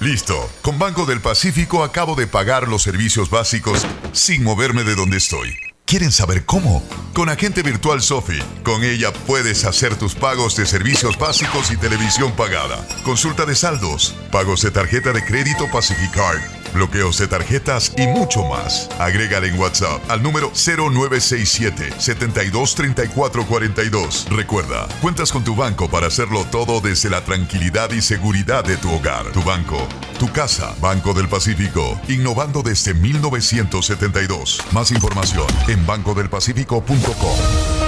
Listo. 0.00 0.48
Con 0.62 0.78
Banco 0.78 1.06
del 1.06 1.20
Pacífico 1.20 1.82
acabo 1.82 2.14
de 2.14 2.28
pagar 2.28 2.68
los 2.68 2.82
servicios 2.82 3.30
básicos 3.30 3.84
sin 4.12 4.44
moverme 4.44 4.84
de 4.84 4.94
donde 4.94 5.16
estoy. 5.16 5.56
¿Quieren 5.86 6.12
saber 6.12 6.44
cómo? 6.44 6.86
Con 7.14 7.28
Agente 7.30 7.62
Virtual 7.62 8.00
Sofi. 8.00 8.38
Con 8.62 8.84
ella 8.84 9.12
puedes 9.26 9.64
hacer 9.64 9.96
tus 9.96 10.14
pagos 10.14 10.54
de 10.54 10.66
servicios 10.66 11.18
básicos 11.18 11.72
y 11.72 11.76
televisión 11.76 12.32
pagada. 12.36 12.86
Consulta 13.02 13.44
de 13.44 13.56
saldos, 13.56 14.14
pagos 14.30 14.62
de 14.62 14.70
tarjeta 14.70 15.12
de 15.12 15.24
crédito 15.24 15.66
Pacificard 15.72 16.57
bloqueos 16.72 17.18
de 17.18 17.26
tarjetas 17.26 17.92
y 17.96 18.06
mucho 18.06 18.44
más. 18.44 18.88
Agrégale 18.98 19.48
en 19.48 19.58
WhatsApp 19.58 20.02
al 20.10 20.22
número 20.22 20.52
0967 20.54 21.94
723442. 21.98 24.26
Recuerda, 24.30 24.88
cuentas 25.00 25.32
con 25.32 25.44
tu 25.44 25.54
banco 25.54 25.88
para 25.88 26.06
hacerlo 26.06 26.44
todo 26.50 26.80
desde 26.80 27.10
la 27.10 27.22
tranquilidad 27.22 27.90
y 27.92 28.02
seguridad 28.02 28.64
de 28.64 28.76
tu 28.76 28.92
hogar. 28.92 29.26
Tu 29.32 29.42
banco, 29.42 29.78
tu 30.18 30.30
casa, 30.32 30.74
Banco 30.80 31.14
del 31.14 31.28
Pacífico, 31.28 32.00
innovando 32.08 32.62
desde 32.62 32.94
1972. 32.94 34.60
Más 34.72 34.90
información 34.90 35.46
en 35.68 35.86
bancodelpacifico.com. 35.86 37.87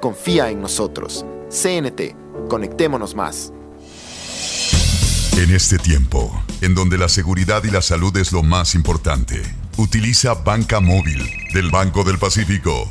Confía 0.00 0.48
en 0.48 0.62
nosotros. 0.62 1.26
CNT, 1.50 2.48
conectémonos 2.48 3.14
más. 3.14 3.52
En 5.36 5.54
este 5.54 5.78
tiempo, 5.78 6.42
en 6.60 6.74
donde 6.74 6.96
la 6.96 7.08
seguridad 7.08 7.64
y 7.64 7.70
la 7.70 7.82
salud 7.82 8.16
es 8.16 8.32
lo 8.32 8.42
más 8.42 8.74
importante, 8.74 9.42
utiliza 9.76 10.34
Banca 10.34 10.80
Móvil 10.80 11.22
del 11.52 11.70
Banco 11.70 12.04
del 12.04 12.18
Pacífico 12.18 12.90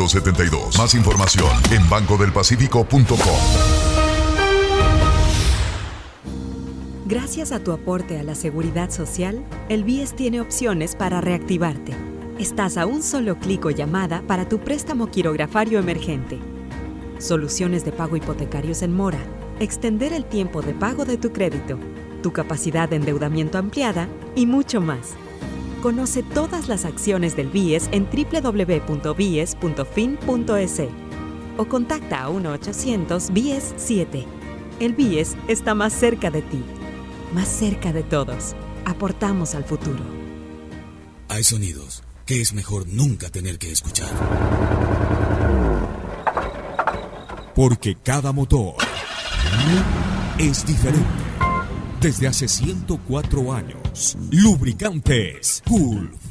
1972. 0.01 0.77
Más 0.77 0.93
información 0.95 1.51
en 1.71 1.89
bancodelpacifico.com. 1.89 3.17
Gracias 7.05 7.51
a 7.51 7.59
tu 7.61 7.71
aporte 7.71 8.19
a 8.19 8.23
la 8.23 8.35
seguridad 8.35 8.89
social, 8.89 9.43
el 9.69 9.83
BIES 9.83 10.15
tiene 10.15 10.39
opciones 10.39 10.95
para 10.95 11.19
reactivarte 11.19 11.93
Estás 12.41 12.75
a 12.77 12.87
un 12.87 13.03
solo 13.03 13.37
clic 13.37 13.63
o 13.65 13.69
llamada 13.69 14.23
para 14.25 14.49
tu 14.49 14.57
préstamo 14.57 15.11
quirografario 15.11 15.77
emergente. 15.77 16.39
Soluciones 17.19 17.85
de 17.85 17.91
pago 17.91 18.15
hipotecarios 18.15 18.81
en 18.81 18.95
mora. 18.95 19.19
Extender 19.59 20.11
el 20.11 20.25
tiempo 20.25 20.63
de 20.63 20.73
pago 20.73 21.05
de 21.05 21.17
tu 21.17 21.31
crédito. 21.31 21.77
Tu 22.23 22.33
capacidad 22.33 22.89
de 22.89 22.95
endeudamiento 22.95 23.59
ampliada 23.59 24.07
y 24.35 24.47
mucho 24.47 24.81
más. 24.81 25.13
Conoce 25.81 26.21
todas 26.21 26.67
las 26.67 26.85
acciones 26.85 27.35
del 27.35 27.49
BIES 27.49 27.89
en 27.91 28.07
www.bies.fin.es 28.07 29.51
o 31.57 31.65
contacta 31.65 32.23
a 32.23 32.29
1-800-BIES-7. 32.29 34.25
El 34.79 34.93
BIES 34.93 35.35
está 35.47 35.73
más 35.73 35.91
cerca 35.93 36.29
de 36.29 36.43
ti, 36.43 36.63
más 37.33 37.47
cerca 37.47 37.91
de 37.91 38.03
todos. 38.03 38.55
Aportamos 38.85 39.55
al 39.55 39.63
futuro. 39.63 40.03
Hay 41.29 41.43
sonidos 41.43 42.03
que 42.27 42.41
es 42.41 42.53
mejor 42.53 42.87
nunca 42.87 43.31
tener 43.31 43.57
que 43.57 43.71
escuchar. 43.71 44.11
Porque 47.55 47.95
cada 47.95 48.31
motor 48.31 48.75
es 50.37 50.63
diferente. 50.65 51.07
Desde 51.99 52.27
hace 52.27 52.47
104 52.47 53.53
años, 53.53 53.80
Lubricantes 54.31 55.61
Gulf 55.67 56.30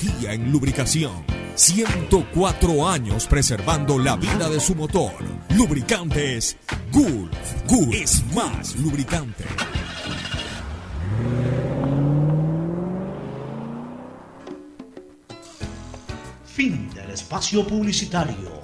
en 0.00 0.50
lubricación. 0.50 1.24
104 1.54 2.88
años 2.88 3.26
preservando 3.26 3.98
la 3.98 4.16
vida 4.16 4.48
de 4.48 4.58
su 4.58 4.74
motor. 4.74 5.12
Lubricantes 5.54 6.56
Gulf. 6.90 7.36
Gulf 7.66 7.94
es 7.94 8.24
más 8.34 8.74
lubricante. 8.76 9.44
Fin 16.46 16.90
del 16.94 17.10
espacio 17.10 17.66
publicitario. 17.66 18.62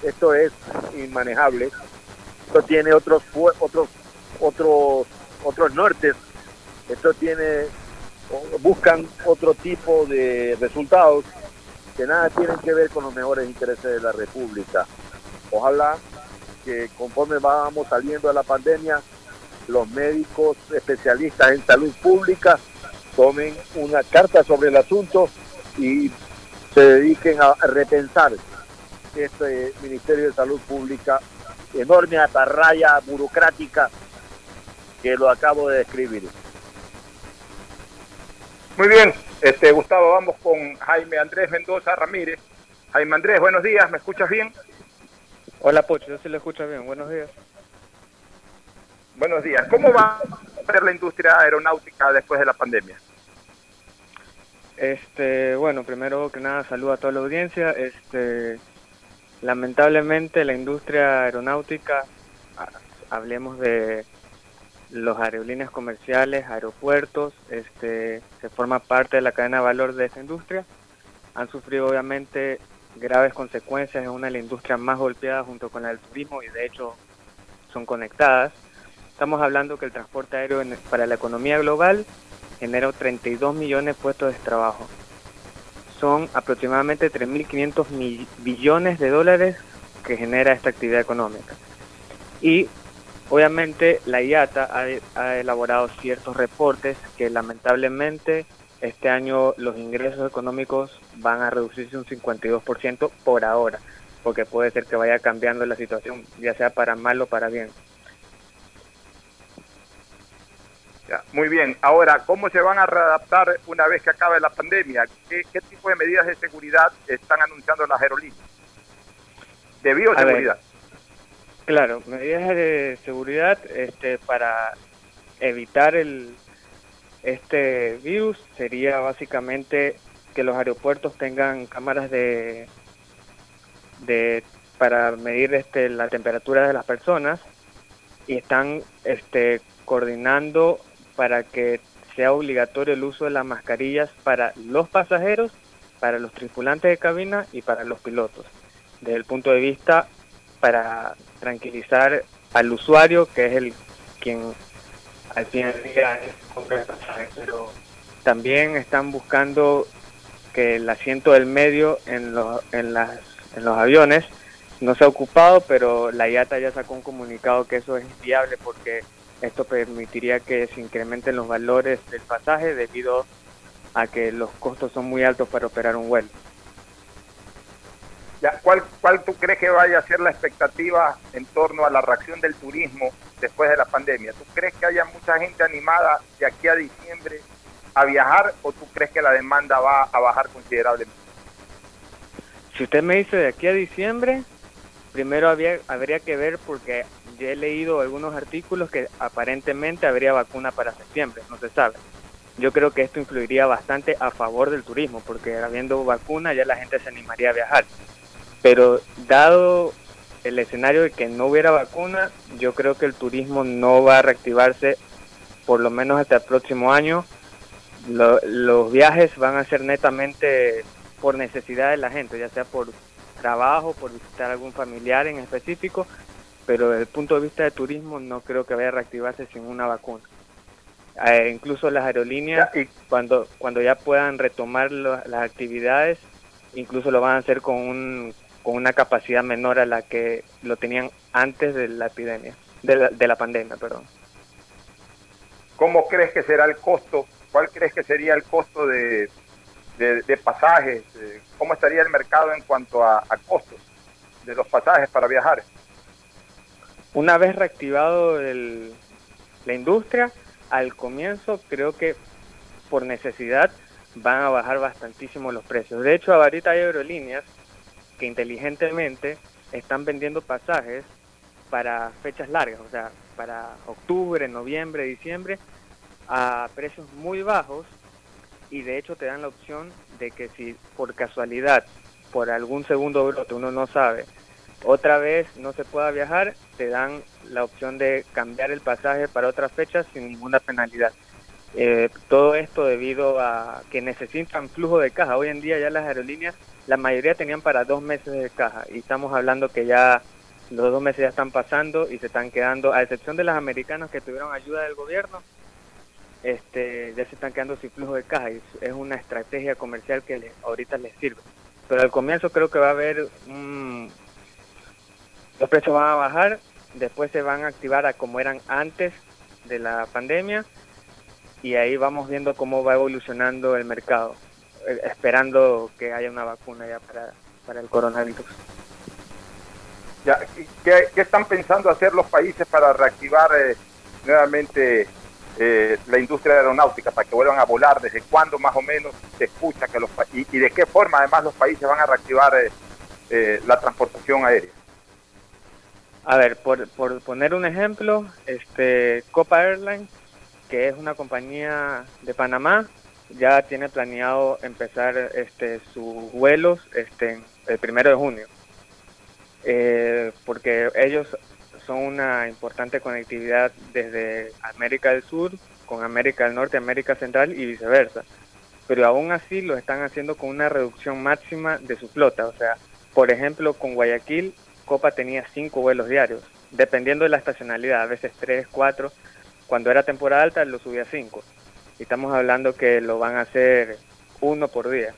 Esto 0.04 0.34
es 0.34 0.52
inmanejable. 0.96 1.72
Esto 2.48 2.62
tiene 2.62 2.94
otros 2.94 3.24
otros 3.60 3.90
otros 4.40 5.08
otros 5.44 5.74
nortes. 5.74 6.16
Esto 6.88 7.14
tiene 7.14 7.66
buscan 8.62 9.08
otro 9.26 9.54
tipo 9.54 10.06
de 10.06 10.58
resultados 10.60 11.26
que 11.96 12.06
nada 12.06 12.30
tienen 12.30 12.58
que 12.58 12.74
ver 12.74 12.90
con 12.90 13.06
los 13.06 13.16
mejores 13.16 13.48
intereses 13.48 13.84
de 13.84 14.02
la 14.02 14.12
República. 14.12 14.86
Ojalá 15.52 15.98
que 16.66 16.90
conforme 16.98 17.38
vamos 17.38 17.88
saliendo 17.88 18.28
de 18.28 18.34
la 18.34 18.44
pandemia, 18.44 19.00
los 19.68 19.88
médicos 19.90 20.58
especialistas 20.74 21.52
en 21.52 21.66
salud 21.66 21.94
pública 22.02 22.60
tomen 23.16 23.56
una 23.76 24.04
carta 24.04 24.44
sobre 24.44 24.70
el 24.70 24.78
asunto 24.78 25.30
y 25.78 26.12
se 26.74 26.82
dediquen 26.82 27.42
a 27.42 27.54
repensar 27.68 28.34
este 29.16 29.74
Ministerio 29.82 30.26
de 30.26 30.34
Salud 30.34 30.60
Pública, 30.62 31.22
enorme 31.74 32.18
atarraya 32.18 33.00
burocrática 33.06 33.90
que 35.02 35.16
lo 35.16 35.30
acabo 35.30 35.70
de 35.70 35.80
describir. 35.80 36.28
Muy 38.78 38.90
bien, 38.90 39.14
este 39.40 39.72
Gustavo, 39.72 40.12
vamos 40.12 40.36
con 40.44 40.76
Jaime 40.76 41.18
Andrés 41.18 41.50
Mendoza 41.50 41.96
Ramírez. 41.96 42.40
Jaime 42.92 43.16
Andrés, 43.16 43.40
buenos 43.40 43.64
días, 43.64 43.90
¿me 43.90 43.98
escuchas 43.98 44.30
bien? 44.30 44.52
Hola 45.68 45.82
Pocho, 45.82 46.06
yo 46.10 46.20
sí 46.20 46.30
lo 46.30 46.38
escucho 46.38 46.68
bien, 46.68 46.86
buenos 46.86 47.10
días. 47.10 47.28
Buenos 49.16 49.44
días, 49.44 49.68
¿cómo 49.68 49.92
va 49.92 50.22
a 50.22 50.72
ser 50.72 50.84
la 50.84 50.92
industria 50.92 51.40
aeronáutica 51.40 52.14
después 52.14 52.40
de 52.40 52.46
la 52.46 52.54
pandemia? 52.54 52.96
Este, 54.78 55.56
bueno, 55.56 55.84
primero 55.84 56.30
que 56.30 56.40
nada 56.40 56.66
saludo 56.66 56.94
a 56.94 56.98
toda 56.98 57.14
la 57.14 57.22
audiencia. 57.22 57.72
Este, 57.72 58.60
lamentablemente 59.42 60.46
la 60.46 60.54
industria 60.54 61.24
aeronáutica, 61.24 62.04
hablemos 63.10 63.58
de 63.58 64.06
los 64.92 65.18
aerolíneas 65.18 65.72
comerciales, 65.72 66.46
aeropuertos, 66.46 67.34
este, 67.50 68.22
se 68.40 68.50
forma 68.50 68.78
parte 68.78 69.18
de 69.18 69.24
la 69.24 69.32
cadena 69.32 69.58
de 69.58 69.64
valor 69.64 69.96
de 69.96 70.06
esa 70.06 70.20
industria. 70.20 70.64
Han 71.34 71.50
sufrido 71.50 71.88
obviamente 71.88 72.60
graves 72.96 73.34
consecuencias, 73.34 74.04
es 74.04 74.10
una 74.10 74.28
de 74.28 74.34
las 74.34 74.42
industrias 74.44 74.80
más 74.80 74.98
golpeadas 74.98 75.46
junto 75.46 75.70
con 75.70 75.84
la 75.84 75.90
del 75.90 76.00
turismo 76.00 76.42
y 76.42 76.48
de 76.50 76.66
hecho 76.66 76.96
son 77.72 77.86
conectadas. 77.86 78.54
Estamos 79.10 79.42
hablando 79.42 79.78
que 79.78 79.86
el 79.86 79.92
transporte 79.92 80.38
aéreo 80.38 80.62
para 80.90 81.06
la 81.06 81.16
economía 81.16 81.58
global 81.58 82.06
genera 82.60 82.92
32 82.92 83.56
millones 83.56 83.96
de 83.96 84.02
puestos 84.02 84.34
de 84.34 84.40
trabajo. 84.40 84.88
Son 86.00 86.30
aproximadamente 86.34 87.12
3.500 87.12 88.26
billones 88.40 89.00
de 89.00 89.10
dólares 89.10 89.58
que 90.06 90.18
genera 90.18 90.54
esta 90.54 90.70
actividad 90.70 91.00
económica. 91.00 91.56
Y 92.42 92.68
obviamente 93.30 94.02
la 94.06 94.22
IATA 94.22 94.70
ha, 94.72 95.20
ha 95.20 95.38
elaborado 95.38 95.88
ciertos 96.02 96.36
reportes 96.36 96.98
que 97.18 97.30
lamentablemente 97.30 98.46
este 98.86 99.10
año 99.10 99.54
los 99.58 99.78
ingresos 99.78 100.30
económicos 100.30 101.00
van 101.18 101.42
a 101.42 101.50
reducirse 101.50 101.98
un 101.98 102.06
52% 102.06 103.12
por 103.24 103.46
ahora, 103.46 103.80
porque 104.24 104.46
puede 104.46 104.72
ser 104.72 104.86
que 104.86 104.96
vaya 104.96 105.20
cambiando 105.20 105.66
la 105.66 105.76
situación, 105.76 106.24
ya 106.40 106.54
sea 106.54 106.70
para 106.70 106.96
mal 106.96 107.22
o 107.22 107.28
para 107.28 107.48
bien. 107.48 107.70
muy 111.34 111.50
bien. 111.50 111.78
Ahora, 111.82 112.24
¿cómo 112.26 112.50
se 112.50 112.60
van 112.60 112.80
a 112.80 112.86
readaptar 112.86 113.60
una 113.68 113.88
vez 113.88 114.02
que 114.02 114.10
acabe 114.10 114.40
la 114.40 114.50
pandemia? 114.50 115.06
¿Qué, 115.30 115.44
tipo 115.70 115.90
de 115.90 115.96
medidas 115.96 116.26
de 116.26 116.36
seguridad 116.36 116.92
están 117.08 117.42
anunciando 117.42 117.86
las 117.86 118.02
aerolíneas? 118.02 118.38
De 119.84 119.94
bioseguridad. 119.94 120.60
claro, 121.66 122.02
medidas 122.08 122.50
de 122.50 122.98
seguridad 123.06 123.60
este, 123.72 124.18
para 124.18 124.74
evitar 125.40 125.96
el 125.96 126.36
este 127.26 127.98
virus 128.04 128.38
sería 128.56 129.00
básicamente 129.00 129.96
que 130.34 130.44
los 130.44 130.56
aeropuertos 130.56 131.18
tengan 131.18 131.66
cámaras 131.66 132.12
de, 132.12 132.68
de 134.06 134.44
para 134.78 135.12
medir 135.14 135.54
este, 135.54 135.90
la 135.90 136.08
temperatura 136.10 136.68
de 136.68 136.74
las 136.74 136.86
personas 136.86 137.40
y 138.28 138.36
están 138.36 138.82
este, 139.04 139.62
coordinando 139.86 140.80
para 141.16 141.44
que 141.44 141.80
sea 142.16 142.34
obligatorio 142.34 142.94
el 142.94 143.04
uso 143.04 143.26
de 143.26 143.32
las 143.32 143.46
mascarillas 143.46 144.10
para 144.24 144.54
los 144.56 144.88
pasajeros, 144.90 145.52
para 146.00 146.20
los 146.20 146.32
tripulantes 146.32 146.92
de 146.92 146.98
cabina 146.98 147.46
y 147.52 147.62
para 147.62 147.84
los 147.84 148.00
pilotos. 148.00 148.46
Desde 149.02 149.18
el 149.18 149.26
punto 149.26 149.52
de 149.52 149.60
vista 149.60 150.08
para 150.60 151.16
tranquilizar 151.40 152.24
al 152.54 152.72
usuario, 152.72 153.28
que 153.34 153.48
es 153.48 153.54
el 153.54 153.74
quien 154.20 154.54
al 155.36 155.46
fin 155.46 155.68
del 155.68 155.84
día 155.84 156.16
es 156.16 156.34
pero 157.36 157.72
también 158.24 158.78
están 158.78 159.12
buscando 159.12 159.86
que 160.54 160.78
el 160.78 160.90
asiento 160.90 161.34
del 161.34 161.46
medio 161.46 162.00
en 162.06 162.34
los, 162.34 162.62
en 162.74 162.94
las, 162.94 163.20
en 163.56 163.66
los 163.66 163.78
aviones 163.78 164.26
no 164.82 164.96
se 164.96 165.04
ha 165.04 165.08
ocupado, 165.08 165.62
pero 165.62 166.12
la 166.12 166.30
IATA 166.30 166.60
ya 166.60 166.72
sacó 166.72 166.94
un 166.94 167.02
comunicado 167.02 167.68
que 167.68 167.78
eso 167.78 167.98
es 167.98 168.06
viable 168.22 168.58
porque 168.58 169.02
esto 169.42 169.66
permitiría 169.66 170.40
que 170.40 170.68
se 170.68 170.82
incrementen 170.82 171.36
los 171.36 171.48
valores 171.48 172.00
del 172.10 172.22
pasaje 172.22 172.74
debido 172.74 173.26
a 173.94 174.08
que 174.08 174.32
los 174.32 174.50
costos 174.60 174.92
son 174.92 175.06
muy 175.06 175.24
altos 175.24 175.48
para 175.50 175.68
operar 175.68 175.96
un 175.96 176.10
vuelo. 176.10 176.30
¿Cuál, 178.62 178.84
¿Cuál 179.02 179.24
tú 179.24 179.34
crees 179.36 179.60
que 179.60 179.70
vaya 179.70 180.00
a 180.00 180.02
ser 180.02 180.20
la 180.20 180.30
expectativa 180.30 181.18
en 181.34 181.46
torno 181.46 181.86
a 181.86 181.90
la 181.90 182.02
reacción 182.02 182.42
del 182.42 182.56
turismo 182.56 183.12
después 183.40 183.70
de 183.70 183.78
la 183.78 183.86
pandemia? 183.86 184.34
¿Tú 184.34 184.44
crees 184.54 184.74
que 184.76 184.86
haya 184.86 185.06
mucha 185.06 185.38
gente 185.40 185.64
animada 185.64 186.20
de 186.40 186.46
aquí 186.46 186.68
a 186.68 186.76
diciembre 186.76 187.42
a 187.94 188.06
viajar 188.06 188.54
o 188.62 188.72
tú 188.72 188.88
crees 188.94 189.12
que 189.12 189.22
la 189.22 189.32
demanda 189.32 189.80
va 189.80 190.04
a 190.04 190.20
bajar 190.20 190.50
considerablemente? 190.50 191.20
Si 192.78 192.84
usted 192.84 193.02
me 193.02 193.16
dice 193.16 193.38
de 193.38 193.48
aquí 193.48 193.68
a 193.68 193.74
diciembre, 193.74 194.44
primero 195.14 195.50
había, 195.50 195.80
habría 195.88 196.20
que 196.20 196.36
ver 196.36 196.60
porque 196.60 197.06
ya 197.40 197.48
he 197.48 197.56
leído 197.56 198.02
algunos 198.02 198.36
artículos 198.36 198.92
que 198.92 199.08
aparentemente 199.20 200.08
habría 200.08 200.34
vacuna 200.34 200.72
para 200.72 200.92
septiembre, 200.92 201.42
no 201.50 201.58
se 201.58 201.70
sabe. 201.70 201.96
Yo 202.58 202.72
creo 202.72 202.92
que 202.92 203.02
esto 203.02 203.20
influiría 203.20 203.66
bastante 203.66 204.16
a 204.20 204.32
favor 204.32 204.70
del 204.70 204.84
turismo, 204.84 205.22
porque 205.26 205.58
habiendo 205.58 206.04
vacuna 206.06 206.54
ya 206.54 206.64
la 206.66 206.78
gente 206.78 207.00
se 207.00 207.10
animaría 207.10 207.50
a 207.50 207.54
viajar. 207.54 207.86
Pero 208.66 209.00
dado 209.28 209.94
el 210.44 210.58
escenario 210.58 211.04
de 211.04 211.12
que 211.12 211.28
no 211.28 211.46
hubiera 211.46 211.70
vacuna, 211.70 212.32
yo 212.58 212.74
creo 212.74 212.96
que 212.96 213.06
el 213.06 213.14
turismo 213.14 213.64
no 213.64 214.02
va 214.02 214.18
a 214.18 214.22
reactivarse 214.24 214.98
por 215.68 215.80
lo 215.82 215.92
menos 215.92 216.20
hasta 216.20 216.38
el 216.38 216.42
próximo 216.42 216.92
año. 216.92 217.26
los 218.08 218.92
viajes 218.92 219.38
van 219.38 219.58
a 219.58 219.66
ser 219.66 219.82
netamente 219.82 220.84
por 221.22 221.36
necesidad 221.38 221.92
de 221.92 221.98
la 221.98 222.10
gente, 222.10 222.40
ya 222.40 222.50
sea 222.50 222.64
por 222.66 222.88
trabajo, 223.40 223.94
por 223.94 224.12
visitar 224.12 224.50
algún 224.50 224.74
familiar 224.74 225.28
en 225.28 225.38
específico, 225.38 226.08
pero 226.66 226.90
desde 226.90 227.04
el 227.04 227.08
punto 227.08 227.36
de 227.36 227.42
vista 227.42 227.62
de 227.62 227.70
turismo 227.70 228.20
no 228.20 228.42
creo 228.42 228.66
que 228.66 228.74
vaya 228.74 228.88
a 228.88 228.94
reactivarse 228.94 229.46
sin 229.54 229.62
una 229.62 229.86
vacuna. 229.86 230.24
Eh, 231.24 231.52
incluso 231.54 231.92
las 231.92 232.04
aerolíneas, 232.04 232.72
cuando, 233.10 233.48
cuando 233.60 233.80
ya 233.80 233.94
puedan 233.94 234.40
retomar 234.40 234.92
las 234.92 235.44
actividades, 235.44 236.18
incluso 236.74 237.12
lo 237.12 237.22
van 237.22 237.36
a 237.36 237.40
hacer 237.40 237.62
con, 237.62 237.76
un, 237.76 238.34
con 238.66 238.76
una 238.76 238.94
capacidad 238.94 239.44
menor 239.44 239.78
a 239.78 239.86
la 239.86 240.02
que 240.02 240.44
lo 240.64 240.76
tenían 240.76 241.12
antes 241.32 241.76
de 241.76 241.88
la 241.88 242.08
epidemia, 242.08 242.56
de 242.82 242.96
la, 242.96 243.10
de 243.10 243.28
la 243.28 243.36
pandemia, 243.36 243.78
perdón. 243.78 244.04
¿Cómo 245.76 246.08
crees 246.08 246.32
que 246.32 246.42
será 246.42 246.66
el 246.66 246.76
costo? 246.78 247.28
¿Cuál 247.52 247.70
crees 247.70 247.94
que 247.94 248.04
sería 248.04 248.34
el 248.34 248.44
costo 248.44 248.88
de, 248.88 249.30
de, 250.00 250.38
pasajes? 250.38 251.04
¿Cómo 251.60 251.76
estaría 251.76 252.02
el 252.02 252.10
mercado 252.10 252.54
en 252.54 252.64
cuanto 252.64 253.04
a, 253.04 253.20
a 253.20 253.38
costos 253.38 253.80
de 254.46 254.56
los 254.56 254.68
pasajes 254.68 255.10
para 255.10 255.28
viajar? 255.28 255.62
Una 257.14 257.38
vez 257.38 257.56
reactivado 257.56 258.42
el, 258.42 258.96
la 259.66 259.74
industria, 259.74 260.32
al 260.72 260.96
comienzo 260.96 261.62
creo 261.70 261.96
que 261.96 262.16
por 262.90 263.06
necesidad 263.06 263.70
van 264.16 264.42
a 264.42 264.50
bajar 264.50 264.80
bastantísimo 264.80 265.52
los 265.52 265.64
precios. 265.64 266.04
De 266.04 266.16
hecho, 266.16 266.34
ahorita 266.34 266.72
hay 266.72 266.80
aerolíneas 266.80 267.44
que 268.18 268.26
inteligentemente 268.26 269.38
están 269.72 270.06
vendiendo 270.06 270.42
pasajes 270.42 271.04
para 271.70 272.12
fechas 272.22 272.50
largas, 272.50 272.80
o 272.80 272.90
sea, 272.90 273.12
para 273.36 273.76
octubre, 273.86 274.48
noviembre, 274.48 275.04
diciembre, 275.04 275.60
a 276.28 276.70
precios 276.76 277.12
muy 277.14 277.42
bajos 277.42 277.86
y 278.70 278.82
de 278.82 278.98
hecho 278.98 279.16
te 279.16 279.26
dan 279.26 279.42
la 279.42 279.50
opción 279.50 279.92
de 280.20 280.32
que 280.32 280.50
si 280.50 280.76
por 280.96 281.14
casualidad, 281.14 281.86
por 282.32 282.50
algún 282.50 282.86
segundo 282.86 283.26
brote, 283.28 283.54
uno 283.54 283.72
no 283.72 283.88
sabe, 283.88 284.26
otra 284.84 285.18
vez 285.18 285.48
no 285.58 285.74
se 285.74 285.84
pueda 285.84 286.12
viajar, 286.12 286.54
te 286.78 286.88
dan 286.88 287.24
la 287.50 287.64
opción 287.64 287.98
de 287.98 288.26
cambiar 288.34 288.72
el 288.72 288.82
pasaje 288.82 289.28
para 289.28 289.48
otras 289.48 289.72
fechas 289.72 290.06
sin 290.14 290.28
ninguna 290.28 290.60
penalidad. 290.60 291.14
Eh, 291.78 292.10
todo 292.30 292.56
esto 292.56 292.86
debido 292.86 293.40
a 293.42 293.84
que 293.92 294.02
necesitan 294.02 294.70
flujo 294.70 295.00
de 295.00 295.12
caja. 295.12 295.38
Hoy 295.38 295.50
en 295.50 295.60
día 295.60 295.78
ya 295.78 295.90
las 295.90 296.06
aerolíneas, 296.06 296.56
la 296.88 296.96
mayoría 296.96 297.36
tenían 297.36 297.62
para 297.62 297.84
dos 297.84 298.02
meses 298.02 298.34
de 298.34 298.50
caja 298.50 298.86
y 298.90 299.00
estamos 299.00 299.34
hablando 299.34 299.68
que 299.68 299.86
ya 299.86 300.22
los 300.72 300.92
dos 300.92 301.02
meses 301.02 301.24
ya 301.24 301.30
están 301.30 301.52
pasando 301.52 302.10
y 302.10 302.18
se 302.18 302.28
están 302.28 302.50
quedando, 302.50 302.94
a 302.94 303.02
excepción 303.02 303.36
de 303.36 303.44
las 303.44 303.58
americanas 303.58 304.10
que 304.10 304.22
tuvieron 304.22 304.54
ayuda 304.54 304.84
del 304.84 304.96
gobierno, 304.96 305.44
este, 306.44 307.14
ya 307.16 307.26
se 307.26 307.36
están 307.36 307.52
quedando 307.52 307.76
sin 307.76 307.92
flujo 307.92 308.16
de 308.16 308.24
caja 308.24 308.52
y 308.52 308.62
es 308.82 308.94
una 308.94 309.16
estrategia 309.16 309.76
comercial 309.76 310.24
que 310.24 310.52
ahorita 310.64 310.98
les 310.98 311.14
sirve. 311.18 311.42
Pero 311.90 312.02
al 312.02 312.10
comienzo 312.10 312.50
creo 312.52 312.70
que 312.70 312.80
va 312.80 312.88
a 312.88 312.92
haber 312.92 313.28
un, 313.48 314.10
los 315.60 315.70
precios 315.70 315.94
van 315.94 316.10
a 316.10 316.16
bajar, 316.16 316.60
después 316.94 317.32
se 317.32 317.42
van 317.42 317.64
a 317.64 317.68
activar 317.68 318.06
a 318.06 318.14
como 318.14 318.40
eran 318.40 318.62
antes 318.68 319.14
de 319.66 319.80
la 319.80 320.08
pandemia 320.12 320.66
y 321.66 321.76
ahí 321.76 321.98
vamos 321.98 322.30
viendo 322.30 322.54
cómo 322.54 322.84
va 322.84 322.94
evolucionando 322.94 323.76
el 323.76 323.86
mercado, 323.86 324.36
eh, 324.88 325.02
esperando 325.06 325.90
que 325.98 326.14
haya 326.14 326.30
una 326.30 326.44
vacuna 326.44 326.86
ya 326.86 327.00
para, 327.00 327.34
para 327.66 327.80
el 327.80 327.90
coronavirus. 327.90 328.46
Ya, 330.24 330.46
¿qué, 330.84 331.10
están 331.16 331.46
pensando 331.46 331.90
hacer 331.90 332.14
los 332.14 332.28
países 332.28 332.68
para 332.68 332.94
reactivar 332.94 333.50
eh, 333.58 333.76
nuevamente 334.26 335.08
eh, 335.58 335.98
la 336.06 336.20
industria 336.20 336.54
aeronáutica, 336.54 337.10
para 337.10 337.28
que 337.28 337.34
vuelvan 337.34 337.58
a 337.58 337.64
volar? 337.64 338.00
¿Desde 338.00 338.22
cuándo 338.22 338.60
más 338.60 338.76
o 338.76 338.84
menos 338.84 339.16
se 339.36 339.46
escucha 339.46 339.88
que 339.88 340.00
los 340.00 340.12
y, 340.34 340.46
y 340.56 340.60
de 340.60 340.70
qué 340.70 340.86
forma 340.86 341.18
además 341.18 341.46
los 341.46 341.56
países 341.56 341.90
van 341.90 342.00
a 342.00 342.06
reactivar 342.06 342.54
la 343.66 343.80
transportación 343.80 344.46
aérea? 344.46 344.70
A 346.26 346.38
ver, 346.38 346.58
por, 346.58 346.88
por 346.90 347.20
poner 347.22 347.56
un 347.56 347.66
ejemplo, 347.66 348.28
este 348.46 349.24
Copa 349.32 349.64
Airlines, 349.64 350.10
que 350.70 350.88
es 350.88 350.96
una 350.96 351.14
compañía 351.14 352.06
de 352.22 352.34
Panamá, 352.34 352.88
ya 353.30 353.62
tiene 353.64 353.90
planeado 353.90 354.60
empezar 354.62 355.18
este 355.36 355.80
sus 355.94 356.32
vuelos 356.32 356.80
este 356.94 357.42
el 357.68 357.78
primero 357.80 358.10
de 358.10 358.16
junio, 358.16 358.48
eh, 359.64 360.32
porque 360.46 360.90
ellos 360.96 361.36
son 361.86 361.98
una 361.98 362.48
importante 362.48 363.00
conectividad 363.00 363.72
desde 363.94 364.52
América 364.62 365.12
del 365.12 365.24
Sur 365.24 365.52
con 365.86 366.04
América 366.04 366.46
del 366.46 366.56
Norte, 366.56 366.78
América 366.78 367.16
Central 367.16 367.54
y 367.54 367.66
viceversa. 367.66 368.24
Pero 368.88 369.06
aún 369.06 369.32
así 369.32 369.62
lo 369.62 369.78
están 369.78 370.04
haciendo 370.04 370.36
con 370.36 370.50
una 370.50 370.70
reducción 370.70 371.22
máxima 371.22 371.78
de 371.80 371.96
su 371.96 372.08
flota. 372.08 372.48
O 372.48 372.54
sea, 372.54 372.76
por 373.14 373.32
ejemplo, 373.32 373.74
con 373.74 373.96
Guayaquil 373.96 374.54
Copa 374.86 375.12
tenía 375.12 375.44
cinco 375.54 375.82
vuelos 375.82 376.08
diarios, 376.08 376.44
dependiendo 376.72 377.24
de 377.24 377.30
la 377.30 377.38
estacionalidad, 377.38 378.04
a 378.04 378.06
veces 378.06 378.32
tres, 378.40 378.68
cuatro. 378.68 379.12
Cuando 379.68 379.92
era 379.92 380.04
temporada 380.04 380.44
alta 380.44 380.66
lo 380.66 380.80
subía 380.80 381.04
a 381.04 381.06
cinco. 381.06 381.44
Y 382.00 382.04
estamos 382.04 382.34
hablando 382.34 382.76
que 382.76 383.02
lo 383.02 383.20
van 383.20 383.38
a 383.38 383.42
hacer 383.42 383.98
uno 384.42 384.68
por 384.68 384.90
día. 384.90 385.14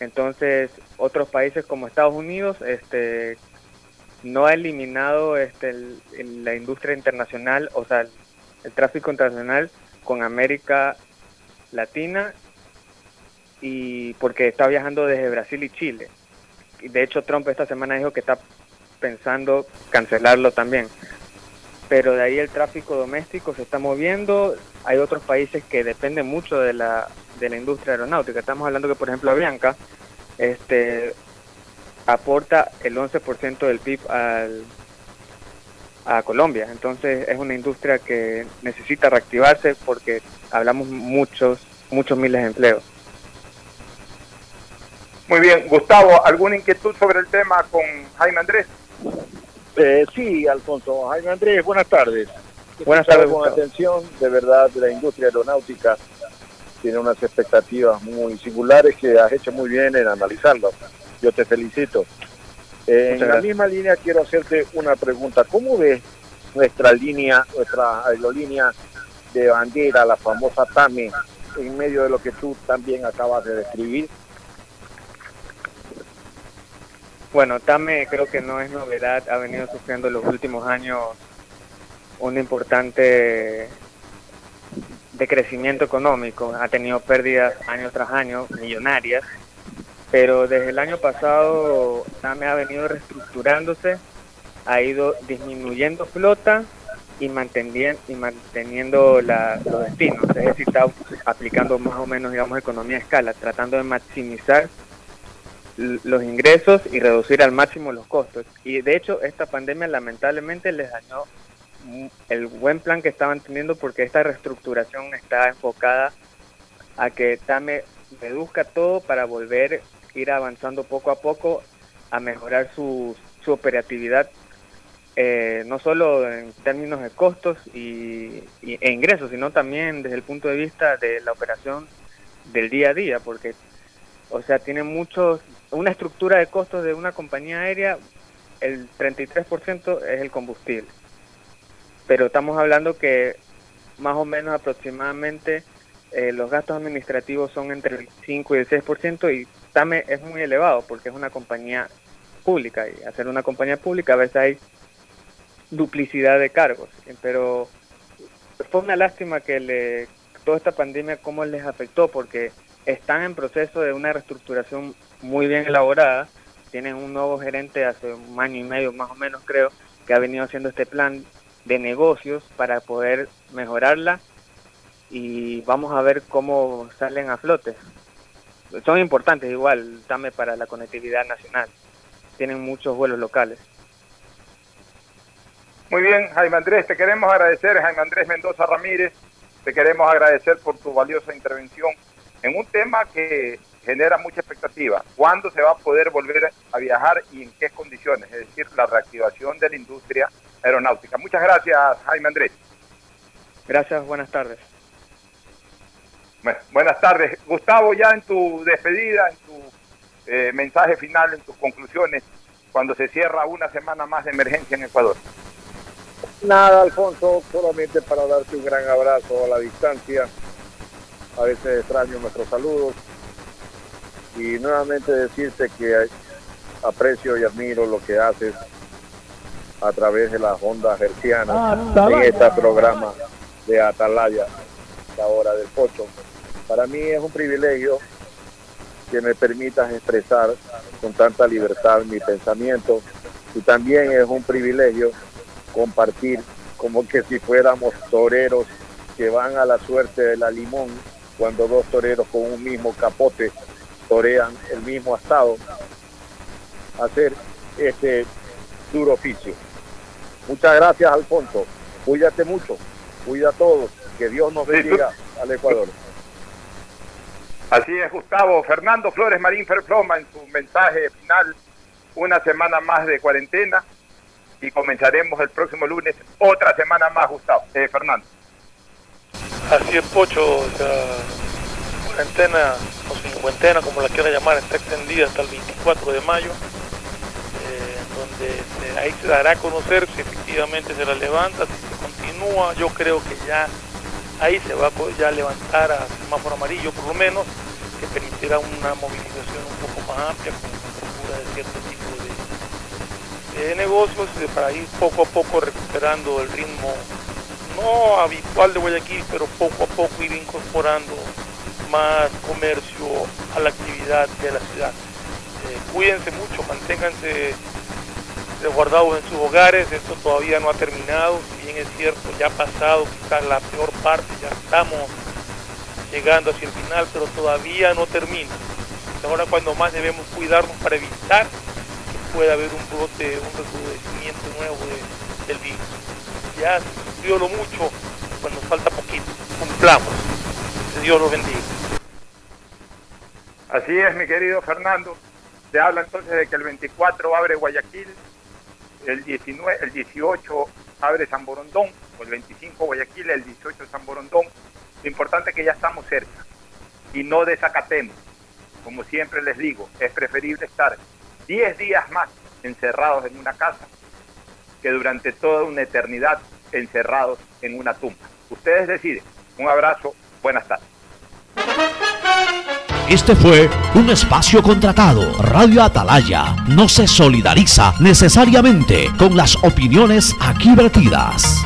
Entonces, 0.00 0.70
otros 0.96 1.28
países 1.28 1.66
como 1.66 1.86
Estados 1.86 2.14
Unidos 2.14 2.56
este, 2.62 3.36
no 4.22 4.46
ha 4.46 4.54
eliminado 4.54 5.36
este, 5.36 5.74
la 6.24 6.54
industria 6.54 6.94
internacional, 6.94 7.70
o 7.74 7.84
sea, 7.84 8.06
el, 8.64 8.72
tráfico 8.72 9.10
internacional 9.10 9.70
con 10.04 10.22
América 10.22 10.96
Latina 11.72 12.34
y 13.60 14.14
porque 14.14 14.48
está 14.48 14.66
viajando 14.66 15.06
desde 15.06 15.30
Brasil 15.30 15.62
y 15.62 15.70
Chile. 15.70 16.08
De 16.82 17.02
hecho, 17.02 17.22
Trump 17.22 17.46
esta 17.48 17.66
semana 17.66 17.96
dijo 17.96 18.12
que 18.12 18.20
está 18.20 18.38
pensando 19.00 19.66
cancelarlo 19.90 20.50
también. 20.50 20.88
Pero 21.90 22.14
de 22.14 22.22
ahí 22.22 22.38
el 22.38 22.48
tráfico 22.48 22.94
doméstico 22.94 23.54
se 23.54 23.62
está 23.62 23.78
moviendo. 23.78 24.54
Hay 24.84 24.96
otros 24.96 25.22
países 25.22 25.62
que 25.64 25.84
dependen 25.84 26.26
mucho 26.26 26.58
de 26.58 26.72
la, 26.72 27.08
de 27.38 27.50
la 27.50 27.56
industria 27.56 27.92
aeronáutica. 27.94 28.40
Estamos 28.40 28.66
hablando 28.66 28.88
que, 28.88 28.94
por 28.94 29.08
ejemplo, 29.08 29.30
Avianca 29.30 29.76
este, 30.38 31.14
aporta 32.06 32.70
el 32.82 32.96
11% 32.96 33.58
del 33.58 33.80
PIB 33.80 34.08
al, 34.08 34.64
a 36.04 36.22
Colombia. 36.22 36.68
Entonces 36.70 37.28
es 37.28 37.38
una 37.38 37.54
industria 37.54 37.98
que 37.98 38.46
necesita 38.62 39.10
reactivarse 39.10 39.74
porque 39.84 40.22
hablamos 40.50 40.88
muchos, 40.88 41.58
muchos 41.90 42.16
miles 42.16 42.40
de 42.40 42.46
empleos. 42.48 42.84
Muy 45.28 45.40
bien, 45.40 45.68
Gustavo, 45.68 46.24
¿alguna 46.24 46.56
inquietud 46.56 46.94
sobre 46.96 47.20
el 47.20 47.26
tema 47.26 47.64
con 47.70 47.82
Jaime 48.16 48.40
Andrés? 48.40 48.66
Eh, 49.76 50.06
sí, 50.14 50.46
Alfonso. 50.46 51.08
Jaime 51.08 51.30
Andrés, 51.30 51.64
buenas 51.64 51.86
tardes. 51.86 52.28
Buenas 52.84 53.06
tardes. 53.06 53.30
Con 53.30 53.46
atención, 53.46 54.02
de 54.18 54.28
verdad, 54.28 54.70
la 54.74 54.90
industria 54.90 55.26
aeronáutica 55.26 55.96
tiene 56.82 56.98
unas 56.98 57.22
expectativas 57.22 58.02
muy 58.02 58.38
singulares 58.38 58.96
que 58.96 59.18
has 59.18 59.30
hecho 59.32 59.52
muy 59.52 59.68
bien 59.68 59.94
en 59.96 60.08
analizarlas. 60.08 60.72
Yo 61.20 61.30
te 61.32 61.44
felicito. 61.44 62.06
en 62.86 63.28
la 63.28 63.40
misma 63.40 63.66
línea 63.66 63.96
quiero 63.96 64.22
hacerte 64.22 64.66
una 64.72 64.96
pregunta. 64.96 65.44
¿Cómo 65.44 65.76
ves 65.76 66.00
nuestra 66.54 66.92
línea, 66.92 67.46
nuestra 67.54 68.06
aerolínea 68.06 68.72
de 69.34 69.48
bandera, 69.48 70.04
la 70.04 70.16
famosa 70.16 70.64
TAME, 70.66 71.10
en 71.58 71.76
medio 71.76 72.02
de 72.04 72.08
lo 72.08 72.18
que 72.18 72.32
tú 72.32 72.56
también 72.66 73.04
acabas 73.04 73.44
de 73.44 73.56
describir? 73.56 74.08
Bueno, 77.32 77.60
TAME 77.60 78.06
creo 78.08 78.26
que 78.26 78.40
no 78.40 78.60
es 78.60 78.70
novedad, 78.70 79.28
ha 79.28 79.36
venido 79.36 79.66
sufriendo 79.68 80.08
en 80.08 80.14
los 80.14 80.24
últimos 80.24 80.66
años 80.66 80.98
un 82.18 82.36
importante 82.36 83.68
decrecimiento 85.12 85.84
económico, 85.84 86.52
ha 86.54 86.68
tenido 86.68 86.98
pérdidas 87.00 87.54
año 87.68 87.90
tras 87.92 88.10
año, 88.10 88.46
millonarias, 88.60 89.22
pero 90.10 90.48
desde 90.48 90.70
el 90.70 90.78
año 90.80 90.98
pasado 90.98 92.04
TAME 92.20 92.46
ha 92.46 92.54
venido 92.56 92.88
reestructurándose, 92.88 93.98
ha 94.66 94.82
ido 94.82 95.14
disminuyendo 95.22 96.06
flota 96.06 96.64
y 97.20 97.28
manteniendo, 97.28 98.00
y 98.08 98.14
manteniendo 98.14 99.20
la- 99.20 99.60
los 99.64 99.84
destinos, 99.84 100.24
es 100.30 100.46
decir, 100.46 100.66
está 100.66 100.84
aplicando 101.26 101.78
más 101.78 101.94
o 102.00 102.06
menos, 102.06 102.32
digamos, 102.32 102.58
economía 102.58 102.96
a 102.96 103.00
escala, 103.00 103.34
tratando 103.34 103.76
de 103.76 103.84
maximizar 103.84 104.68
los 106.04 106.22
ingresos 106.22 106.82
y 106.92 107.00
reducir 107.00 107.42
al 107.42 107.52
máximo 107.52 107.92
los 107.92 108.06
costos. 108.06 108.44
Y 108.64 108.82
de 108.82 108.96
hecho, 108.96 109.22
esta 109.22 109.46
pandemia 109.46 109.88
lamentablemente 109.88 110.72
les 110.72 110.90
dañó 110.90 111.24
el 112.28 112.46
buen 112.46 112.80
plan 112.80 113.00
que 113.00 113.08
estaban 113.08 113.40
teniendo 113.40 113.74
porque 113.76 114.02
esta 114.02 114.22
reestructuración 114.22 115.14
está 115.14 115.48
enfocada 115.48 116.12
a 116.98 117.08
que 117.10 117.38
TAME 117.38 117.84
reduzca 118.20 118.64
todo 118.64 119.00
para 119.00 119.24
volver 119.24 119.80
a 120.14 120.18
ir 120.18 120.30
avanzando 120.30 120.84
poco 120.84 121.10
a 121.10 121.20
poco 121.20 121.62
a 122.10 122.20
mejorar 122.20 122.70
su, 122.74 123.16
su 123.42 123.52
operatividad, 123.52 124.28
eh, 125.16 125.62
no 125.66 125.78
solo 125.78 126.30
en 126.30 126.52
términos 126.64 127.00
de 127.00 127.10
costos 127.10 127.56
y, 127.72 128.42
y- 128.62 128.78
e 128.80 128.90
ingresos, 128.90 129.30
sino 129.30 129.50
también 129.50 130.02
desde 130.02 130.16
el 130.16 130.22
punto 130.22 130.48
de 130.48 130.56
vista 130.56 130.96
de 130.98 131.20
la 131.20 131.32
operación 131.32 131.86
del 132.52 132.68
día 132.68 132.90
a 132.90 132.94
día, 132.94 133.20
porque, 133.20 133.54
o 134.30 134.42
sea, 134.42 134.58
tiene 134.58 134.82
muchos, 134.82 135.40
una 135.70 135.90
estructura 135.90 136.38
de 136.38 136.46
costos 136.46 136.84
de 136.84 136.94
una 136.94 137.12
compañía 137.12 137.60
aérea, 137.60 137.98
el 138.60 138.88
33% 138.98 140.02
es 140.04 140.20
el 140.20 140.30
combustible. 140.30 140.88
Pero 142.06 142.26
estamos 142.26 142.58
hablando 142.58 142.98
que 142.98 143.36
más 143.98 144.16
o 144.16 144.24
menos 144.24 144.54
aproximadamente 144.54 145.62
eh, 146.12 146.32
los 146.32 146.50
gastos 146.50 146.76
administrativos 146.76 147.52
son 147.52 147.70
entre 147.70 147.96
el 147.96 148.08
5 148.26 148.56
y 148.56 148.58
el 148.58 148.68
6% 148.68 149.34
y 149.34 149.46
TAME 149.72 150.04
es 150.08 150.20
muy 150.22 150.42
elevado 150.42 150.82
porque 150.86 151.08
es 151.08 151.14
una 151.14 151.30
compañía 151.30 151.88
pública 152.44 152.86
y 152.88 153.04
hacer 153.04 153.28
una 153.28 153.42
compañía 153.42 153.76
pública 153.76 154.14
a 154.14 154.16
veces 154.16 154.36
hay 154.36 154.58
duplicidad 155.70 156.40
de 156.40 156.50
cargos, 156.50 156.88
eh, 157.06 157.14
pero 157.22 157.68
fue 158.70 158.80
una 158.80 158.96
lástima 158.96 159.40
que 159.40 159.60
le, 159.60 160.08
toda 160.44 160.56
esta 160.56 160.72
pandemia 160.72 161.18
cómo 161.18 161.44
les 161.44 161.64
afectó 161.64 162.08
porque 162.08 162.50
están 162.90 163.22
en 163.22 163.34
proceso 163.34 163.80
de 163.80 163.92
una 163.92 164.12
reestructuración 164.12 164.94
muy 165.22 165.46
bien 165.46 165.66
elaborada, 165.66 166.28
tienen 166.70 166.94
un 166.94 167.12
nuevo 167.12 167.38
gerente 167.38 167.84
hace 167.84 168.14
un 168.14 168.40
año 168.40 168.56
y 168.56 168.62
medio 168.62 168.92
más 168.92 169.10
o 169.10 169.14
menos 169.14 169.42
creo 169.44 169.70
que 170.06 170.14
ha 170.14 170.18
venido 170.18 170.44
haciendo 170.44 170.68
este 170.68 170.86
plan 170.86 171.24
de 171.64 171.78
negocios 171.78 172.44
para 172.56 172.80
poder 172.80 173.28
mejorarla 173.52 174.20
y 175.10 175.60
vamos 175.62 175.92
a 175.92 176.02
ver 176.02 176.22
cómo 176.22 176.88
salen 176.98 177.30
a 177.30 177.36
flote. 177.36 177.74
Son 178.84 178.98
importantes 178.98 179.50
igual, 179.50 180.02
TAME 180.06 180.30
para 180.30 180.56
la 180.56 180.66
conectividad 180.66 181.26
nacional. 181.26 181.68
Tienen 182.38 182.60
muchos 182.60 182.96
vuelos 182.96 183.18
locales. 183.18 183.58
Muy 185.90 186.02
bien, 186.02 186.28
Jaime 186.28 186.56
Andrés, 186.56 186.86
te 186.86 186.96
queremos 186.96 187.32
agradecer, 187.32 187.76
Jaime 187.76 188.00
Andrés 188.00 188.28
Mendoza 188.28 188.64
Ramírez, 188.64 189.12
te 189.64 189.74
queremos 189.74 190.08
agradecer 190.08 190.58
por 190.58 190.78
tu 190.78 190.94
valiosa 190.94 191.34
intervención 191.34 191.90
en 192.42 192.56
un 192.56 192.66
tema 192.66 193.04
que 193.04 193.58
genera 193.84 194.18
mucha 194.18 194.40
expectativa. 194.40 195.02
¿Cuándo 195.16 195.50
se 195.50 195.62
va 195.62 195.72
a 195.72 195.76
poder 195.76 196.10
volver 196.10 196.50
a 196.72 196.78
viajar 196.78 197.22
y 197.32 197.42
en 197.44 197.52
qué 197.52 197.70
condiciones? 197.70 198.30
Es 198.32 198.46
decir, 198.48 198.66
la 198.76 198.86
reactivación 198.86 199.58
de 199.58 199.70
la 199.70 199.76
industria 199.76 200.28
aeronáutica. 200.62 201.18
Muchas 201.18 201.42
gracias, 201.42 201.78
Jaime 202.04 202.28
Andrés. 202.28 202.52
Gracias, 203.66 204.04
buenas 204.04 204.30
tardes. 204.30 204.58
Bueno, 206.42 206.58
buenas 206.72 207.00
tardes. 207.00 207.38
Gustavo, 207.46 207.92
ya 207.94 208.10
en 208.10 208.22
tu 208.22 208.64
despedida, 208.64 209.28
en 209.28 209.36
tu 209.36 209.62
eh, 210.26 210.50
mensaje 210.54 210.96
final, 210.96 211.34
en 211.34 211.40
tus 211.40 211.56
conclusiones, 211.56 212.22
cuando 212.72 212.94
se 212.94 213.08
cierra 213.08 213.46
una 213.46 213.68
semana 213.68 214.06
más 214.06 214.24
de 214.24 214.30
emergencia 214.30 214.76
en 214.76 214.84
Ecuador. 214.84 215.16
Nada, 216.42 216.82
Alfonso, 216.82 217.42
solamente 217.52 218.00
para 218.02 218.26
darte 218.26 218.56
un 218.56 218.64
gran 218.64 218.88
abrazo 218.88 219.44
a 219.44 219.48
la 219.48 219.58
distancia. 219.58 220.26
A 221.36 221.42
veces 221.42 221.80
extraño 221.80 222.18
nuestros 222.18 222.48
saludos. 222.48 222.94
Y 224.36 224.58
nuevamente 224.58 225.12
decirte 225.12 225.70
que 225.78 226.08
aprecio 226.82 227.36
y 227.36 227.44
admiro 227.44 227.86
lo 227.86 228.00
que 228.04 228.18
haces 228.18 228.54
a 229.80 229.92
través 229.92 230.30
de 230.32 230.38
las 230.38 230.62
ondas 230.62 231.00
hercianas 231.00 231.78
en 231.96 232.22
este 232.22 232.50
programa 232.50 233.12
de 233.66 233.80
Atalaya, 233.80 234.46
la 235.16 235.26
hora 235.26 235.54
del 235.54 235.66
pocho. 235.68 236.06
Para 236.68 236.86
mí 236.86 236.98
es 236.98 237.20
un 237.20 237.30
privilegio 237.30 237.98
que 239.10 239.20
me 239.20 239.34
permitas 239.34 239.92
expresar 239.92 240.50
con 241.00 241.12
tanta 241.12 241.46
libertad 241.46 242.02
mi 242.02 242.20
pensamiento 242.20 243.00
y 243.54 243.60
también 243.60 244.12
es 244.12 244.24
un 244.26 244.42
privilegio 244.42 245.10
compartir 245.72 246.40
como 246.76 247.06
que 247.06 247.22
si 247.22 247.38
fuéramos 247.38 247.94
toreros 248.10 248.66
que 249.16 249.28
van 249.28 249.56
a 249.56 249.64
la 249.64 249.78
suerte 249.78 250.22
de 250.22 250.36
la 250.36 250.50
limón 250.50 250.88
cuando 251.40 251.66
dos 251.66 251.86
toreros 251.86 252.26
con 252.26 252.42
un 252.42 252.62
mismo 252.62 252.92
capote 252.92 253.50
torean 254.10 254.54
el 254.70 254.82
mismo 254.82 255.14
asado, 255.14 255.56
hacer 257.02 257.32
este 257.78 258.26
duro 258.92 259.14
oficio. 259.14 259.54
Muchas 260.46 260.76
gracias, 260.76 261.10
Alfonso. 261.10 261.64
Cuídate 262.04 262.44
mucho, 262.44 262.76
cuida 263.24 263.48
a 263.48 263.52
todos, 263.52 263.90
que 264.18 264.28
Dios 264.28 264.52
nos 264.52 264.66
bendiga 264.66 265.12
al 265.40 265.50
Ecuador. 265.50 265.88
Así 267.70 267.98
es, 267.98 268.12
Gustavo. 268.12 268.62
Fernando 268.62 269.10
Flores 269.10 269.40
Marín 269.40 269.64
Ferfloma 269.64 270.18
en 270.18 270.26
su 270.30 270.46
mensaje 270.48 271.08
final, 271.08 271.56
una 272.16 272.38
semana 272.40 272.80
más 272.80 273.06
de 273.06 273.18
cuarentena 273.18 273.82
y 274.60 274.70
comenzaremos 274.70 275.40
el 275.40 275.48
próximo 275.48 275.86
lunes 275.86 276.16
otra 276.38 276.76
semana 276.76 277.08
más, 277.08 277.30
Gustavo. 277.30 277.64
Eh, 277.72 277.88
Fernando. 277.88 278.26
Así 279.68 279.96
es, 279.96 280.04
Pocho, 280.06 280.64
cuarentena 282.06 282.74
o 283.08 283.14
cincuentena, 283.16 283.80
como 283.80 284.00
la 284.02 284.08
quiera 284.08 284.30
llamar, 284.30 284.58
está 284.58 284.76
extendida 284.76 285.26
hasta 285.26 285.42
el 285.42 285.48
24 285.48 286.12
de 286.12 286.20
mayo, 286.22 286.50
eh, 286.50 287.98
donde 288.16 288.62
se- 288.80 288.98
ahí 288.98 289.14
se 289.20 289.28
dará 289.28 289.52
a 289.52 289.56
conocer 289.56 290.08
si 290.14 290.22
efectivamente 290.22 290.94
se 290.94 291.04
la 291.04 291.14
levanta, 291.14 291.66
si 291.66 291.72
se 291.72 291.94
continúa. 292.02 292.74
Yo 292.74 292.88
creo 292.88 293.22
que 293.22 293.36
ya 293.46 293.68
ahí 294.40 294.60
se 294.66 294.74
va 294.74 294.88
a 294.88 294.90
po- 294.90 295.10
ya 295.18 295.30
levantar 295.30 295.92
a 295.92 296.06
semáforo 296.24 296.56
amarillo, 296.56 296.90
por 296.92 297.06
lo 297.06 297.14
menos, 297.14 297.44
que 298.00 298.06
permitirá 298.08 298.58
una 298.58 298.94
movilización 298.94 299.62
un 299.68 299.76
poco 299.86 300.00
más 300.12 300.30
amplia 300.30 300.52
con 300.52 300.70
apertura 300.70 301.38
de 301.38 301.54
cierto 301.54 301.78
tipo 301.88 302.04
de, 303.60 303.74
negocios 303.76 304.28
para 304.54 304.72
ir 304.72 304.86
poco 304.98 305.22
a 305.22 305.26
poco 305.26 305.60
recuperando 305.60 306.40
el 306.40 306.50
ritmo 306.50 306.94
no 307.80 308.20
habitual 308.20 308.72
de 308.72 308.80
Guayaquil, 308.80 309.24
pero 309.30 309.46
poco 309.58 309.84
a 309.84 309.86
poco 309.86 310.22
ir 310.22 310.32
incorporando 310.32 311.12
más 311.90 312.30
comercio 312.46 313.06
a 313.56 313.60
la 313.60 313.70
actividad 313.70 314.28
de 314.28 314.52
la 314.52 314.60
ciudad. 314.60 314.92
Eh, 315.68 315.78
cuídense 315.92 316.30
mucho, 316.32 316.62
manténganse 316.68 317.54
resguardados 318.62 319.16
en 319.18 319.28
sus 319.30 319.38
hogares, 319.38 319.90
esto 319.90 320.14
todavía 320.22 320.60
no 320.60 320.68
ha 320.70 320.74
terminado, 320.74 321.40
si 321.58 321.66
bien 321.66 321.78
es 321.78 321.88
cierto, 321.96 322.20
ya 322.38 322.46
ha 322.48 322.50
pasado 322.50 323.06
quizás 323.22 323.44
la 323.46 323.58
peor 323.60 323.90
parte, 324.02 324.26
ya 324.42 324.48
estamos 324.48 325.00
llegando 326.12 326.50
hacia 326.50 326.68
el 326.68 326.74
final, 326.74 327.06
pero 327.12 327.24
todavía 327.26 327.94
no 327.94 328.06
termina. 328.06 328.50
Ahora 329.24 329.44
cuando 329.48 329.74
más 329.74 329.92
debemos 329.92 330.26
cuidarnos 330.34 330.76
para 330.82 330.96
evitar 330.96 331.46
que 331.46 332.36
pueda 332.36 332.52
haber 332.54 332.70
un 332.72 332.98
brote, 332.98 333.38
un 333.38 333.52
recrudecimiento 333.56 334.40
nuevo 334.58 334.76
de- 334.86 335.46
del 335.52 335.58
virus. 335.58 335.78
Ya 336.60 336.78
sufrió 336.78 337.38
lo 337.38 337.48
mucho, 337.48 337.90
cuando 338.42 338.60
falta 338.60 338.90
poquito, 338.90 339.24
cumplamos. 339.58 340.12
Dios 341.02 341.18
los 341.18 341.30
bendiga. 341.30 341.58
Así 343.70 343.98
es, 343.98 344.14
mi 344.14 344.26
querido 344.26 344.60
Fernando. 344.60 345.16
Se 345.72 345.80
habla 345.80 346.02
entonces 346.02 346.30
de 346.30 346.46
que 346.46 346.56
el 346.56 346.64
24 346.64 347.34
abre 347.34 347.54
Guayaquil, 347.54 348.08
el 349.06 349.24
19, 349.24 349.78
el 349.84 349.90
18 349.90 350.64
abre 351.00 351.26
San 351.26 351.46
Borondón, 351.46 351.88
o 352.18 352.22
el 352.24 352.28
25 352.28 352.84
Guayaquil, 352.84 353.30
el 353.30 353.42
18 353.42 353.86
San 353.90 354.04
Borondón. 354.04 354.44
Lo 355.02 355.08
importante 355.08 355.50
es 355.50 355.56
que 355.56 355.64
ya 355.64 355.72
estamos 355.72 356.04
cerca 356.08 356.44
y 357.14 357.24
no 357.24 357.46
desacatemos. 357.46 358.14
Como 358.84 359.02
siempre 359.04 359.40
les 359.40 359.56
digo, 359.56 359.88
es 359.98 360.12
preferible 360.12 360.66
estar 360.66 360.98
10 361.46 361.78
días 361.78 362.10
más 362.10 362.28
encerrados 362.62 363.24
en 363.24 363.38
una 363.38 363.54
casa 363.54 363.86
que 364.82 364.90
durante 364.90 365.32
toda 365.32 365.64
una 365.64 365.82
eternidad 365.82 366.38
encerrados 366.72 367.38
en 367.62 367.78
una 367.78 367.94
tumba. 367.94 368.26
Ustedes 368.48 368.88
deciden. 368.88 369.22
Un 369.58 369.68
abrazo, 369.68 370.14
buenas 370.42 370.66
tardes. 370.66 370.86
Este 373.08 373.34
fue 373.34 373.68
un 373.96 374.08
espacio 374.08 374.62
contratado. 374.62 375.42
Radio 375.42 375.82
Atalaya 375.82 376.54
no 376.68 376.88
se 376.88 377.08
solidariza 377.08 377.92
necesariamente 377.98 379.10
con 379.18 379.36
las 379.36 379.56
opiniones 379.64 380.34
aquí 380.40 380.74
vertidas. 380.76 381.60